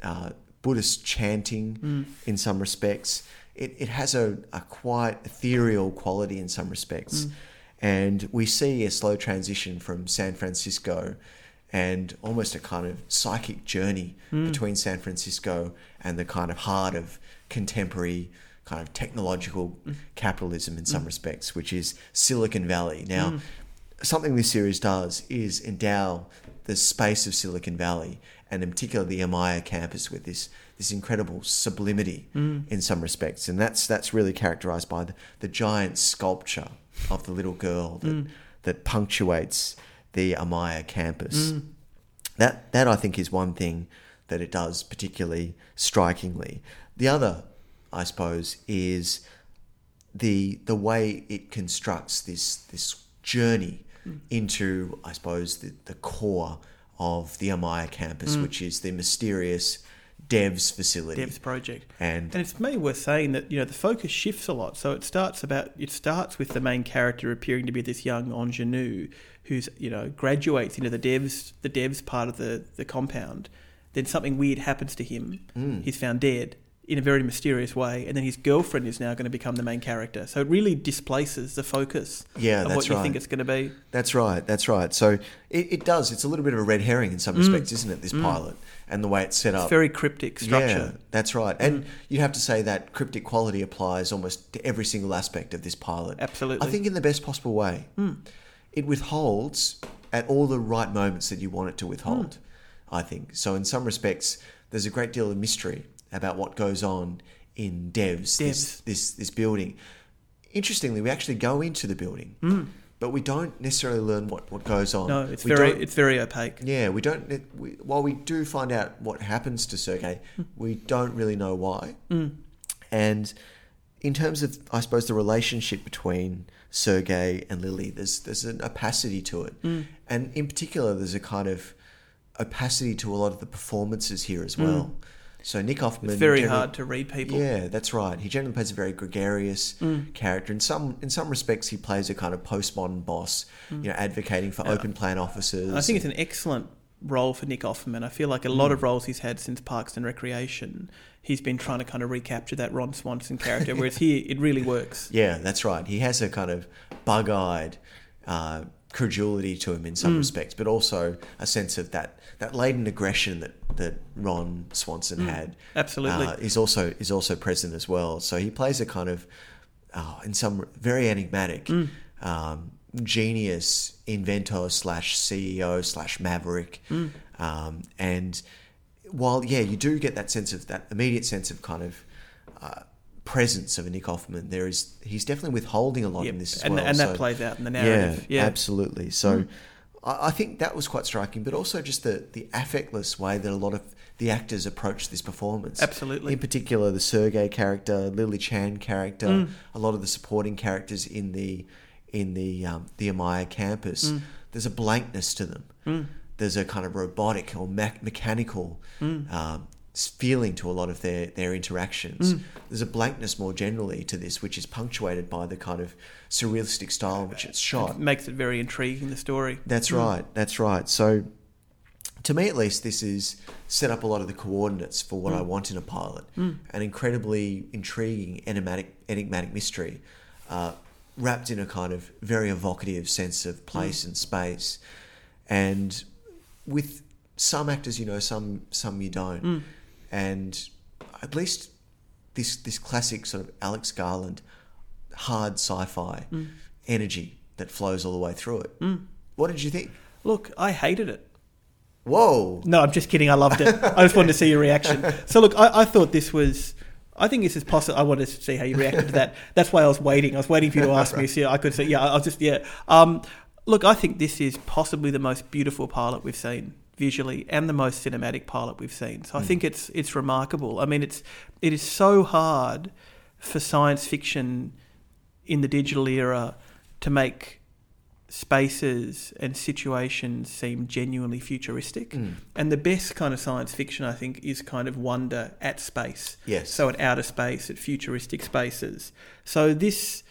uh, 0.03 0.29
Buddhist 0.61 1.03
chanting 1.05 1.77
Mm. 1.81 2.05
in 2.27 2.37
some 2.37 2.59
respects. 2.59 3.23
It 3.55 3.75
it 3.79 3.89
has 3.89 4.13
a, 4.15 4.37
a 4.53 4.61
quite 4.61 5.17
ethereal 5.25 5.89
quality 5.91 6.37
in 6.39 6.49
some 6.49 6.69
respects, 6.69 7.25
Mm. 7.25 7.31
and 7.81 8.29
we 8.31 8.45
see 8.45 8.85
a 8.85 8.91
slow 8.91 9.15
transition 9.15 9.79
from 9.79 10.07
San 10.07 10.33
Francisco. 10.35 11.15
And 11.75 12.15
almost 12.21 12.55
a 12.55 12.59
kind 12.59 12.87
of 12.87 13.01
psychic 13.09 13.65
journey 13.65 14.15
Mm. 14.31 14.47
between 14.51 14.75
San 14.77 14.97
Francisco 14.99 15.73
and 16.01 16.17
the 16.17 16.23
kind 16.23 16.49
of 16.49 16.57
heart 16.59 16.95
of 16.95 17.19
contemporary 17.49 18.31
kind 18.63 18.81
of 18.81 18.93
technological 18.93 19.77
Mm. 19.85 19.95
capitalism 20.15 20.77
in 20.77 20.85
some 20.85 21.03
respects, 21.05 21.53
which 21.53 21.73
is 21.73 21.95
Silicon 22.13 22.65
Valley. 22.65 23.05
Now, 23.09 23.39
something 24.01 24.35
this 24.37 24.49
series 24.51 24.79
does 24.79 25.23
is 25.29 25.61
endow 25.61 26.27
the 26.63 26.75
space 26.77 27.27
of 27.27 27.35
Silicon 27.35 27.75
Valley, 27.77 28.19
and 28.49 28.63
in 28.63 28.69
particular 28.69 29.05
the 29.05 29.19
Amaya 29.19 29.63
campus, 29.63 30.09
with 30.09 30.23
this 30.23 30.47
this 30.77 30.91
incredible 30.91 31.41
sublimity 31.43 32.27
in 32.73 32.81
some 32.81 32.99
respects, 33.01 33.47
and 33.49 33.59
that's 33.59 33.85
that's 33.87 34.13
really 34.13 34.33
characterized 34.33 34.87
by 34.89 35.03
the, 35.05 35.13
the 35.39 35.47
giant 35.47 35.97
sculpture 35.97 36.69
of 37.09 37.23
the 37.25 37.31
little 37.31 37.53
girl 37.53 37.97
that 37.99 38.25
that 38.63 38.83
punctuates 38.83 39.75
the 40.15 40.33
Amaya 40.33 40.85
campus. 40.87 41.51
Mm. 41.51 41.67
That 42.37 42.71
that 42.71 42.87
I 42.87 42.95
think 42.95 43.19
is 43.19 43.31
one 43.31 43.53
thing 43.53 43.87
that 44.27 44.41
it 44.41 44.51
does 44.51 44.81
particularly 44.81 45.55
strikingly. 45.75 46.63
The 46.97 47.07
other, 47.07 47.43
I 47.93 48.03
suppose, 48.03 48.57
is 48.67 49.27
the 50.13 50.59
the 50.65 50.75
way 50.75 51.25
it 51.29 51.51
constructs 51.51 52.21
this 52.21 52.55
this 52.55 53.03
journey 53.21 53.85
mm. 54.07 54.19
into, 54.29 54.99
I 55.03 55.11
suppose, 55.11 55.57
the, 55.57 55.73
the 55.85 55.95
core 55.95 56.59
of 56.97 57.37
the 57.39 57.49
Amaya 57.49 57.91
campus, 57.91 58.35
mm. 58.35 58.41
which 58.41 58.61
is 58.61 58.79
the 58.79 58.91
mysterious 58.91 59.79
Devs 60.27 60.73
facility. 60.73 61.21
Dev's 61.21 61.39
project. 61.39 61.91
And 61.99 62.33
And 62.33 62.41
it's 62.41 62.59
maybe 62.59 62.77
worth 62.77 62.97
saying 62.97 63.33
that 63.33 63.51
you 63.51 63.57
know 63.59 63.65
the 63.65 63.73
focus 63.73 64.11
shifts 64.11 64.47
a 64.47 64.53
lot. 64.53 64.77
So 64.77 64.91
it 64.91 65.03
starts 65.03 65.43
about 65.43 65.71
it 65.77 65.91
starts 65.91 66.39
with 66.39 66.49
the 66.49 66.61
main 66.61 66.83
character 66.83 67.31
appearing 67.31 67.65
to 67.65 67.71
be 67.71 67.81
this 67.81 68.05
young 68.05 68.31
ingenue 68.31 69.09
who's 69.43 69.69
you 69.77 69.89
know 69.89 70.09
graduates 70.09 70.77
into 70.77 70.89
the 70.89 70.99
devs 70.99 71.53
the 71.61 71.69
devs 71.69 72.03
part 72.05 72.29
of 72.29 72.37
the 72.37 72.63
the 72.75 72.85
compound. 72.85 73.49
Then 73.93 74.05
something 74.05 74.37
weird 74.37 74.59
happens 74.59 74.95
to 74.95 75.03
him. 75.03 75.39
Mm. 75.55 75.83
He's 75.83 75.97
found 75.97 76.19
dead 76.19 76.57
in 76.87 76.97
a 76.97 77.01
very 77.01 77.23
mysterious 77.23 77.75
way, 77.75 78.05
and 78.05 78.15
then 78.15 78.23
his 78.23 78.37
girlfriend 78.37 78.87
is 78.87 78.99
now 78.99 79.13
going 79.13 79.23
to 79.23 79.29
become 79.29 79.55
the 79.55 79.63
main 79.63 79.79
character. 79.79 80.27
So 80.27 80.41
it 80.41 80.47
really 80.47 80.75
displaces 80.75 81.55
the 81.55 81.63
focus 81.63 82.25
Yeah, 82.37 82.63
of 82.63 82.75
what 82.75 82.87
you 82.87 83.01
think 83.01 83.15
it's 83.15 83.25
going 83.25 83.39
to 83.39 83.45
be. 83.45 83.71
That's 83.91 84.13
right. 84.13 84.45
That's 84.45 84.67
right. 84.67 84.93
So 84.93 85.17
it, 85.49 85.73
it 85.73 85.85
does. 85.85 86.11
It's 86.11 86.23
a 86.23 86.27
little 86.27 86.45
bit 86.45 86.53
of 86.53 86.59
a 86.59 86.63
red 86.63 86.81
herring 86.81 87.11
in 87.11 87.19
some 87.19 87.35
respects, 87.35 87.71
isn't 87.71 87.89
it? 87.89 88.01
This 88.01 88.13
pilot 88.13 88.55
and 88.87 89.03
the 89.03 89.07
way 89.07 89.23
it's 89.23 89.37
set 89.37 89.53
Mm. 89.53 89.57
It's 89.57 89.63
up. 89.65 89.69
very 89.69 89.89
cryptic 89.89 90.39
structure. 90.39 90.91
Yeah, 90.93 90.97
that's 91.11 91.33
right. 91.35 91.55
And 91.59 91.83
mm. 91.83 91.87
you 92.09 92.19
have 92.19 92.31
to 92.33 92.39
say 92.39 92.61
that 92.61 92.93
cryptic 92.93 93.23
quality 93.23 93.61
applies 93.61 94.11
almost 94.11 94.53
to 94.53 94.65
every 94.65 94.85
single 94.85 95.13
aspect 95.13 95.53
of 95.53 95.63
this 95.63 95.75
pilot. 95.75 96.17
Absolutely. 96.19 96.67
I 96.67 96.71
think 96.71 96.85
in 96.85 96.93
the 96.93 97.01
best 97.01 97.23
possible 97.23 97.53
way. 97.53 97.87
Mm. 97.97 98.17
It 98.71 98.85
withholds 98.85 99.79
at 100.13 100.27
all 100.27 100.47
the 100.47 100.59
right 100.59 100.91
moments 100.93 101.29
that 101.29 101.39
you 101.39 101.49
want 101.49 101.69
it 101.69 101.77
to 101.77 101.87
withhold, 101.87 102.31
mm. 102.31 102.37
I 102.91 103.01
think. 103.01 103.35
So 103.35 103.55
in 103.55 103.65
some 103.65 103.85
respects, 103.85 104.37
there's 104.69 104.85
a 104.85 104.89
great 104.91 105.13
deal 105.13 105.31
of 105.31 105.37
mystery 105.37 105.85
about 106.11 106.37
what 106.37 106.55
goes 106.55 106.83
on 106.83 107.21
in 107.55 107.91
Devs, 107.93 108.37
This, 108.37 108.39
Devs. 108.81 108.83
this, 108.83 109.11
this 109.11 109.29
building. 109.29 109.77
Interestingly, 110.51 111.01
we 111.01 111.09
actually 111.09 111.35
go 111.35 111.61
into 111.61 111.87
the 111.87 111.95
building, 111.95 112.35
but 112.99 113.09
we 113.09 113.21
don't 113.21 113.59
necessarily 113.59 113.99
learn 113.99 114.27
what, 114.27 114.51
what 114.51 114.63
goes 114.63 114.93
on. 114.93 115.07
No, 115.07 115.23
it's 115.23 115.43
We 115.43 115.53
very 115.53 115.71
it's 115.71 115.93
very 115.93 116.19
opaque. 116.19 116.59
yeah, 116.63 116.89
we 116.89 117.01
don't. 117.01 117.31
it- 117.31 117.45
We, 117.55 117.71
while 117.83 118.01
we 118.01 118.13
do 118.13 118.45
find 118.45 118.71
out 118.71 119.01
what 119.01 119.21
happens 119.21 119.65
to 119.67 119.77
Sergei, 119.77 120.21
hmm. 120.35 120.43
we 120.55 120.75
don't 120.75 121.13
really 121.13 121.35
know 121.35 121.55
why. 121.55 121.95
Hmm. 122.09 122.27
And 122.91 123.33
in 124.01 124.13
terms 124.13 124.43
of, 124.43 124.57
I 124.71 124.79
suppose, 124.79 125.07
the 125.07 125.13
relationship 125.13 125.83
between 125.83 126.45
Sergei 126.69 127.45
and 127.49 127.61
Lily, 127.61 127.89
there's 127.89 128.19
there's 128.21 128.45
an 128.45 128.61
opacity 128.61 129.21
to 129.23 129.43
it, 129.43 129.53
hmm. 129.61 129.81
and 130.07 130.31
in 130.33 130.47
particular, 130.47 130.93
there's 130.93 131.15
a 131.15 131.19
kind 131.19 131.47
of 131.47 131.73
opacity 132.39 132.95
to 132.95 133.13
a 133.13 133.17
lot 133.17 133.31
of 133.31 133.39
the 133.39 133.45
performances 133.45 134.23
here 134.23 134.43
as 134.43 134.57
well. 134.57 134.93
So 135.45 135.61
Nick 135.61 135.77
Offerman, 135.77 136.05
It's 136.05 136.15
very 136.15 136.41
hard 136.41 136.73
to 136.73 136.83
read 136.85 137.07
people. 137.13 137.37
yeah, 137.37 137.67
that's 137.67 137.93
right. 137.93 138.19
He 138.19 138.29
generally 138.29 138.51
plays 138.55 138.71
a 138.71 138.73
very 138.73 138.91
gregarious 138.91 139.75
Mm. 139.79 140.11
character. 140.15 140.51
In 140.51 140.59
some 140.59 140.97
in 141.03 141.11
some 141.11 141.29
respects, 141.29 141.67
he 141.67 141.77
plays 141.77 142.09
a 142.09 142.15
kind 142.15 142.33
of 142.33 142.41
postmodern 142.43 143.05
boss, 143.05 143.45
you 143.69 143.77
know, 143.89 143.91
advocating 143.91 144.51
for 144.51 144.67
open 144.67 144.91
plan 144.91 145.19
officers. 145.19 145.69
Mm. 145.71 145.77
I 145.77 145.81
think 145.81 145.97
it's 145.97 146.05
an 146.05 146.13
excellent 146.17 146.65
role 146.99 147.35
for 147.35 147.45
Nick 147.45 147.59
Offerman. 147.61 148.03
I 148.03 148.09
feel 148.09 148.27
like 148.27 148.43
a 148.43 148.49
lot 148.49 148.71
Mm. 148.71 148.73
of 148.73 148.81
roles 148.81 149.05
he's 149.05 149.19
had 149.19 149.39
since 149.39 149.61
Parks 149.61 149.95
and 149.95 150.03
Recreation, 150.03 150.89
he's 151.21 151.41
been 151.41 151.59
trying 151.59 151.77
to 151.77 151.85
kind 151.85 152.01
of 152.01 152.09
recapture 152.09 152.55
that 152.55 152.73
Ron 152.73 152.93
Swanson 152.93 153.37
character, 153.37 153.75
whereas 153.75 153.97
here 153.99 154.23
it 154.25 154.39
really 154.39 154.63
works. 154.63 155.09
Yeah, 155.13 155.37
that's 155.37 155.63
right. 155.63 155.85
He 155.85 155.99
has 155.99 156.23
a 156.23 156.27
kind 156.29 156.49
of 156.49 156.65
bug-eyed 157.05 157.77
uh, 158.25 158.63
credulity 158.99 159.55
to 159.57 159.73
him 159.73 159.85
in 159.85 159.93
Mm. 159.93 159.97
some 159.97 160.17
respects, 160.17 160.53
but 160.59 160.67
also 160.67 161.17
a 161.39 161.45
sense 161.45 161.77
of 161.81 161.91
that 161.91 162.09
that 162.39 162.53
latent 162.55 162.87
aggression 162.87 163.39
that 163.41 163.53
that 163.77 163.95
Ron 164.15 164.65
Swanson 164.73 165.19
had. 165.27 165.49
Mm. 165.51 165.55
Absolutely. 165.83 166.27
uh, 166.27 166.33
is 166.49 166.55
also 166.57 166.93
is 166.99 167.11
also 167.11 167.35
present 167.35 167.73
as 167.73 167.85
well. 167.89 168.19
So 168.19 168.37
he 168.37 168.49
plays 168.49 168.79
a 168.81 168.85
kind 168.85 169.09
of, 169.09 169.27
oh, 169.93 170.19
in 170.25 170.33
some 170.33 170.65
very 170.89 171.09
enigmatic. 171.09 171.65
Mm. 171.65 171.89
Um, 172.21 172.71
genius 173.03 173.97
inventor 174.07 174.69
slash 174.69 175.17
CEO 175.17 175.83
slash 175.83 176.19
maverick, 176.19 176.81
Mm. 176.89 177.09
um, 177.39 177.81
and 177.99 178.41
while 179.11 179.43
yeah, 179.43 179.59
you 179.71 179.75
do 179.77 179.99
get 179.99 180.15
that 180.15 180.31
sense 180.31 180.53
of 180.53 180.67
that 180.67 180.87
immediate 180.91 181.25
sense 181.25 181.51
of 181.51 181.61
kind 181.61 181.83
of 181.83 181.93
uh, 182.61 182.83
presence 183.25 183.77
of 183.77 183.85
a 183.87 183.89
Nick 183.89 184.03
Offerman. 184.05 184.49
There 184.49 184.67
is 184.67 184.93
he's 185.03 185.25
definitely 185.25 185.51
withholding 185.53 186.05
a 186.05 186.09
lot 186.09 186.25
Yep. 186.25 186.33
in 186.33 186.39
this 186.39 186.55
as 186.57 186.63
and 186.63 186.75
well. 186.75 186.85
and 186.85 186.97
that 186.99 187.15
plays 187.17 187.41
out 187.41 187.57
in 187.57 187.63
the 187.65 187.71
narrative. 187.71 188.25
yeah, 188.29 188.41
Yeah, 188.41 188.45
absolutely. 188.47 189.09
So 189.09 189.45
I, 190.03 190.27
I 190.27 190.31
think 190.31 190.59
that 190.59 190.75
was 190.75 190.87
quite 190.87 191.05
striking, 191.05 191.43
but 191.43 191.53
also 191.53 191.81
just 191.81 192.03
the 192.03 192.25
the 192.31 192.47
affectless 192.53 193.19
way 193.19 193.37
that 193.37 193.51
a 193.51 193.55
lot 193.55 193.73
of 193.73 193.81
the 194.17 194.29
actors 194.31 194.65
approach 194.65 195.09
this 195.09 195.21
performance. 195.21 195.81
Absolutely. 195.81 196.31
In 196.33 196.39
particular, 196.39 196.89
the 196.91 197.01
Sergei 197.01 197.49
character, 197.49 198.09
Lily 198.09 198.37
Chan 198.37 198.77
character, 198.77 199.27
Mm. 199.27 199.49
a 199.73 199.79
lot 199.79 199.93
of 199.93 199.99
the 200.01 200.07
supporting 200.07 200.55
characters 200.55 201.05
in 201.05 201.33
the 201.33 201.65
in 202.13 202.33
the 202.33 202.65
um, 202.65 202.85
the 202.97 203.09
Amaya 203.09 203.49
campus. 203.49 204.11
Mm. 204.11 204.21
There's 204.51 204.65
a 204.65 204.69
blankness 204.69 205.33
to 205.33 205.45
them. 205.45 205.63
There's 206.37 206.55
a 206.57 206.63
kind 206.65 206.85
of 206.85 206.95
robotic 206.95 207.53
or 207.57 207.67
me- 207.67 207.91
mechanical 208.01 208.79
Mm. 209.01 209.31
um, 209.33 209.67
feeling 209.95 210.53
to 210.55 210.69
a 210.69 210.73
lot 210.73 210.89
of 210.89 211.01
their 211.01 211.27
their 211.27 211.55
interactions. 211.55 212.33
Mm. 212.33 212.41
There's 212.69 212.81
a 212.81 212.85
blankness 212.85 213.39
more 213.39 213.53
generally 213.53 214.03
to 214.05 214.17
this, 214.17 214.41
which 214.41 214.57
is 214.57 214.65
punctuated 214.65 215.29
by 215.29 215.45
the 215.45 215.55
kind 215.55 215.79
of 215.79 215.95
surrealistic 216.29 216.91
style 216.91 217.23
in 217.23 217.29
which 217.29 217.45
it's 217.45 217.59
shot. 217.59 217.91
It 217.91 217.99
makes 217.99 218.27
it 218.27 218.33
very 218.33 218.59
intriguing. 218.59 219.09
The 219.09 219.17
story. 219.17 219.59
That's 219.65 219.89
mm. 219.89 219.97
right. 219.97 220.25
That's 220.33 220.59
right. 220.59 220.89
So, 220.89 221.23
to 222.23 222.33
me 222.33 222.49
at 222.49 222.55
least, 222.55 222.83
this 222.83 223.01
is 223.03 223.37
set 223.67 223.89
up 223.89 224.03
a 224.03 224.07
lot 224.07 224.21
of 224.21 224.27
the 224.27 224.33
coordinates 224.33 225.01
for 225.01 225.19
what 225.19 225.33
I 225.33 225.39
mm. 225.39 225.45
want 225.45 225.71
in 225.71 225.77
a 225.77 225.81
pilot. 225.81 226.25
An 226.71 226.81
incredibly 226.81 227.67
intriguing, 227.71 228.41
enigmatic, 228.45 228.93
enigmatic 229.07 229.53
mystery, 229.53 230.01
uh, 230.49 230.73
wrapped 231.17 231.49
in 231.49 231.59
a 231.59 231.65
kind 231.65 231.93
of 231.93 232.11
very 232.21 232.49
evocative 232.49 233.07
sense 233.07 233.45
of 233.45 233.65
place 233.65 234.03
and 234.03 234.17
space, 234.17 234.79
and 235.47 236.03
with 236.67 237.01
some 237.37 237.69
actors 237.69 237.99
you 237.99 238.05
know, 238.05 238.19
some 238.19 238.63
some 238.71 239.01
you 239.01 239.09
don't, 239.09 239.63
and 240.11 240.69
at 241.21 241.35
least 241.35 241.71
this 242.35 242.55
this 242.57 242.77
classic 242.77 243.25
sort 243.25 243.43
of 243.43 243.51
Alex 243.61 243.91
Garland 243.91 244.41
hard 245.15 245.53
sci-fi 245.53 246.25
energy 246.87 247.37
that 247.57 247.71
flows 247.71 248.05
all 248.05 248.11
the 248.11 248.19
way 248.19 248.33
through 248.33 248.61
it. 248.61 248.71
What 249.35 249.47
did 249.47 249.63
you 249.63 249.69
think? 249.69 249.91
Look, 250.23 250.51
I 250.57 250.71
hated 250.71 251.09
it. 251.09 251.27
Whoa! 252.03 252.61
No, 252.65 252.81
I'm 252.81 252.91
just 252.91 253.09
kidding. 253.09 253.29
I 253.29 253.33
loved 253.33 253.61
it. 253.61 253.73
I 253.83 254.03
just 254.03 254.15
wanted 254.15 254.27
to 254.27 254.33
see 254.33 254.49
your 254.49 254.59
reaction. 254.59 255.03
So 255.25 255.39
look, 255.39 255.57
I, 255.57 255.81
I 255.81 255.85
thought 255.85 256.11
this 256.11 256.31
was. 256.31 256.75
I 257.17 257.27
think 257.29 257.43
this 257.43 257.55
is 257.55 257.63
possible. 257.63 257.97
I 257.97 258.03
wanted 258.03 258.27
to 258.27 258.41
see 258.41 258.57
how 258.57 258.65
you 258.65 258.75
reacted 258.75 259.07
to 259.07 259.11
that. 259.13 259.35
That's 259.55 259.71
why 259.71 259.83
I 259.83 259.87
was 259.87 260.01
waiting. 260.01 260.35
I 260.35 260.37
was 260.37 260.49
waiting 260.49 260.69
for 260.69 260.79
you 260.79 260.85
to 260.85 260.91
ask 260.91 261.15
me. 261.15 261.27
So 261.27 261.47
I 261.47 261.57
could 261.57 261.73
say, 261.73 261.85
yeah, 261.85 262.01
I 262.01 262.13
was 262.13 262.25
just, 262.25 262.41
yeah. 262.41 262.65
Um, 262.89 263.21
look, 263.65 263.85
I 263.85 263.93
think 263.93 264.19
this 264.19 264.41
is 264.41 264.57
possibly 264.65 265.11
the 265.11 265.19
most 265.19 265.49
beautiful 265.49 265.87
pilot 265.87 266.25
we've 266.25 266.35
seen 266.35 266.73
visually, 266.97 267.45
and 267.49 267.67
the 267.67 267.73
most 267.73 268.05
cinematic 268.05 268.45
pilot 268.45 268.79
we've 268.79 268.93
seen. 268.93 269.23
So 269.23 269.37
I 269.37 269.41
think 269.41 269.63
it's 269.63 269.89
it's 269.93 270.15
remarkable. 270.15 270.79
I 270.79 270.85
mean, 270.85 271.03
it's 271.03 271.23
it 271.61 271.73
is 271.73 271.81
so 271.81 272.23
hard 272.23 272.91
for 273.37 273.59
science 273.59 274.07
fiction 274.07 274.73
in 275.45 275.61
the 275.61 275.67
digital 275.67 276.07
era 276.07 276.55
to 277.01 277.09
make 277.09 277.61
spaces 278.27 279.33
and 279.39 279.55
situations 279.55 280.49
seem 280.49 280.87
genuinely 280.87 281.39
futuristic. 281.39 282.09
Mm. 282.09 282.35
And 282.55 282.71
the 282.71 282.77
best 282.77 283.15
kind 283.15 283.33
of 283.33 283.39
science 283.39 283.73
fiction, 283.73 284.05
I 284.05 284.13
think, 284.13 284.43
is 284.43 284.61
kind 284.61 284.87
of 284.87 284.97
wonder 284.97 285.53
at 285.61 285.79
space. 285.79 286.37
Yes. 286.45 286.69
So 286.69 286.89
at 286.89 286.99
outer 286.99 287.23
space, 287.23 287.69
at 287.69 287.77
futuristic 287.77 288.43
spaces. 288.43 289.13
So 289.43 289.73
this 289.73 290.23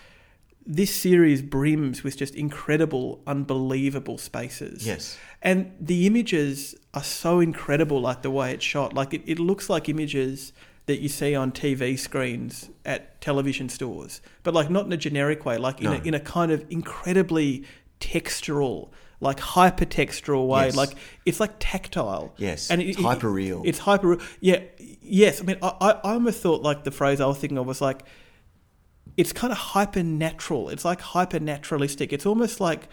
this 0.66 0.94
series 0.94 1.42
brims 1.42 2.02
with 2.02 2.16
just 2.16 2.34
incredible, 2.34 3.20
unbelievable 3.26 4.16
spaces. 4.18 4.86
Yes. 4.86 5.18
And 5.42 5.72
the 5.78 6.06
images 6.06 6.74
are 6.94 7.04
so 7.04 7.40
incredible, 7.40 8.00
like 8.00 8.22
the 8.22 8.30
way 8.30 8.52
it's 8.54 8.64
shot. 8.64 8.94
Like 8.94 9.12
it, 9.12 9.22
it 9.26 9.38
looks 9.38 9.68
like 9.68 9.88
images 9.88 10.52
that 10.86 11.00
you 11.00 11.08
see 11.08 11.34
on 11.34 11.52
TV 11.52 11.98
screens 11.98 12.70
at 12.84 13.20
television 13.20 13.68
stores, 13.68 14.20
but 14.42 14.54
like 14.54 14.70
not 14.70 14.86
in 14.86 14.92
a 14.92 14.96
generic 14.96 15.44
way, 15.44 15.58
like 15.58 15.80
in, 15.80 15.84
No. 15.84 15.92
a, 15.92 15.96
in 16.02 16.14
a 16.14 16.20
kind 16.20 16.50
of 16.52 16.64
incredibly 16.70 17.64
textural, 18.00 18.90
like 19.20 19.38
hypertextural 19.38 20.46
way. 20.46 20.66
Yes. 20.66 20.76
Like 20.76 20.90
it's 21.24 21.40
like 21.40 21.52
tactile. 21.58 22.34
Yes, 22.36 22.70
and 22.70 22.80
it's 22.82 23.00
hyper-real. 23.00 23.62
It's 23.64 23.78
hyper 23.78 24.08
real. 24.08 24.20
Yeah. 24.40 24.60
Yes. 24.78 25.40
I 25.40 25.44
mean, 25.44 25.56
I, 25.62 25.68
I, 25.80 25.90
I 25.90 26.12
almost 26.14 26.40
thought 26.42 26.62
like 26.62 26.84
the 26.84 26.90
phrase 26.90 27.20
I 27.20 27.26
was 27.26 27.38
thinking 27.38 27.58
of 27.58 27.66
was 27.66 27.80
like 27.80 28.02
it's 29.16 29.32
kind 29.32 29.52
of 29.52 29.58
hyper 29.58 30.02
natural. 30.02 30.68
It's 30.68 30.84
like 30.84 31.00
hyper 31.00 31.40
naturalistic. 31.40 32.12
It's 32.12 32.26
almost 32.26 32.60
like 32.60 32.88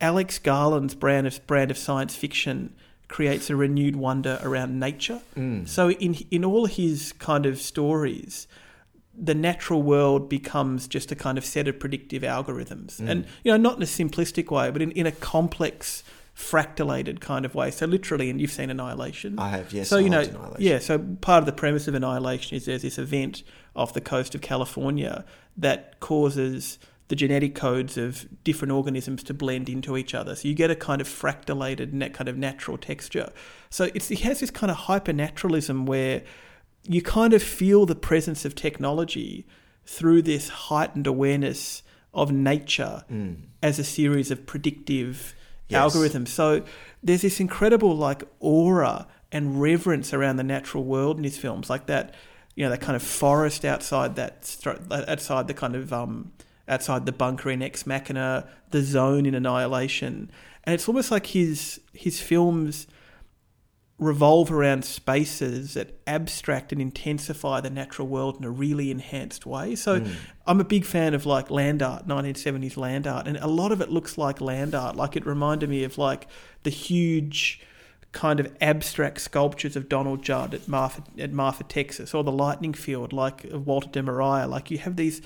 Alex 0.00 0.38
Garland's 0.38 0.94
brand 0.94 1.26
of 1.26 1.46
brand 1.46 1.70
of 1.70 1.78
science 1.78 2.16
fiction 2.16 2.74
creates 3.08 3.50
a 3.50 3.56
renewed 3.56 3.96
wonder 3.96 4.38
around 4.42 4.78
nature. 4.78 5.20
Mm. 5.36 5.68
So 5.68 5.90
in 5.92 6.14
in 6.30 6.44
all 6.44 6.66
his 6.66 7.12
kind 7.12 7.46
of 7.46 7.60
stories, 7.60 8.46
the 9.16 9.34
natural 9.34 9.82
world 9.82 10.28
becomes 10.28 10.88
just 10.88 11.12
a 11.12 11.16
kind 11.16 11.38
of 11.38 11.44
set 11.44 11.68
of 11.68 11.78
predictive 11.78 12.22
algorithms, 12.22 13.00
mm. 13.00 13.08
and 13.08 13.26
you 13.42 13.52
know, 13.52 13.56
not 13.56 13.76
in 13.76 13.82
a 13.82 13.86
simplistic 13.86 14.50
way, 14.50 14.70
but 14.70 14.82
in, 14.82 14.90
in 14.92 15.06
a 15.06 15.12
complex, 15.12 16.02
fractalated 16.34 17.20
kind 17.20 17.44
of 17.44 17.54
way. 17.54 17.70
So 17.70 17.86
literally, 17.86 18.30
and 18.30 18.40
you've 18.40 18.52
seen 18.52 18.70
Annihilation. 18.70 19.38
I 19.38 19.48
have, 19.50 19.72
yes, 19.72 19.88
So 19.88 19.98
you 19.98 20.10
know, 20.10 20.54
yeah. 20.58 20.78
So 20.78 20.98
part 20.98 21.40
of 21.40 21.46
the 21.46 21.52
premise 21.52 21.86
of 21.88 21.94
Annihilation 21.94 22.56
is 22.56 22.64
there's 22.64 22.82
this 22.82 22.98
event 22.98 23.42
off 23.74 23.92
the 23.92 24.00
coast 24.00 24.34
of 24.34 24.40
California 24.40 25.24
that 25.56 25.98
causes 26.00 26.78
the 27.08 27.16
genetic 27.16 27.54
codes 27.54 27.98
of 27.98 28.26
different 28.44 28.72
organisms 28.72 29.22
to 29.24 29.34
blend 29.34 29.68
into 29.68 29.96
each 29.96 30.14
other. 30.14 30.34
So 30.34 30.48
you 30.48 30.54
get 30.54 30.70
a 30.70 30.76
kind 30.76 31.00
of 31.00 31.08
fractalated, 31.08 31.92
net 31.92 32.14
kind 32.14 32.28
of 32.28 32.36
natural 32.36 32.78
texture. 32.78 33.30
So 33.68 33.90
it's, 33.94 34.10
it 34.10 34.20
has 34.20 34.40
this 34.40 34.50
kind 34.50 34.70
of 34.70 34.78
hypernaturalism 34.78 35.86
where 35.86 36.22
you 36.84 37.02
kind 37.02 37.34
of 37.34 37.42
feel 37.42 37.84
the 37.84 37.94
presence 37.94 38.44
of 38.44 38.54
technology 38.54 39.46
through 39.84 40.22
this 40.22 40.48
heightened 40.48 41.06
awareness 41.06 41.82
of 42.14 42.32
nature 42.32 43.04
mm. 43.10 43.36
as 43.62 43.78
a 43.78 43.84
series 43.84 44.30
of 44.30 44.46
predictive 44.46 45.34
Yes. 45.68 45.96
algorithms. 45.96 46.28
So 46.28 46.62
there's 47.02 47.22
this 47.22 47.40
incredible 47.40 47.96
like 47.96 48.22
aura 48.38 49.06
and 49.32 49.60
reverence 49.60 50.12
around 50.12 50.36
the 50.36 50.44
natural 50.44 50.84
world 50.84 51.16
in 51.16 51.24
his 51.24 51.38
films, 51.38 51.70
like 51.70 51.86
that, 51.86 52.14
you 52.54 52.64
know, 52.64 52.70
that 52.70 52.80
kind 52.80 52.96
of 52.96 53.02
forest 53.02 53.64
outside 53.64 54.16
that, 54.16 54.56
outside 54.90 55.48
the 55.48 55.54
kind 55.54 55.74
of 55.74 55.92
um, 55.92 56.32
outside 56.68 57.06
the 57.06 57.12
bunker 57.12 57.50
in 57.50 57.62
Ex 57.62 57.86
Machina, 57.86 58.48
the 58.70 58.82
zone 58.82 59.26
in 59.26 59.34
Annihilation, 59.34 60.30
and 60.64 60.74
it's 60.74 60.88
almost 60.88 61.10
like 61.10 61.26
his 61.26 61.80
his 61.92 62.20
films 62.20 62.86
revolve 63.98 64.50
around 64.50 64.84
spaces 64.84 65.74
that 65.74 66.00
abstract 66.06 66.72
and 66.72 66.80
intensify 66.80 67.60
the 67.60 67.70
natural 67.70 68.08
world 68.08 68.36
in 68.36 68.44
a 68.44 68.50
really 68.50 68.90
enhanced 68.90 69.46
way. 69.46 69.76
So 69.76 70.04
I'm 70.46 70.60
a 70.60 70.64
big 70.64 70.84
fan 70.84 71.14
of 71.14 71.26
like 71.26 71.48
land 71.48 71.80
art, 71.80 72.06
1970s 72.08 72.76
land 72.76 73.06
art, 73.06 73.28
and 73.28 73.36
a 73.36 73.46
lot 73.46 73.70
of 73.70 73.80
it 73.80 73.90
looks 73.90 74.18
like 74.18 74.40
land 74.40 74.74
art. 74.74 74.96
Like 74.96 75.16
it 75.16 75.24
reminded 75.24 75.70
me 75.70 75.84
of 75.84 75.96
like 75.96 76.26
the 76.64 76.70
huge 76.70 77.60
kind 78.14 78.40
of 78.40 78.56
abstract 78.60 79.20
sculptures 79.20 79.76
of 79.76 79.88
Donald 79.88 80.22
Judd 80.22 80.54
at 80.54 80.66
Marfa, 80.66 81.02
at 81.18 81.32
Marfa, 81.32 81.64
Texas, 81.64 82.14
or 82.14 82.24
the 82.24 82.32
lightning 82.32 82.72
field 82.72 83.12
like 83.12 83.44
of 83.44 83.66
Walter 83.66 83.88
de 83.90 84.02
Maria. 84.02 84.46
Like 84.46 84.70
you 84.70 84.78
have 84.78 84.96
these 84.96 85.20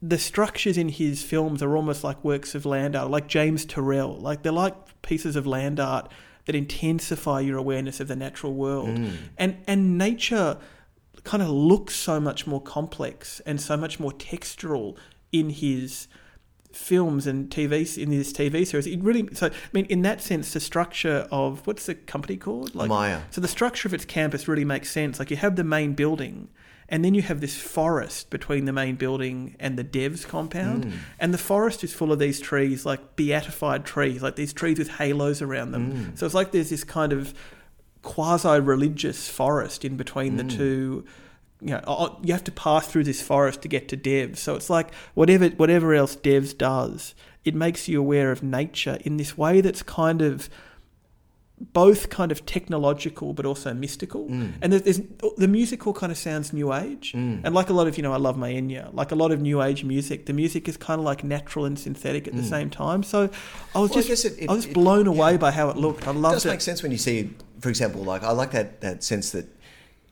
the 0.00 0.16
structures 0.16 0.78
in 0.78 0.88
his 0.88 1.22
films 1.22 1.60
are 1.60 1.76
almost 1.76 2.04
like 2.04 2.22
works 2.24 2.54
of 2.54 2.64
land 2.64 2.94
art, 2.94 3.10
like 3.10 3.26
James 3.26 3.66
Turrell. 3.66 4.22
Like 4.22 4.42
they're 4.42 4.52
like 4.52 5.02
pieces 5.02 5.34
of 5.34 5.46
land 5.46 5.80
art 5.80 6.10
that 6.46 6.54
intensify 6.54 7.40
your 7.40 7.58
awareness 7.58 7.98
of 7.98 8.08
the 8.08 8.16
natural 8.16 8.54
world. 8.54 8.96
Mm. 8.96 9.16
And 9.36 9.56
and 9.66 9.98
nature 9.98 10.56
kind 11.24 11.42
of 11.42 11.50
looks 11.50 11.94
so 11.94 12.20
much 12.20 12.46
more 12.46 12.62
complex 12.62 13.40
and 13.40 13.60
so 13.60 13.76
much 13.76 13.98
more 13.98 14.12
textural 14.12 14.96
in 15.32 15.50
his 15.50 16.06
films 16.72 17.26
and 17.26 17.50
TV 17.50 17.98
in 17.98 18.10
this 18.10 18.32
TV 18.32 18.66
series. 18.66 18.86
It 18.86 19.00
really 19.02 19.28
so 19.34 19.46
I 19.48 19.50
mean 19.72 19.86
in 19.86 20.02
that 20.02 20.20
sense 20.20 20.52
the 20.52 20.60
structure 20.60 21.26
of 21.30 21.66
what's 21.66 21.86
the 21.86 21.94
company 21.94 22.36
called? 22.36 22.74
Like 22.74 22.88
Maya. 22.88 23.22
So 23.30 23.40
the 23.40 23.48
structure 23.48 23.88
of 23.88 23.94
its 23.94 24.04
campus 24.04 24.48
really 24.48 24.64
makes 24.64 24.90
sense. 24.90 25.18
Like 25.18 25.30
you 25.30 25.36
have 25.38 25.56
the 25.56 25.64
main 25.64 25.94
building 25.94 26.48
and 26.88 27.04
then 27.04 27.14
you 27.14 27.22
have 27.22 27.40
this 27.40 27.56
forest 27.56 28.30
between 28.30 28.64
the 28.64 28.72
main 28.72 28.96
building 28.96 29.56
and 29.60 29.78
the 29.78 29.84
devs 29.84 30.26
compound. 30.26 30.86
Mm. 30.86 30.92
And 31.20 31.34
the 31.34 31.38
forest 31.38 31.84
is 31.84 31.92
full 31.92 32.12
of 32.12 32.18
these 32.18 32.40
trees, 32.40 32.86
like 32.86 33.14
beatified 33.14 33.84
trees, 33.84 34.22
like 34.22 34.36
these 34.36 34.54
trees 34.54 34.78
with 34.78 34.88
halos 34.88 35.42
around 35.42 35.72
them. 35.72 35.92
Mm. 35.92 36.18
So 36.18 36.24
it's 36.24 36.34
like 36.34 36.52
there's 36.52 36.70
this 36.70 36.84
kind 36.84 37.12
of 37.12 37.34
quasi 38.02 38.60
religious 38.60 39.28
forest 39.28 39.84
in 39.84 39.96
between 39.96 40.36
the 40.36 40.44
mm. 40.44 40.56
two. 40.56 41.04
You 41.60 41.70
know, 41.70 41.80
oh, 41.86 42.18
you 42.22 42.32
have 42.32 42.44
to 42.44 42.52
pass 42.52 42.86
through 42.86 43.04
this 43.04 43.20
forest 43.20 43.62
to 43.62 43.68
get 43.68 43.88
to 43.88 43.96
Devs. 43.96 44.36
So 44.38 44.54
it's 44.54 44.70
like 44.70 44.94
whatever 45.14 45.48
whatever 45.48 45.92
else 45.94 46.14
Devs 46.14 46.56
does, 46.56 47.14
it 47.44 47.54
makes 47.54 47.88
you 47.88 47.98
aware 48.00 48.30
of 48.30 48.42
nature 48.42 48.98
in 49.04 49.16
this 49.16 49.36
way 49.36 49.60
that's 49.60 49.82
kind 49.82 50.22
of 50.22 50.48
both 51.72 52.08
kind 52.08 52.30
of 52.30 52.46
technological 52.46 53.32
but 53.32 53.44
also 53.44 53.74
mystical. 53.74 54.26
Mm. 54.28 54.52
And 54.62 54.72
there's, 54.72 54.82
there's 54.98 55.00
the 55.38 55.48
musical 55.48 55.92
kind 55.92 56.12
of 56.12 56.18
sounds 56.18 56.52
new 56.52 56.72
age. 56.72 57.12
Mm. 57.16 57.40
And 57.42 57.52
like 57.52 57.68
a 57.68 57.72
lot 57.72 57.88
of 57.88 57.96
you 57.96 58.02
know, 58.04 58.12
I 58.12 58.16
love 58.18 58.38
my 58.38 58.52
Enya. 58.52 58.94
Like 58.94 59.10
a 59.10 59.16
lot 59.16 59.32
of 59.32 59.40
new 59.40 59.60
age 59.60 59.82
music, 59.82 60.26
the 60.26 60.32
music 60.32 60.68
is 60.68 60.76
kind 60.76 61.00
of 61.00 61.04
like 61.04 61.24
natural 61.24 61.64
and 61.64 61.76
synthetic 61.76 62.28
at 62.28 62.36
the 62.36 62.42
mm. 62.42 62.48
same 62.48 62.70
time. 62.70 63.02
So 63.02 63.28
I 63.74 63.80
was 63.80 63.90
Well, 63.90 63.98
just 63.98 64.08
guess 64.08 64.24
it- 64.24 64.38
it- 64.44 64.48
I 64.48 64.52
was 64.52 64.66
it- 64.66 64.74
blown 64.74 65.06
yeah. 65.06 65.10
away 65.12 65.36
by 65.36 65.50
how 65.50 65.68
it 65.70 65.76
looked. 65.76 66.06
I 66.06 66.12
It 66.12 66.16
loved 66.18 66.34
does 66.36 66.46
it. 66.46 66.50
make 66.50 66.60
sense 66.60 66.84
when 66.84 66.92
you 66.92 66.98
see, 66.98 67.30
for 67.60 67.68
example, 67.70 68.02
like 68.04 68.22
I 68.22 68.30
like 68.30 68.52
that 68.52 68.80
that 68.82 69.02
sense 69.02 69.32
that 69.32 69.48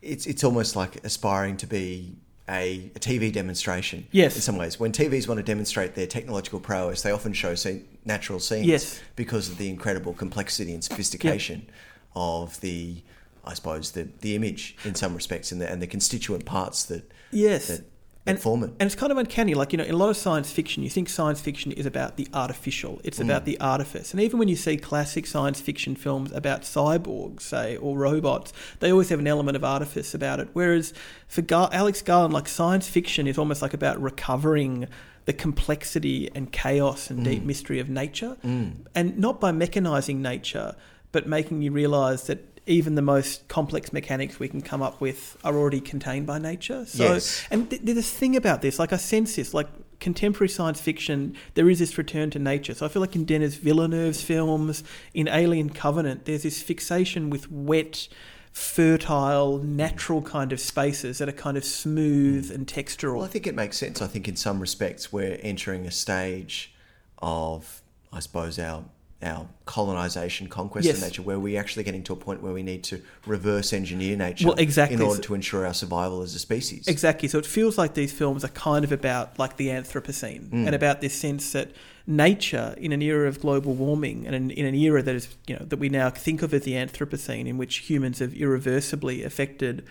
it's 0.06 0.26
it's 0.26 0.44
almost 0.44 0.76
like 0.76 1.04
aspiring 1.04 1.56
to 1.58 1.66
be 1.66 2.16
a, 2.48 2.90
a 2.94 2.98
TV 3.00 3.32
demonstration. 3.32 4.06
Yes. 4.12 4.36
in 4.36 4.42
some 4.42 4.56
ways, 4.56 4.78
when 4.78 4.92
TVs 4.92 5.26
want 5.28 5.38
to 5.38 5.42
demonstrate 5.44 5.94
their 5.94 6.06
technological 6.06 6.60
prowess, 6.60 7.02
they 7.02 7.10
often 7.10 7.32
show 7.32 7.54
scene, 7.56 7.86
natural 8.04 8.38
scenes. 8.40 8.66
Yes. 8.66 9.00
because 9.16 9.48
of 9.48 9.58
the 9.58 9.68
incredible 9.68 10.12
complexity 10.14 10.72
and 10.72 10.82
sophistication 10.84 11.66
of 12.14 12.60
the, 12.60 13.02
I 13.44 13.54
suppose 13.54 13.90
the 13.92 14.08
the 14.20 14.36
image 14.36 14.76
in 14.84 14.94
some 14.94 15.14
respects 15.14 15.52
and 15.52 15.60
the 15.60 15.68
and 15.70 15.82
the 15.82 15.86
constituent 15.88 16.44
parts 16.44 16.84
that 16.84 17.10
Yes. 17.32 17.68
that 17.68 17.82
And-. 18.26 18.38
And 18.80 18.86
it's 18.86 18.94
kind 18.94 19.12
of 19.12 19.18
uncanny. 19.18 19.54
Like, 19.54 19.72
you 19.72 19.76
know, 19.76 19.84
in 19.84 19.94
a 19.94 19.96
lot 19.96 20.08
of 20.08 20.16
science 20.16 20.50
fiction, 20.50 20.82
you 20.82 20.90
think 20.90 21.08
science 21.08 21.40
fiction 21.40 21.72
is 21.72 21.86
about 21.86 22.16
the 22.16 22.26
artificial, 22.34 23.00
it's 23.04 23.20
about 23.20 23.42
mm. 23.42 23.46
the 23.46 23.60
artifice. 23.60 24.12
And 24.12 24.20
even 24.20 24.38
when 24.38 24.48
you 24.48 24.56
see 24.56 24.76
classic 24.76 25.26
science 25.26 25.60
fiction 25.60 25.94
films 25.94 26.32
about 26.32 26.62
cyborgs, 26.62 27.42
say, 27.42 27.76
or 27.76 27.96
robots, 27.96 28.52
they 28.80 28.90
always 28.90 29.08
have 29.10 29.20
an 29.20 29.26
element 29.26 29.56
of 29.56 29.64
artifice 29.64 30.14
about 30.14 30.40
it. 30.40 30.48
Whereas 30.52 30.92
for 31.28 31.42
Gar- 31.42 31.70
Alex 31.72 32.02
Garland, 32.02 32.34
like, 32.34 32.48
science 32.48 32.88
fiction 32.88 33.26
is 33.26 33.38
almost 33.38 33.62
like 33.62 33.74
about 33.74 34.00
recovering 34.00 34.88
the 35.26 35.32
complexity 35.32 36.30
and 36.34 36.52
chaos 36.52 37.10
and 37.10 37.24
deep 37.24 37.42
mm. 37.42 37.46
mystery 37.46 37.80
of 37.80 37.88
nature. 37.88 38.36
Mm. 38.44 38.86
And 38.94 39.18
not 39.18 39.40
by 39.40 39.52
mechanizing 39.52 40.16
nature, 40.16 40.76
but 41.12 41.26
making 41.26 41.62
you 41.62 41.72
realize 41.72 42.28
that 42.28 42.55
even 42.66 42.96
the 42.96 43.02
most 43.02 43.46
complex 43.48 43.92
mechanics 43.92 44.40
we 44.40 44.48
can 44.48 44.60
come 44.60 44.82
up 44.82 45.00
with 45.00 45.36
are 45.44 45.54
already 45.56 45.80
contained 45.80 46.26
by 46.26 46.38
nature. 46.38 46.84
So, 46.86 47.04
Yes. 47.14 47.44
and 47.50 47.70
th- 47.70 47.82
there's 47.82 47.96
this 47.96 48.10
thing 48.10 48.34
about 48.36 48.60
this, 48.60 48.78
like 48.78 48.92
I 48.92 48.96
sense 48.96 49.36
this, 49.36 49.54
like 49.54 49.68
contemporary 50.00 50.48
science 50.48 50.80
fiction, 50.80 51.34
there 51.54 51.70
is 51.70 51.78
this 51.78 51.96
return 51.96 52.28
to 52.30 52.38
nature. 52.38 52.74
So 52.74 52.84
I 52.84 52.88
feel 52.88 53.00
like 53.00 53.14
in 53.16 53.24
Denis 53.24 53.54
Villeneuve's 53.54 54.20
films, 54.20 54.82
in 55.14 55.28
Alien 55.28 55.70
Covenant, 55.70 56.24
there's 56.26 56.42
this 56.42 56.60
fixation 56.60 57.30
with 57.30 57.50
wet, 57.50 58.08
fertile, 58.52 59.58
natural 59.58 60.22
kind 60.22 60.52
of 60.52 60.58
spaces 60.60 61.18
that 61.18 61.28
are 61.28 61.32
kind 61.32 61.56
of 61.56 61.64
smooth 61.64 62.50
and 62.50 62.66
textural. 62.66 63.16
Well, 63.16 63.24
I 63.24 63.28
think 63.28 63.46
it 63.46 63.54
makes 63.54 63.76
sense. 63.78 64.02
I 64.02 64.06
think 64.06 64.26
in 64.28 64.34
some 64.36 64.60
respects 64.60 65.12
we're 65.12 65.38
entering 65.42 65.86
a 65.86 65.90
stage 65.90 66.74
of, 67.18 67.80
I 68.12 68.18
suppose, 68.20 68.58
our 68.58 68.84
our 69.22 69.48
colonization, 69.64 70.46
conquest 70.46 70.86
Yes. 70.86 70.98
of 70.98 71.02
nature, 71.04 71.22
where 71.22 71.38
we're 71.38 71.58
actually 71.58 71.84
getting 71.84 72.02
to 72.04 72.12
a 72.12 72.16
point 72.16 72.42
where 72.42 72.52
we 72.52 72.62
need 72.62 72.84
to 72.84 73.00
reverse 73.26 73.72
engineer 73.72 74.16
nature 74.16 74.46
Well, 74.48 74.56
exactly. 74.58 74.96
in 74.96 75.00
order 75.02 75.22
to 75.22 75.34
ensure 75.34 75.66
our 75.66 75.72
survival 75.74 76.22
as 76.22 76.34
a 76.34 76.38
species. 76.38 76.86
Exactly. 76.86 77.28
So 77.28 77.38
it 77.38 77.46
feels 77.46 77.78
like 77.78 77.94
these 77.94 78.12
films 78.12 78.44
are 78.44 78.48
kind 78.48 78.84
of 78.84 78.92
about 78.92 79.38
like 79.38 79.56
the 79.56 79.68
Anthropocene 79.68 80.50
Mm. 80.50 80.66
and 80.66 80.74
about 80.74 81.00
this 81.00 81.14
sense 81.14 81.52
that 81.52 81.70
nature 82.06 82.74
in 82.78 82.92
an 82.92 83.02
era 83.02 83.26
of 83.26 83.40
global 83.40 83.74
warming 83.74 84.26
and 84.26 84.34
in, 84.36 84.50
in 84.50 84.64
an 84.66 84.74
era 84.74 85.02
that 85.02 85.14
is, 85.14 85.28
you 85.46 85.56
know, 85.56 85.64
that 85.64 85.78
we 85.78 85.88
now 85.88 86.08
think 86.10 86.42
of 86.42 86.52
as 86.54 86.62
the 86.62 86.72
Anthropocene 86.72 87.46
in 87.46 87.58
which 87.58 87.78
humans 87.78 88.18
have 88.20 88.32
irreversibly 88.34 89.24
affected 89.24 89.82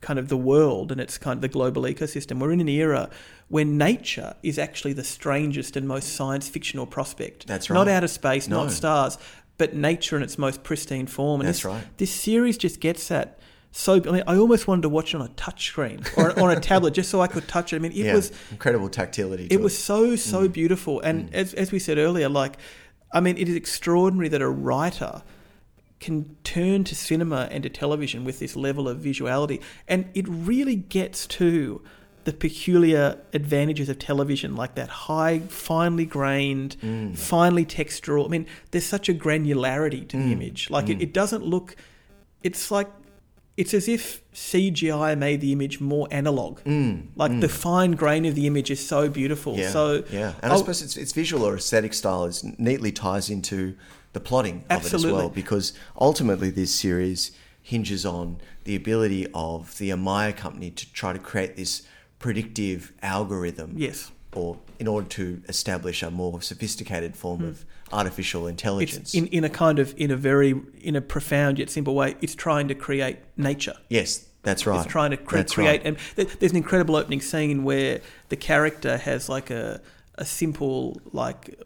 kind 0.00 0.18
of 0.18 0.28
the 0.28 0.36
world 0.36 0.90
and 0.90 1.00
its 1.00 1.18
kind 1.18 1.36
of 1.36 1.42
the 1.42 1.48
global 1.48 1.82
ecosystem. 1.82 2.38
We're 2.40 2.52
in 2.52 2.60
an 2.60 2.68
era 2.68 3.10
where 3.48 3.64
nature 3.64 4.34
is 4.42 4.58
actually 4.58 4.94
the 4.94 5.04
strangest 5.04 5.76
and 5.76 5.86
most 5.86 6.14
science 6.14 6.48
fictional 6.48 6.86
prospect. 6.86 7.46
That's 7.46 7.68
right. 7.68 7.74
Not 7.76 7.88
outer 7.88 8.08
space, 8.08 8.48
No. 8.48 8.62
not 8.64 8.72
stars, 8.72 9.18
but 9.58 9.74
nature 9.74 10.16
in 10.16 10.22
its 10.22 10.38
most 10.38 10.62
pristine 10.62 11.06
form. 11.06 11.40
And 11.40 11.48
That's 11.48 11.58
this, 11.58 11.64
right. 11.66 11.84
this 11.98 12.10
series 12.10 12.56
just 12.56 12.80
gets 12.80 13.08
that 13.08 13.38
so. 13.72 13.96
I 13.96 14.10
mean, 14.10 14.22
I 14.26 14.36
almost 14.36 14.66
wanted 14.66 14.82
to 14.82 14.88
watch 14.88 15.14
it 15.14 15.20
on 15.20 15.26
a 15.26 15.30
touchscreen 15.34 16.00
or 16.16 16.38
on 16.40 16.50
a 16.50 16.58
tablet 16.60 16.94
just 16.94 17.10
so 17.10 17.20
I 17.20 17.26
could 17.26 17.46
touch 17.46 17.72
it. 17.72 17.76
I 17.76 17.78
mean, 17.80 17.92
it 17.92 17.98
yeah, 17.98 18.14
was 18.14 18.32
incredible 18.50 18.88
tactility. 18.88 19.48
To 19.48 19.54
it 19.54 19.60
was 19.60 19.76
so 19.76 20.16
so 20.16 20.48
Mm. 20.48 20.52
beautiful, 20.52 21.00
and 21.00 21.32
as 21.34 21.52
as 21.54 21.70
we 21.72 21.78
said 21.78 21.98
earlier, 21.98 22.28
like, 22.30 22.56
I 23.12 23.20
mean, 23.20 23.36
it 23.36 23.48
is 23.50 23.54
extraordinary 23.54 24.28
that 24.30 24.40
a 24.40 24.48
writer 24.48 25.22
can 26.00 26.34
turn 26.44 26.82
to 26.84 26.94
cinema 26.94 27.46
and 27.50 27.62
to 27.62 27.68
television 27.68 28.24
with 28.24 28.38
this 28.38 28.56
level 28.56 28.88
of 28.88 28.98
visuality, 28.98 29.60
and 29.86 30.08
it 30.14 30.26
really 30.28 30.76
gets 30.76 31.26
to 31.26 31.82
the 32.24 32.32
peculiar 32.32 33.18
advantages 33.32 33.88
of 33.88 33.98
television, 33.98 34.54
like 34.56 34.74
that 34.74 34.88
high, 34.88 35.38
finely 35.48 36.04
grained, 36.04 36.76
Mm. 36.82 37.16
finely 37.16 37.64
textural. 37.64 38.26
I 38.26 38.28
mean, 38.28 38.46
there's 38.70 38.84
such 38.86 39.08
a 39.08 39.14
granularity 39.14 40.06
to 40.08 40.16
Mm. 40.16 40.24
the 40.24 40.32
image. 40.32 40.68
Like, 40.70 40.88
it, 40.88 41.00
it 41.00 41.12
doesn't 41.12 41.44
look. 41.44 41.76
It's 42.42 42.70
like. 42.70 42.88
It's 43.56 43.74
as 43.74 43.88
if 43.88 44.22
CGI 44.32 45.14
made 45.18 45.42
the 45.42 45.52
image 45.52 45.80
more 45.82 46.08
analog. 46.10 46.60
Like 47.14 47.40
the 47.40 47.48
fine 47.48 47.92
grain 47.92 48.24
of 48.24 48.34
the 48.34 48.46
image 48.46 48.70
is 48.70 48.80
so 48.86 49.10
beautiful. 49.10 49.54
Mm. 49.54 49.58
Yeah, 49.58 49.70
So 49.70 50.04
yeah, 50.10 50.32
and 50.42 50.50
I 50.50 50.54
I'll- 50.54 50.58
suppose 50.60 50.80
its, 50.80 50.96
its 50.96 51.12
visual 51.12 51.44
or 51.46 51.56
aesthetic 51.56 51.92
style 51.92 52.24
is 52.24 52.42
neatly 52.56 52.90
ties 52.90 53.28
into 53.28 53.74
the 54.12 54.20
plotting 54.20 54.64
of 54.70 54.84
it 54.86 54.92
as 54.92 55.06
well, 55.06 55.28
because 55.28 55.72
ultimately 56.00 56.50
this 56.50 56.74
series 56.74 57.32
hinges 57.62 58.04
on 58.04 58.38
the 58.64 58.74
ability 58.74 59.26
of 59.34 59.76
the 59.78 59.90
Amaya 59.90 60.36
company 60.36 60.70
to 60.70 60.92
try 60.92 61.12
to 61.12 61.18
create 61.18 61.56
this 61.56 61.82
predictive 62.18 62.92
algorithm, 63.02 63.74
Yes. 63.76 64.10
or 64.34 64.58
in 64.78 64.86
order 64.86 65.08
to 65.08 65.42
establish 65.48 66.02
a 66.02 66.10
more 66.10 66.40
sophisticated 66.42 67.16
form 67.16 67.42
of 67.44 67.64
artificial 67.92 68.46
intelligence. 68.46 69.12
Hmm. 69.12 69.18
It's 69.24 69.32
in, 69.32 69.38
in 69.38 69.44
a 69.44 69.48
kind 69.48 69.78
of 69.78 69.94
in 69.96 70.10
a 70.10 70.16
very 70.16 70.54
in 70.80 70.96
a 70.96 71.00
profound 71.00 71.58
yet 71.58 71.70
simple 71.70 71.94
way. 71.94 72.16
It's 72.20 72.34
trying 72.34 72.68
to 72.68 72.74
create 72.74 73.18
nature. 73.36 73.74
yes, 73.88 74.26
that's 74.42 74.66
right. 74.66 74.82
It's 74.82 74.90
trying 74.90 75.10
to 75.10 75.16
cre- 75.18 75.42
create, 75.42 75.56
right. 75.68 75.82
and 75.84 75.96
th- 76.16 76.38
there's 76.38 76.52
an 76.52 76.56
incredible 76.56 76.96
opening 76.96 77.20
scene 77.20 77.62
where 77.64 78.00
the 78.30 78.36
character 78.36 78.96
has 78.96 79.28
like 79.28 79.50
a 79.50 79.80
a 80.16 80.24
simple 80.24 81.00
like 81.12 81.58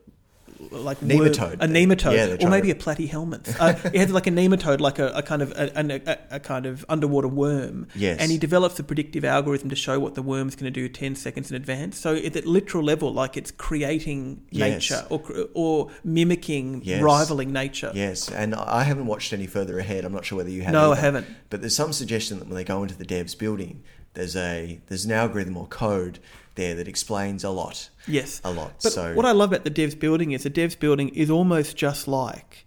like 0.71 1.01
Nematode. 1.01 1.55
a 1.55 1.67
nematode, 1.69 2.39
Yeah, 2.41 2.47
or 2.47 2.51
maybe 2.51 2.73
to- 2.73 2.79
a 2.79 2.81
platyhelminth. 2.81 3.57
uh, 3.59 3.91
he 3.91 3.99
has 3.99 4.11
like 4.13 4.27
a 4.27 4.31
nematode, 4.31 4.81
like 4.81 4.99
a, 4.99 5.09
a 5.09 5.23
kind 5.23 5.43
of 5.43 5.51
a, 5.53 5.71
a, 6.31 6.37
a 6.37 6.41
kind 6.41 6.67
of 6.67 6.85
underwater 6.89 7.29
worm. 7.29 7.87
Yes. 7.95 8.19
and 8.21 8.31
he 8.31 8.39
develops 8.39 8.79
a 8.79 8.85
predictive 8.85 9.25
algorithm 9.25 9.69
to 9.71 9.77
show 9.77 9.99
what 10.01 10.15
the 10.15 10.23
worm's 10.23 10.55
going 10.57 10.73
to 10.73 10.81
do 10.81 10.89
ten 10.89 11.15
seconds 11.15 11.51
in 11.51 11.57
advance. 11.57 11.99
So 11.99 12.15
at 12.17 12.33
that 12.35 12.47
literal 12.47 12.83
level, 12.85 13.13
like 13.13 13.37
it's 13.37 13.51
creating 13.51 14.43
Yes. 14.51 14.91
nature 14.91 15.07
or 15.11 15.23
or 15.55 15.91
mimicking, 16.05 16.83
Yes. 16.85 17.03
rivaling 17.03 17.53
nature. 17.53 17.91
Yes, 17.95 18.29
and 18.31 18.55
I 18.55 18.83
haven't 18.85 19.07
watched 19.07 19.33
any 19.33 19.47
further 19.47 19.79
ahead. 19.79 20.05
I'm 20.05 20.13
not 20.13 20.25
sure 20.25 20.37
whether 20.39 20.51
you 20.51 20.63
have. 20.63 20.73
No, 20.73 20.93
I 20.93 20.97
haven't. 20.97 21.27
But 21.51 21.61
there's 21.61 21.75
some 21.77 21.93
suggestion 21.93 22.39
that 22.39 22.47
when 22.49 22.55
they 22.57 22.65
go 22.65 22.83
into 22.83 22.95
the 22.97 23.05
devs 23.05 23.37
building, 23.39 23.83
there's 24.15 24.37
a 24.37 24.81
there's 24.87 25.05
an 25.05 25.13
algorithm 25.13 25.57
or 25.57 25.67
code 25.67 26.19
there 26.55 26.75
that 26.77 26.87
explains 26.89 27.45
a 27.45 27.51
lot. 27.51 27.91
Yes, 28.07 28.41
A 28.45 28.53
lot. 28.53 28.73
But 28.83 28.93
so 28.93 29.15
what 29.15 29.27
I 29.27 29.33
love 29.33 29.53
about 29.53 29.65
the 29.65 29.71
Devs 29.71 29.99
building 29.99 30.33
is 30.33 30.43
the 30.45 30.51
Devs 30.51 30.79
building 30.79 31.09
is 31.11 31.31
almost 31.31 31.77
just 31.77 32.07
like 32.07 32.67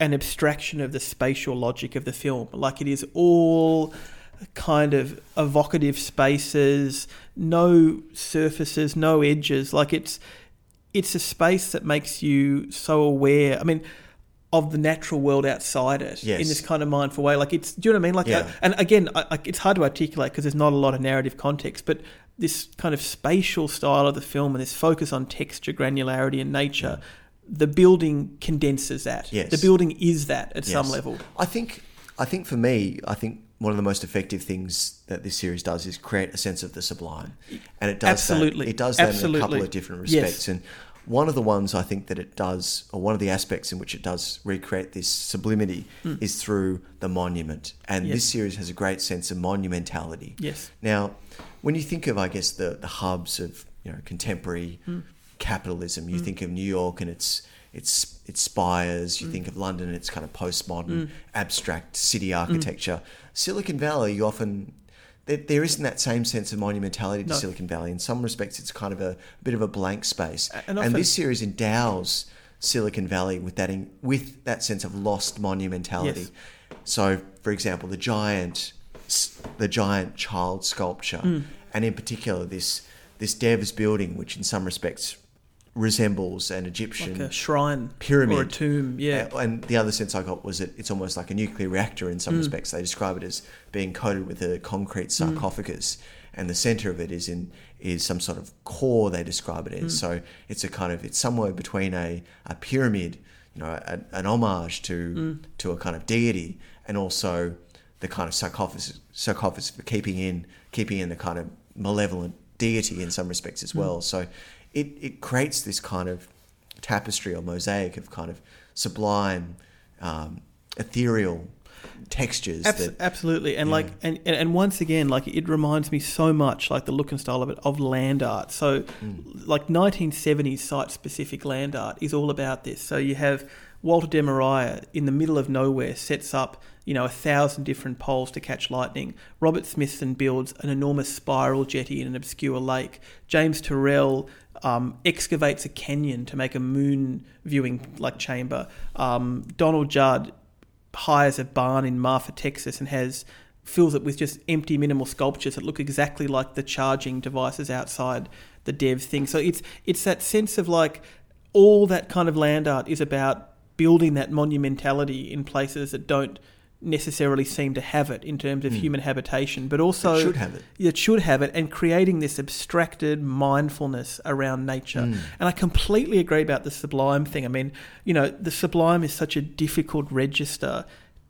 an 0.00 0.12
abstraction 0.12 0.80
of 0.80 0.92
the 0.92 1.00
spatial 1.00 1.54
logic 1.56 1.94
of 1.96 2.04
the 2.04 2.12
film. 2.12 2.48
Like 2.52 2.80
it 2.80 2.88
is 2.88 3.06
all 3.14 3.94
kind 4.54 4.94
of 4.94 5.20
evocative 5.36 5.96
spaces, 5.98 7.06
no 7.36 8.02
surfaces, 8.12 8.96
no 8.96 9.22
edges. 9.22 9.72
Like 9.72 9.92
it's 9.92 10.18
it's 10.92 11.14
a 11.14 11.18
space 11.18 11.72
that 11.72 11.84
makes 11.84 12.22
you 12.22 12.70
so 12.70 13.02
aware. 13.02 13.58
I 13.60 13.64
mean. 13.64 13.82
Of 14.52 14.70
the 14.70 14.78
natural 14.78 15.20
world 15.20 15.44
outside 15.44 16.00
it 16.00 16.22
Yes. 16.22 16.40
in 16.40 16.46
this 16.46 16.60
kind 16.60 16.80
of 16.80 16.88
mindful 16.88 17.24
way, 17.24 17.34
like 17.34 17.52
it's. 17.52 17.72
Do 17.72 17.88
you 17.88 17.92
know 17.92 17.98
what 17.98 18.04
I 18.04 18.08
mean? 18.08 18.14
Like, 18.14 18.26
Yeah. 18.28 18.38
uh, 18.38 18.50
and 18.62 18.74
again, 18.78 19.08
I, 19.12 19.24
I, 19.32 19.38
it's 19.42 19.58
hard 19.58 19.74
to 19.78 19.82
articulate 19.82 20.30
because 20.30 20.44
there's 20.44 20.54
not 20.54 20.72
a 20.72 20.76
lot 20.76 20.94
of 20.94 21.00
narrative 21.00 21.36
context. 21.36 21.84
But 21.86 22.02
this 22.38 22.68
kind 22.76 22.94
of 22.94 23.00
spatial 23.00 23.68
style 23.68 24.06
of 24.06 24.14
the 24.14 24.20
film 24.20 24.54
and 24.54 24.60
this 24.60 24.74
focus 24.74 25.12
on 25.12 25.26
texture, 25.26 25.72
granularity, 25.72 26.40
and 26.40 26.52
nature, 26.52 27.00
the 27.48 27.66
building 27.66 28.36
condenses 28.40 29.04
that. 29.04 29.32
Yes. 29.32 29.50
The 29.50 29.58
building 29.58 29.92
is 29.92 30.26
that 30.26 30.52
at 30.56 30.64
some 30.64 30.88
level. 30.88 31.18
I 31.38 31.44
think 31.44 31.82
I 32.18 32.24
think 32.24 32.46
for 32.46 32.56
me, 32.56 33.00
I 33.06 33.14
think 33.14 33.40
one 33.58 33.70
of 33.70 33.76
the 33.76 33.82
most 33.82 34.04
effective 34.04 34.42
things 34.42 35.02
that 35.06 35.22
this 35.22 35.36
series 35.36 35.62
does 35.62 35.86
is 35.86 35.96
create 35.96 36.34
a 36.34 36.36
sense 36.36 36.62
of 36.62 36.72
the 36.72 36.82
sublime, 36.82 37.36
and 37.80 37.90
it 37.90 38.00
does 38.00 38.10
Absolutely. 38.10 38.66
That, 38.66 38.70
it 38.70 38.76
does 38.76 38.96
that 38.96 39.22
in 39.22 39.34
a 39.34 39.38
couple 39.38 39.62
of 39.62 39.70
different 39.70 40.08
Yes. 40.08 40.22
respects, 40.22 40.48
and 40.48 40.62
one 41.06 41.28
of 41.28 41.34
the 41.34 41.42
ones 41.42 41.74
I 41.74 41.82
think 41.82 42.06
that 42.06 42.18
it 42.18 42.34
does, 42.36 42.84
or 42.92 43.00
one 43.00 43.14
of 43.14 43.20
the 43.20 43.30
aspects 43.30 43.72
in 43.72 43.78
which 43.78 43.94
it 43.94 44.02
does 44.02 44.40
recreate 44.44 44.92
this 44.92 45.08
sublimity, 45.08 45.84
is 46.20 46.42
through 46.42 46.80
the 47.00 47.08
monument, 47.08 47.74
and 47.86 48.04
Hmm. 48.04 48.08
Yes. 48.08 48.14
this 48.16 48.24
series 48.24 48.56
has 48.56 48.68
a 48.70 48.72
great 48.72 49.00
sense 49.00 49.30
of 49.30 49.38
monumentality. 49.38 50.34
Yes. 50.38 50.70
Now, 50.82 51.16
when 51.62 51.74
you 51.74 51.82
think 51.82 52.06
of, 52.06 52.16
I 52.18 52.28
guess, 52.28 52.50
the, 52.50 52.78
the 52.80 52.86
hubs 52.86 53.40
of 53.40 53.64
you 53.84 53.92
know 53.92 53.98
contemporary 54.04 54.80
Hmm. 54.86 55.00
capitalism, 55.38 56.08
you 56.08 56.18
think 56.18 56.40
of 56.42 56.50
New 56.50 56.62
York 56.64 57.00
and 57.00 57.10
its 57.10 57.42
its 57.72 58.20
its 58.26 58.40
spires. 58.40 59.18
Hmm. 59.18 59.26
You 59.26 59.32
think 59.32 59.48
of 59.48 59.56
London 59.56 59.88
and 59.88 59.96
its 59.96 60.08
kind 60.10 60.24
of 60.24 60.32
postmodern, 60.32 61.08
abstract 61.34 61.96
city 61.96 62.32
architecture. 62.32 63.02
Silicon 63.32 63.78
Valley, 63.78 64.14
you 64.14 64.24
often 64.24 64.72
there, 65.26 65.36
there 65.38 65.64
isn't 65.64 65.82
that 65.82 66.00
same 66.00 66.24
sense 66.24 66.52
of 66.52 66.58
monumentality 66.58 67.22
to 67.22 67.28
No. 67.30 67.34
Silicon 67.36 67.66
Valley. 67.66 67.90
In 67.90 67.98
some 67.98 68.22
respects, 68.22 68.58
it's 68.58 68.72
kind 68.72 68.92
of 68.92 69.00
a, 69.00 69.16
bit 69.42 69.54
of 69.54 69.62
a 69.62 69.68
blank 69.68 70.04
space. 70.04 70.50
And 70.52 70.62
And, 70.68 70.78
often- 70.78 70.92
this 70.92 71.12
series 71.12 71.42
endows 71.42 72.26
Silicon 72.60 73.06
Valley 73.06 73.38
with 73.38 73.56
that 73.56 73.70
in, 73.70 73.90
with 74.02 74.44
that 74.44 74.62
sense 74.62 74.84
of 74.84 74.94
lost 74.94 75.40
monumentality. 75.40 76.16
Yes. 76.16 76.30
So, 76.84 77.20
for 77.42 77.50
example, 77.52 77.88
the 77.88 77.96
giant, 77.96 78.72
the 79.58 79.68
giant 79.68 80.16
child 80.16 80.64
sculpture, 80.64 81.18
Hmm. 81.18 81.38
and 81.72 81.84
in 81.84 81.94
particular 81.94 82.44
this 82.44 82.82
this 83.18 83.34
Devs 83.34 83.74
building, 83.74 84.16
which 84.16 84.36
in 84.36 84.42
some 84.42 84.64
respects 84.64 85.16
resembles 85.74 86.50
an 86.50 86.66
Egyptian 86.66 87.18
Like 87.18 87.32
shrine 87.32 87.90
pyramid 87.98 88.38
or 88.38 88.42
a 88.42 88.46
tomb. 88.46 88.96
Yeah. 89.00 89.28
And 89.34 89.62
the 89.64 89.76
other 89.76 89.90
sense 89.92 90.14
I 90.14 90.22
got 90.22 90.44
was 90.44 90.58
that 90.58 90.76
it's 90.78 90.90
almost 90.90 91.16
like 91.16 91.30
a 91.30 91.34
nuclear 91.34 91.68
reactor 91.68 92.08
in 92.10 92.18
Mm. 92.18 92.22
some 92.22 92.36
respects. 92.38 92.70
They 92.70 92.80
describe 92.80 93.16
it 93.16 93.24
as 93.24 93.42
being 93.72 93.92
coated 93.92 94.26
with 94.26 94.40
a 94.42 94.58
concrete 94.60 95.10
sarcophagus, 95.10 95.98
and 96.32 96.48
the 96.48 96.54
center 96.54 96.90
of 96.90 97.00
it 97.00 97.10
is 97.10 97.28
in 97.28 97.50
is 97.80 98.02
some 98.04 98.18
sort 98.20 98.38
of 98.38 98.50
core. 98.64 99.10
They 99.10 99.22
describe 99.24 99.66
it 99.66 99.72
Mm. 99.72 99.84
as. 99.86 99.98
So 99.98 100.20
it's 100.48 100.64
a 100.64 100.68
kind 100.68 100.92
of 100.92 101.04
it's 101.04 101.18
somewhere 101.18 101.52
between 101.52 101.92
a, 101.92 102.22
a 102.46 102.54
pyramid, 102.54 103.18
you 103.54 103.62
know, 103.62 103.66
a, 103.84 104.00
an 104.12 104.26
homage 104.26 104.82
to 104.82 105.14
Mm. 105.14 105.38
to 105.58 105.72
a 105.72 105.76
kind 105.76 105.96
of 105.96 106.06
deity, 106.06 106.58
and 106.86 106.96
also 106.96 107.56
the 108.00 108.08
kind 108.08 108.28
of 108.28 108.34
sarcophagus 108.34 109.00
sarcophagus 109.12 109.70
for 109.70 109.82
keeping 109.82 110.18
in 110.18 110.46
keeping 110.70 110.98
in 110.98 111.08
the 111.08 111.16
kind 111.16 111.38
of 111.38 111.46
malevolent 111.74 112.34
deity 112.58 113.02
in 113.02 113.10
some 113.10 113.26
respects 113.28 113.62
as 113.64 113.74
well. 113.74 114.00
So 114.00 114.26
it, 114.74 114.88
it 115.00 115.20
creates 115.20 115.62
this 115.62 115.80
kind 115.80 116.08
of 116.08 116.28
tapestry 116.80 117.34
or 117.34 117.42
mosaic 117.42 117.96
of 117.96 118.10
kind 118.10 118.30
of 118.30 118.40
sublime, 118.74 119.56
um, 120.00 120.40
ethereal 120.76 121.46
textures 122.10 122.66
Abs- 122.66 122.86
that 122.86 123.00
absolutely, 123.00 123.56
and 123.56 123.68
Yeah. 123.70 123.74
like, 123.76 123.86
and, 124.02 124.18
and 124.26 124.52
once 124.54 124.80
again, 124.80 125.08
like 125.08 125.26
it 125.28 125.48
reminds 125.48 125.90
me 125.92 125.98
so 125.98 126.32
much, 126.32 126.70
like 126.70 126.84
the 126.86 126.92
look 126.92 127.10
and 127.12 127.20
style 127.20 127.42
of 127.42 127.50
it, 127.50 127.58
of 127.64 127.80
land 127.80 128.22
art. 128.22 128.50
So, 128.52 128.80
Mm. 129.04 129.46
like 129.46 129.68
1970s 129.68 130.58
site-specific 130.60 131.44
land 131.44 131.74
art 131.76 131.96
is 132.00 132.12
all 132.12 132.30
about 132.30 132.64
this. 132.64 132.80
So 132.82 132.96
you 132.96 133.14
have 133.14 133.48
Walter 133.82 134.06
de 134.06 134.22
Maria 134.22 134.82
in 134.92 135.06
the 135.06 135.12
middle 135.12 135.38
of 135.38 135.48
nowhere 135.48 135.94
sets 135.94 136.34
up, 136.34 136.62
you 136.84 136.94
know, 136.94 137.04
a 137.04 137.08
thousand 137.08 137.64
different 137.64 137.98
poles 137.98 138.30
to 138.32 138.40
catch 138.40 138.70
lightning. 138.70 139.14
Robert 139.40 139.66
Smithson 139.66 140.14
builds 140.14 140.52
an 140.60 140.68
enormous 140.68 141.12
spiral 141.12 141.64
jetty 141.64 142.00
in 142.00 142.06
an 142.06 142.14
obscure 142.14 142.60
lake. 142.60 143.00
James 143.26 143.62
Turrell 143.62 144.28
um, 144.62 144.98
excavates 145.04 145.64
a 145.64 145.68
canyon 145.68 146.24
to 146.26 146.36
make 146.36 146.54
a 146.54 146.60
moon 146.60 147.24
viewing 147.44 147.94
like 147.98 148.18
chamber. 148.18 148.68
Um, 148.96 149.46
Donald 149.56 149.88
Judd 149.88 150.32
hires 150.94 151.38
a 151.38 151.44
barn 151.44 151.84
in 151.84 151.98
Marfa, 151.98 152.32
Texas, 152.32 152.80
and 152.80 152.88
has 152.88 153.24
fills 153.62 153.94
it 153.94 154.04
with 154.04 154.18
just 154.18 154.38
empty 154.46 154.76
minimal 154.76 155.06
sculptures 155.06 155.54
that 155.54 155.64
look 155.64 155.80
exactly 155.80 156.26
like 156.26 156.54
the 156.54 156.62
charging 156.62 157.18
devices 157.20 157.70
outside 157.70 158.28
the 158.64 158.72
dev 158.72 159.02
thing. 159.02 159.26
So 159.26 159.38
it's 159.38 159.62
it's 159.86 160.04
that 160.04 160.22
sense 160.22 160.58
of 160.58 160.68
like 160.68 161.02
all 161.52 161.86
that 161.86 162.08
kind 162.08 162.28
of 162.28 162.36
land 162.36 162.68
art 162.68 162.88
is 162.88 163.00
about 163.00 163.50
building 163.76 164.14
that 164.14 164.30
monumentality 164.30 165.30
in 165.30 165.44
places 165.44 165.92
that 165.92 166.06
don't 166.06 166.38
necessarily 166.84 167.44
seem 167.44 167.74
to 167.74 167.80
have 167.80 168.10
it 168.10 168.24
in 168.24 168.38
terms 168.38 168.64
of 168.64 168.72
hmm. 168.72 168.78
human 168.78 169.00
habitation, 169.00 169.68
but 169.68 169.80
also 169.80 170.14
It 170.14 170.22
should 170.22 170.36
have 170.36 170.54
it. 170.54 170.62
it 170.78 170.96
should 170.96 171.20
have 171.20 171.42
it, 171.42 171.50
and 171.54 171.70
creating 171.70 172.18
this 172.18 172.38
abstracted 172.38 173.22
mindfulness 173.22 174.20
around 174.24 174.66
nature. 174.66 175.06
Hmm. 175.06 175.14
And 175.40 175.48
I 175.48 175.52
completely 175.52 176.18
agree 176.18 176.42
about 176.42 176.64
the 176.64 176.70
sublime 176.70 177.24
thing. 177.24 177.44
I 177.44 177.48
mean, 177.48 177.72
you 178.04 178.14
know, 178.14 178.28
the 178.28 178.50
sublime 178.50 179.02
is 179.02 179.12
such 179.12 179.36
a 179.36 179.42
difficult 179.42 180.10
register 180.10 180.84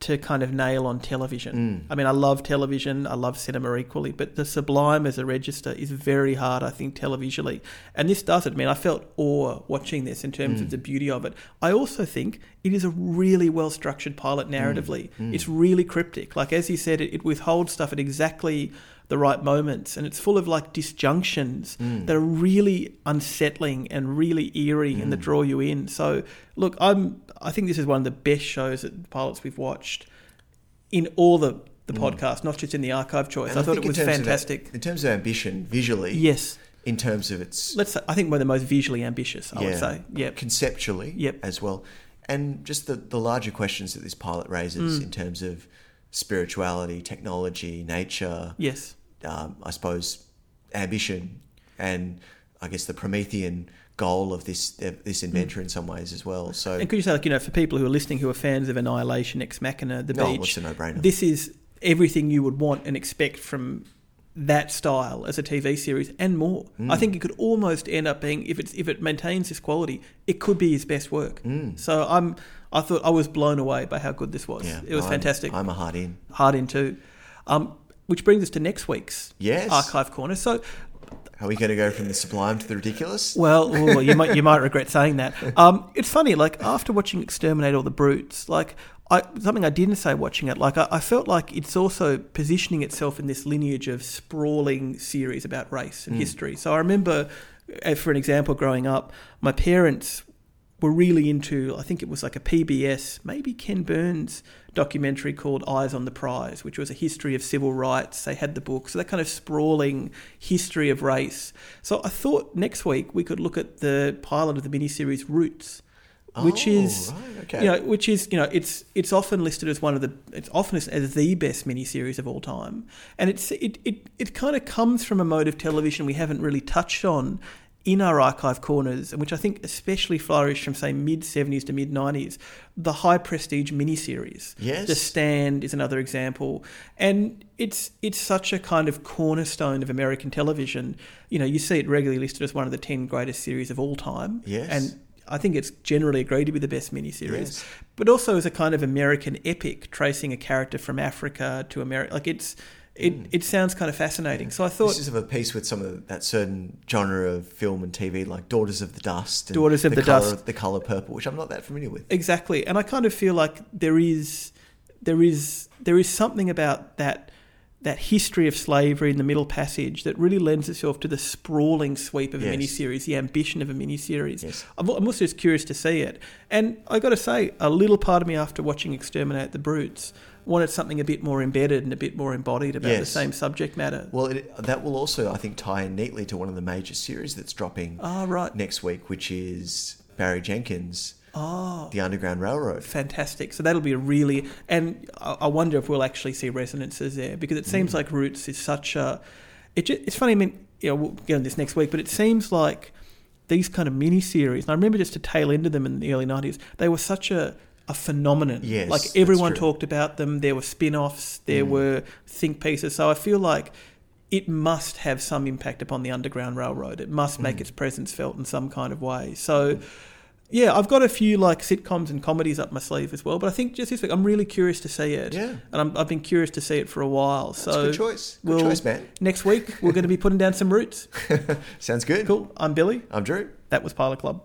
to 0.05 0.19
kind 0.19 0.43
of 0.43 0.53
nail 0.53 0.87
on 0.87 1.01
television. 1.01 1.57
Mm. 1.57 1.87
I 1.91 1.95
mean, 1.95 2.07
I 2.07 2.11
love 2.11 2.43
television, 2.43 3.07
I 3.07 3.15
love 3.15 3.39
cinema 3.39 3.75
equally, 3.77 4.13
but 4.13 4.37
the 4.37 4.45
sublime 4.45 5.07
as 5.07 5.17
a 5.17 5.25
register 5.25 5.73
is 5.73 5.91
very 5.91 6.35
hard, 6.35 6.63
I 6.63 6.69
think, 6.69 6.95
televisually. 6.95 7.63
And 7.95 8.11
this 8.11 8.23
does 8.23 8.45
it. 8.45 8.53
I 8.53 8.57
mean, 8.57 8.69
I 8.69 8.75
felt 8.75 9.11
awe 9.17 9.63
watching 9.67 10.05
this 10.05 10.23
in 10.23 10.31
terms 10.31 10.61
of 10.61 10.67
mm. 10.67 10.71
the 10.73 10.79
beauty 10.79 11.11
of 11.11 11.25
it. 11.25 11.33
I 11.63 11.73
also 11.73 12.05
think 12.05 12.39
it 12.63 12.75
is 12.75 12.85
a 12.85 12.91
really 12.91 13.49
well 13.49 13.71
structured 13.71 14.15
pilot 14.15 14.51
narratively. 14.51 15.09
Mm. 15.19 15.33
It's 15.33 15.49
really 15.49 15.85
cryptic. 15.85 16.37
Like, 16.37 16.53
as 16.53 16.69
you 16.69 16.77
said, 16.77 17.01
it, 17.01 17.15
it 17.15 17.25
withholds 17.25 17.73
stuff 17.73 17.91
at 17.91 17.99
exactly 17.99 18.73
the 19.09 19.19
right 19.19 19.43
moments 19.45 19.97
and 19.97 20.07
it's 20.07 20.19
full 20.19 20.39
of 20.39 20.49
like 20.49 20.73
disjunctions 20.73 21.77
mm. 21.77 22.07
that 22.07 22.17
are 22.17 22.21
really 22.21 22.97
unsettling 23.05 23.87
and 23.89 24.17
really 24.17 24.51
eerie 24.57 25.01
and 25.01 25.13
that 25.13 25.21
mm. 25.21 25.23
draw 25.23 25.43
you 25.43 25.61
in. 25.61 25.89
So 25.89 26.23
look 26.57 26.77
i'm 26.81 27.21
i 27.43 27.51
think 27.51 27.67
this 27.67 27.79
is 27.79 27.87
one 27.87 27.99
of 27.99 28.05
the 28.05 28.11
best 28.11 28.43
shows 28.43 28.83
that 28.83 29.11
pilots 29.11 29.43
we've 29.43 29.59
watched 29.59 30.07
in 30.93 31.09
all 31.17 31.39
the 31.39 31.61
the 31.87 31.93
mm. 31.93 31.99
podcast 31.99 32.45
not 32.45 32.57
just 32.57 32.75
in 32.75 32.81
the 32.81 32.93
archive 32.93 33.29
choice. 33.29 33.51
And 33.51 33.59
i, 33.61 33.63
thought 33.63 33.75
think 33.75 33.85
it 33.85 33.89
was 33.89 33.99
fantastic. 33.99 34.71
in 34.73 34.81
terms 34.81 35.05
of 35.05 35.11
ambition, 35.11 35.65
visually, 35.65 36.15
yes. 36.15 36.59
in 36.87 36.97
terms 36.97 37.31
of 37.31 37.41
its 37.41 37.77
let's 37.77 37.93
say 37.93 38.01
i 38.09 38.15
think 38.15 38.31
one 38.31 38.37
of 38.37 38.41
the 38.41 38.47
most 38.47 38.63
visually 38.63 39.05
ambitious 39.05 39.53
i 39.55 39.63
would 39.63 39.79
say. 39.79 40.03
Yep. 40.15 40.37
Conceptually 40.37 41.13
Yep. 41.17 41.41
as 41.43 41.61
well. 41.61 41.85
And 42.27 42.65
just 42.65 42.87
the, 42.87 42.95
the 42.97 43.19
larger 43.19 43.51
questions 43.51 43.93
that 43.93 44.03
this 44.03 44.15
pilot 44.15 44.49
raises 44.49 44.99
Mm. 44.99 45.03
in 45.05 45.11
terms 45.11 45.43
of 45.43 45.67
spirituality, 46.15 47.03
technology, 47.03 47.83
nature, 47.83 48.55
yes 48.57 48.95
um, 49.25 49.57
I 49.63 49.71
suppose 49.71 50.25
ambition, 50.75 51.41
and 51.79 52.21
I 52.61 52.69
guess 52.69 52.85
the 52.85 52.95
Promethean 52.95 53.69
goal 53.97 54.33
of 54.35 54.45
this 54.45 54.71
this 54.71 55.23
inventor 55.23 55.61
in 55.61 55.69
some 55.69 55.87
ways 55.87 56.13
as 56.13 56.25
well. 56.27 56.53
So 56.53 56.71
Mm. 56.77 56.81
and 56.83 56.89
could 56.91 56.97
you 56.97 57.03
say 57.03 57.13
like 57.13 57.25
you 57.25 57.31
know 57.31 57.39
for 57.39 57.51
people 57.51 57.79
who 57.79 57.87
are 57.87 57.95
listening 57.99 58.19
who 58.19 58.29
are 58.29 58.35
fans 58.35 58.69
of 58.69 58.77
annihilation 58.77 59.41
ex 59.41 59.61
machina 59.63 60.03
the 60.03 60.13
No, 60.15 60.27
beach 60.33 60.41
what's 60.41 60.57
a 60.57 60.61
no-brainer? 60.63 61.01
this 61.03 61.23
is 61.23 61.55
everything 61.81 62.31
you 62.31 62.43
would 62.43 62.59
want 62.61 62.87
and 62.87 62.97
expect 62.97 63.39
from 63.39 63.85
that 64.37 64.73
style 64.73 65.25
as 65.27 65.39
a 65.39 65.43
TV 65.45 65.79
series 65.79 66.13
and 66.19 66.37
more. 66.37 66.65
Mm. 66.81 66.93
I 66.93 66.97
think 66.97 67.15
it 67.15 67.21
could 67.21 67.35
almost 67.39 67.89
end 67.89 68.09
up 68.09 68.21
being 68.21 68.45
if 68.47 68.59
it's 68.59 68.75
if 68.75 68.89
it 68.89 69.01
maintains 69.01 69.49
this 69.49 69.61
quality, 69.61 70.01
it 70.27 70.41
could 70.41 70.59
be 70.59 70.73
his 70.73 70.85
best 70.85 71.11
work. 71.13 71.41
So 71.77 72.05
I'm 72.09 72.35
I 72.75 72.81
thought 72.83 73.03
I 73.05 73.11
was 73.11 73.29
blown 73.29 73.59
away 73.59 73.85
by 73.87 73.99
how 74.01 74.13
good 74.13 74.33
this 74.33 74.47
was. 74.49 74.63
Mm. 74.65 74.69
yeah, 74.69 74.81
it 74.89 74.95
was 74.97 75.05
I'm- 75.05 75.13
fantastic. 75.13 75.53
I'm 75.55 75.69
a 75.69 75.75
hard 75.75 75.95
in. 75.97 76.19
Hard 76.33 76.55
in 76.55 76.67
too. 76.67 76.97
Um, 77.47 77.75
which 78.07 78.25
brings 78.25 78.43
us 78.43 78.51
to 78.51 78.61
next 78.61 78.89
week's 78.89 79.33
Yes. 79.39 79.71
archive 79.71 80.11
corner. 80.11 80.35
So 80.35 80.61
Are 81.41 81.49
we 81.49 81.57
going 81.57 81.71
to 81.71 81.77
go 81.77 81.91
from 81.91 82.09
the 82.09 82.15
sublime 82.15 82.59
to 82.59 82.67
the 82.69 82.77
ridiculous? 82.77 83.35
well, 83.37 83.75
ooh, 83.75 84.01
you 84.01 84.15
might 84.15 84.35
you 84.37 84.43
might 84.43 84.59
regret 84.69 84.89
saying 84.91 85.17
that. 85.17 85.35
Um, 85.59 85.91
it's 85.95 86.09
funny, 86.11 86.35
like 86.35 86.63
after 86.63 86.93
watching 86.93 87.23
Exterminate 87.23 87.75
All 87.75 87.83
the 87.83 87.91
Brutes, 87.91 88.49
like 88.49 88.77
I, 89.11 89.23
something 89.41 89.65
I 89.65 89.71
didn't 89.71 89.97
say 89.97 90.15
watching 90.15 90.49
it, 90.49 90.57
like 90.59 90.77
I, 90.79 90.87
I 90.91 91.01
felt 91.01 91.29
like 91.29 91.55
it's 91.57 91.77
also 91.77 92.19
positioning 92.19 92.83
itself 92.83 93.19
in 93.21 93.27
this 93.27 93.45
lineage 93.47 93.87
of 93.89 94.03
sprawling 94.03 94.99
series 94.99 95.45
about 95.45 95.71
race 95.73 96.07
and 96.07 96.17
history. 96.17 96.57
So 96.57 96.73
I 96.73 96.79
remember, 96.79 97.29
uh, 97.85 97.95
for 97.95 98.11
an 98.11 98.17
example, 98.17 98.55
growing 98.55 98.87
up, 98.87 99.13
my 99.41 99.53
parents 99.53 100.23
were 100.85 100.93
really 100.93 101.31
into, 101.31 101.75
I 101.79 101.83
think 101.83 102.03
it 102.03 102.11
was 102.11 102.23
like 102.23 102.37
a 102.37 102.41
PBS, 102.41 103.19
maybe 103.25 103.55
Ken 103.55 103.85
Burns 103.85 104.43
documentary 104.75 105.33
called 105.33 105.65
Eyes 105.67 105.95
on 105.95 106.05
the 106.05 106.11
Prize, 106.11 106.63
which 106.63 106.79
was 106.79 106.91
a 106.91 106.93
history 106.93 107.35
of 107.35 107.43
civil 107.43 107.73
rights. 107.73 108.23
They 108.25 108.35
had 108.35 108.55
the 108.55 108.61
book, 108.61 108.91
so 108.91 108.99
that 108.99 109.07
kind 109.07 109.21
of 109.21 109.27
sprawling 109.27 110.11
history 110.39 110.91
of 110.91 111.03
race. 111.03 111.55
So 111.81 112.03
I 112.05 112.11
thought 112.11 112.55
next 112.55 112.85
week 112.85 113.15
we 113.15 113.25
could 113.25 113.41
look 113.41 113.57
at 113.57 113.79
the 113.79 114.19
pilot 114.21 114.59
of 114.59 114.63
the 114.63 114.69
miniseries 114.69 115.25
Roots, 115.27 115.81
which 116.43 116.69
Oh, 116.69 116.71
is 116.71 117.13
right, 117.15 117.45
okay. 117.45 117.65
you 117.65 117.73
know, 117.73 117.81
which 117.81 118.07
is 118.07 118.29
you 118.31 118.37
know, 118.37 118.49
it's 118.53 118.85
it's 118.95 119.13
often 119.13 119.43
listed 119.43 119.71
as 119.71 119.81
one 119.81 119.95
of 119.95 120.03
the 120.03 120.13
it's 120.33 120.51
often 120.53 120.77
as 120.77 121.15
the 121.15 121.35
best 121.37 121.67
miniseries 121.67 122.19
of 122.19 122.29
all 122.29 122.43
time, 122.43 122.87
and 123.17 123.31
it's 123.31 123.53
it 123.53 123.79
it, 123.87 124.11
it 124.19 124.35
kind 124.35 124.55
of 124.55 124.67
comes 124.67 125.03
from 125.03 125.19
a 125.19 125.25
mode 125.25 125.49
of 125.49 125.57
television 125.57 126.05
we 126.05 126.15
haven't 126.15 126.43
really 126.43 126.61
touched 126.61 127.07
on 127.07 127.41
in 127.85 128.01
our 128.01 128.19
archive 128.21 128.61
corners, 128.63 129.13
and 129.13 129.21
which 129.21 129.33
I 129.33 129.37
think 129.37 129.63
especially 129.63 130.17
flourished 130.17 130.65
from 130.65 130.75
say 130.75 130.93
mid 130.93 131.23
seventies 131.25 131.65
to 131.65 131.73
mid 131.73 131.93
nineties, 131.93 132.39
the 132.77 132.93
high 132.93 133.19
prestige 133.19 133.73
miniseries. 133.73 134.55
Yes. 134.59 134.87
The 134.87 134.95
Stand 134.95 135.65
is 135.65 135.75
another 135.75 135.99
example, 135.99 136.65
and 136.97 137.45
it's 137.59 137.91
it's 138.01 138.19
such 138.19 138.53
a 138.53 138.59
kind 138.59 138.89
of 138.89 139.05
cornerstone 139.05 139.83
of 139.83 139.91
American 139.91 140.31
television. 140.31 140.97
You 141.29 141.39
know, 141.39 141.45
you 141.45 141.59
see 141.59 141.79
it 141.79 141.89
regularly 141.89 142.19
listed 142.21 142.43
as 142.43 142.55
one 142.55 142.65
of 142.65 142.71
the 142.71 142.79
ten 142.79 143.07
greatest 143.07 143.43
series 143.43 143.71
of 143.71 143.79
all 143.79 143.97
time. 143.97 144.43
Yes. 144.47 144.69
and 144.71 145.01
I 145.27 145.39
think 145.39 145.57
it's 145.57 145.71
generally 145.83 146.21
agreed 146.21 146.45
to 146.45 146.53
be 146.53 146.59
the 146.59 146.69
best 146.69 146.93
miniseries, 146.95 147.33
Yes. 147.33 147.65
but 147.97 148.11
also 148.11 148.37
as 148.37 148.45
a 148.45 148.51
kind 148.51 148.75
of 148.75 148.83
American 148.83 149.39
epic, 149.45 149.91
tracing 149.91 150.35
a 150.35 150.37
character 150.37 150.77
from 150.77 150.99
Africa 150.99 151.65
to 151.71 151.81
America. 151.81 152.13
Like 152.13 152.27
it's 152.27 152.57
it, 152.97 153.13
hmm. 153.13 153.25
it 153.33 153.43
sounds 153.45 153.75
kind 153.75 153.89
of 153.89 153.97
fascinating. 153.97 154.51
So 154.51 154.65
I 154.65 154.69
thought 154.69 154.89
This 154.89 155.01
is 155.01 155.09
of 155.09 155.17
a 155.17 155.23
piece 155.23 155.53
with 155.53 155.67
some 155.67 155.83
of 155.83 156.07
that 156.07 156.23
certain 156.23 156.79
genre 156.89 157.29
of 157.29 157.49
film 157.49 157.83
and 157.83 157.93
TV, 157.93 158.27
like 158.27 158.49
Daughters 158.49 158.83
of 158.83 158.95
the 158.95 159.01
Dust, 159.01 159.51
and 159.51 159.55
Daughters 159.55 159.85
of 159.85 159.95
the 159.95 160.03
color, 160.03 160.31
Dust. 160.31 160.47
the 160.47 160.53
color 160.53 160.81
purple, 160.81 161.15
which 161.15 161.27
I'm 161.27 161.37
not 161.37 161.49
that 161.49 161.65
familiar 161.65 161.91
with. 161.91 162.07
exactly, 162.11 162.67
and 162.67 162.79
I 162.79 162.83
kind 162.83 163.05
of 163.05 163.13
feel 163.13 163.35
like 163.35 163.61
there 163.73 163.99
is 163.99 164.53
there 165.03 165.23
is 165.23 165.69
there 165.81 165.99
is 165.99 166.09
something 166.09 166.49
about 166.49 166.97
that 166.99 167.31
that 167.83 167.99
history 167.99 168.49
of 168.49 168.57
slavery 168.57 169.11
in 169.11 169.19
the 169.19 169.25
Middle 169.25 169.45
Passage 169.45 170.05
that 170.05 170.19
really 170.19 170.39
lends 170.39 170.71
itself 170.71 170.99
to 171.01 171.09
the 171.09 171.19
sprawling 171.19 171.97
sweep 171.97 172.33
of 172.33 172.43
a 172.43 172.47
Yes. 172.47 172.57
miniseries, 172.57 173.05
the 173.05 173.15
ambition 173.15 173.61
of 173.61 173.69
a 173.69 173.75
miniseries. 173.75 174.43
Yes. 174.43 174.65
I'm 174.79 174.89
I'm 174.89 175.07
also 175.07 175.25
just 175.25 175.37
curious 175.37 175.65
to 175.67 175.75
see 175.75 176.01
it, 176.01 176.21
and 176.51 176.79
I 176.87 177.01
got 177.01 177.11
to 177.11 177.17
say, 177.17 177.51
a 177.59 177.69
little 177.69 177.99
part 177.99 178.23
of 178.23 178.29
me 178.29 178.37
after 178.37 178.63
watching 178.63 178.95
Exterminate 178.95 179.51
the 179.53 179.59
Brutes 179.59 180.13
wanted 180.47 180.69
something 180.71 181.01
a 181.01 181.05
bit 181.05 181.23
more 181.23 181.43
embedded 181.43 181.85
and 181.85 181.93
a 181.93 181.97
bit 181.97 182.17
more 182.17 182.35
embodied 182.35 182.77
about 182.77 182.99
the 182.99 183.07
same 183.07 183.33
subject 183.33 183.77
matter. 183.77 184.09
Well, 184.13 184.27
it, 184.27 184.57
that 184.57 184.83
will 184.85 184.97
also, 184.97 185.33
I 185.33 185.37
think, 185.37 185.57
tie 185.57 185.83
in 185.83 185.95
neatly 185.97 186.25
to 186.27 186.37
one 186.37 186.49
of 186.49 186.55
the 186.55 186.61
major 186.61 186.95
series 186.95 187.35
that's 187.35 187.53
dropping 187.53 187.99
Ah, 188.03 188.25
right. 188.29 188.55
next 188.55 188.83
week, 188.83 189.09
which 189.09 189.31
is 189.31 190.03
Barry 190.17 190.41
Jenkins' 190.41 191.15
Oh, 191.37 191.89
The 191.93 192.01
Underground 192.01 192.41
Railroad. 192.41 192.85
fantastic. 192.85 193.53
So 193.53 193.63
that'll 193.65 193.81
be 193.81 193.91
a 193.93 193.99
really, 193.99 194.47
and 194.69 195.11
I 195.19 195.49
wonder 195.49 195.79
if 195.79 195.89
we'll 195.89 196.05
actually 196.05 196.33
see 196.35 196.49
resonances 196.51 197.17
there 197.17 197.37
because 197.37 197.59
it 197.59 197.67
seems 197.67 197.93
like 197.93 198.13
Roots 198.13 198.49
is 198.49 198.57
such 198.57 198.95
a. 198.95 199.21
It 199.75 199.91
it's 199.91 200.15
funny. 200.15 200.33
I 200.33 200.35
mean, 200.37 200.67
you 200.81 200.91
know, 200.91 200.95
we'll 200.95 201.11
get 201.27 201.35
on 201.35 201.43
this 201.43 201.59
next 201.59 201.75
week, 201.75 201.91
but 201.91 201.99
it 201.99 202.07
seems 202.07 202.53
like 202.53 202.93
these 203.49 203.69
kind 203.69 203.89
of 203.89 203.95
mini 203.95 204.21
series, 204.21 204.65
and 204.65 204.71
I 204.71 204.75
remember 204.75 204.97
just 204.99 205.13
to 205.15 205.19
tail 205.19 205.51
into 205.51 205.69
them 205.69 205.87
in 205.87 205.99
the 205.99 206.15
early 206.15 206.25
nineties. 206.27 206.59
They 206.77 206.89
were 206.89 206.99
such 206.99 207.33
a 207.33 207.57
a 207.89 207.95
phenomenon. 207.95 208.61
Yes, 208.63 208.89
like 208.89 209.03
everyone 209.15 209.55
talked 209.55 209.83
about 209.83 210.17
them. 210.17 210.41
There 210.41 210.55
were 210.55 210.63
spin-offs. 210.63 211.39
There 211.39 211.65
mm. 211.65 211.69
were 211.69 212.03
think 212.27 212.61
pieces. 212.61 212.95
So 212.95 213.11
I 213.11 213.15
feel 213.15 213.39
like. 213.39 213.73
It 214.31 214.49
must 214.49 214.97
have 214.97 215.23
some 215.23 215.47
impact 215.47 215.81
upon 215.81 216.03
the 216.03 216.11
Underground 216.11 216.57
Railroad. 216.57 217.01
It 217.01 217.09
must 217.09 217.39
make 217.39 217.59
mm. 217.59 217.61
its 217.61 217.71
presence 217.71 218.13
felt 218.13 218.37
in 218.37 218.45
some 218.45 218.69
kind 218.69 218.93
of 218.93 219.01
way. 219.01 219.35
So, 219.35 219.79
Yeah, 220.51 220.77
I've 220.77 220.89
got 220.89 221.03
a 221.03 221.09
few 221.09 221.37
like 221.37 221.61
sitcoms 221.61 222.11
and 222.11 222.23
comedies 222.23 222.59
up 222.59 222.71
my 222.71 222.81
sleeve 222.81 223.13
as 223.13 223.25
well, 223.25 223.39
but 223.39 223.47
I 223.49 223.51
think 223.51 223.75
just 223.75 223.91
this 223.91 224.03
week 224.03 224.13
I'm 224.13 224.23
really 224.25 224.45
curious 224.45 224.79
to 224.81 224.89
see 224.89 225.15
it. 225.15 225.35
Yeah. 225.35 225.57
and 225.73 225.81
I'm, 225.81 225.97
I've 225.97 226.09
been 226.09 226.21
curious 226.21 226.51
to 226.51 226.61
see 226.61 226.79
it 226.79 226.89
for 226.89 227.01
a 227.01 227.09
while. 227.09 227.49
That's 227.49 227.65
so 227.65 227.87
good 227.87 227.95
choice. 227.95 228.39
Good 228.45 228.57
we'll- 228.57 228.61
choice, 228.61 228.85
man. 228.85 229.09
next 229.21 229.45
week 229.45 229.77
we're 229.83 229.93
going 229.93 230.03
to 230.03 230.09
be 230.09 230.17
putting 230.17 230.39
down 230.39 230.53
some 230.53 230.73
roots. 230.73 231.09
Sounds 231.79 232.05
good. 232.05 232.27
Cool. 232.27 232.53
I'm 232.57 232.75
Billy. 232.75 233.03
I'm 233.11 233.25
Drew. 233.25 233.51
That 233.71 233.83
was 233.83 233.93
Pilot 233.93 234.19
Club. 234.19 234.43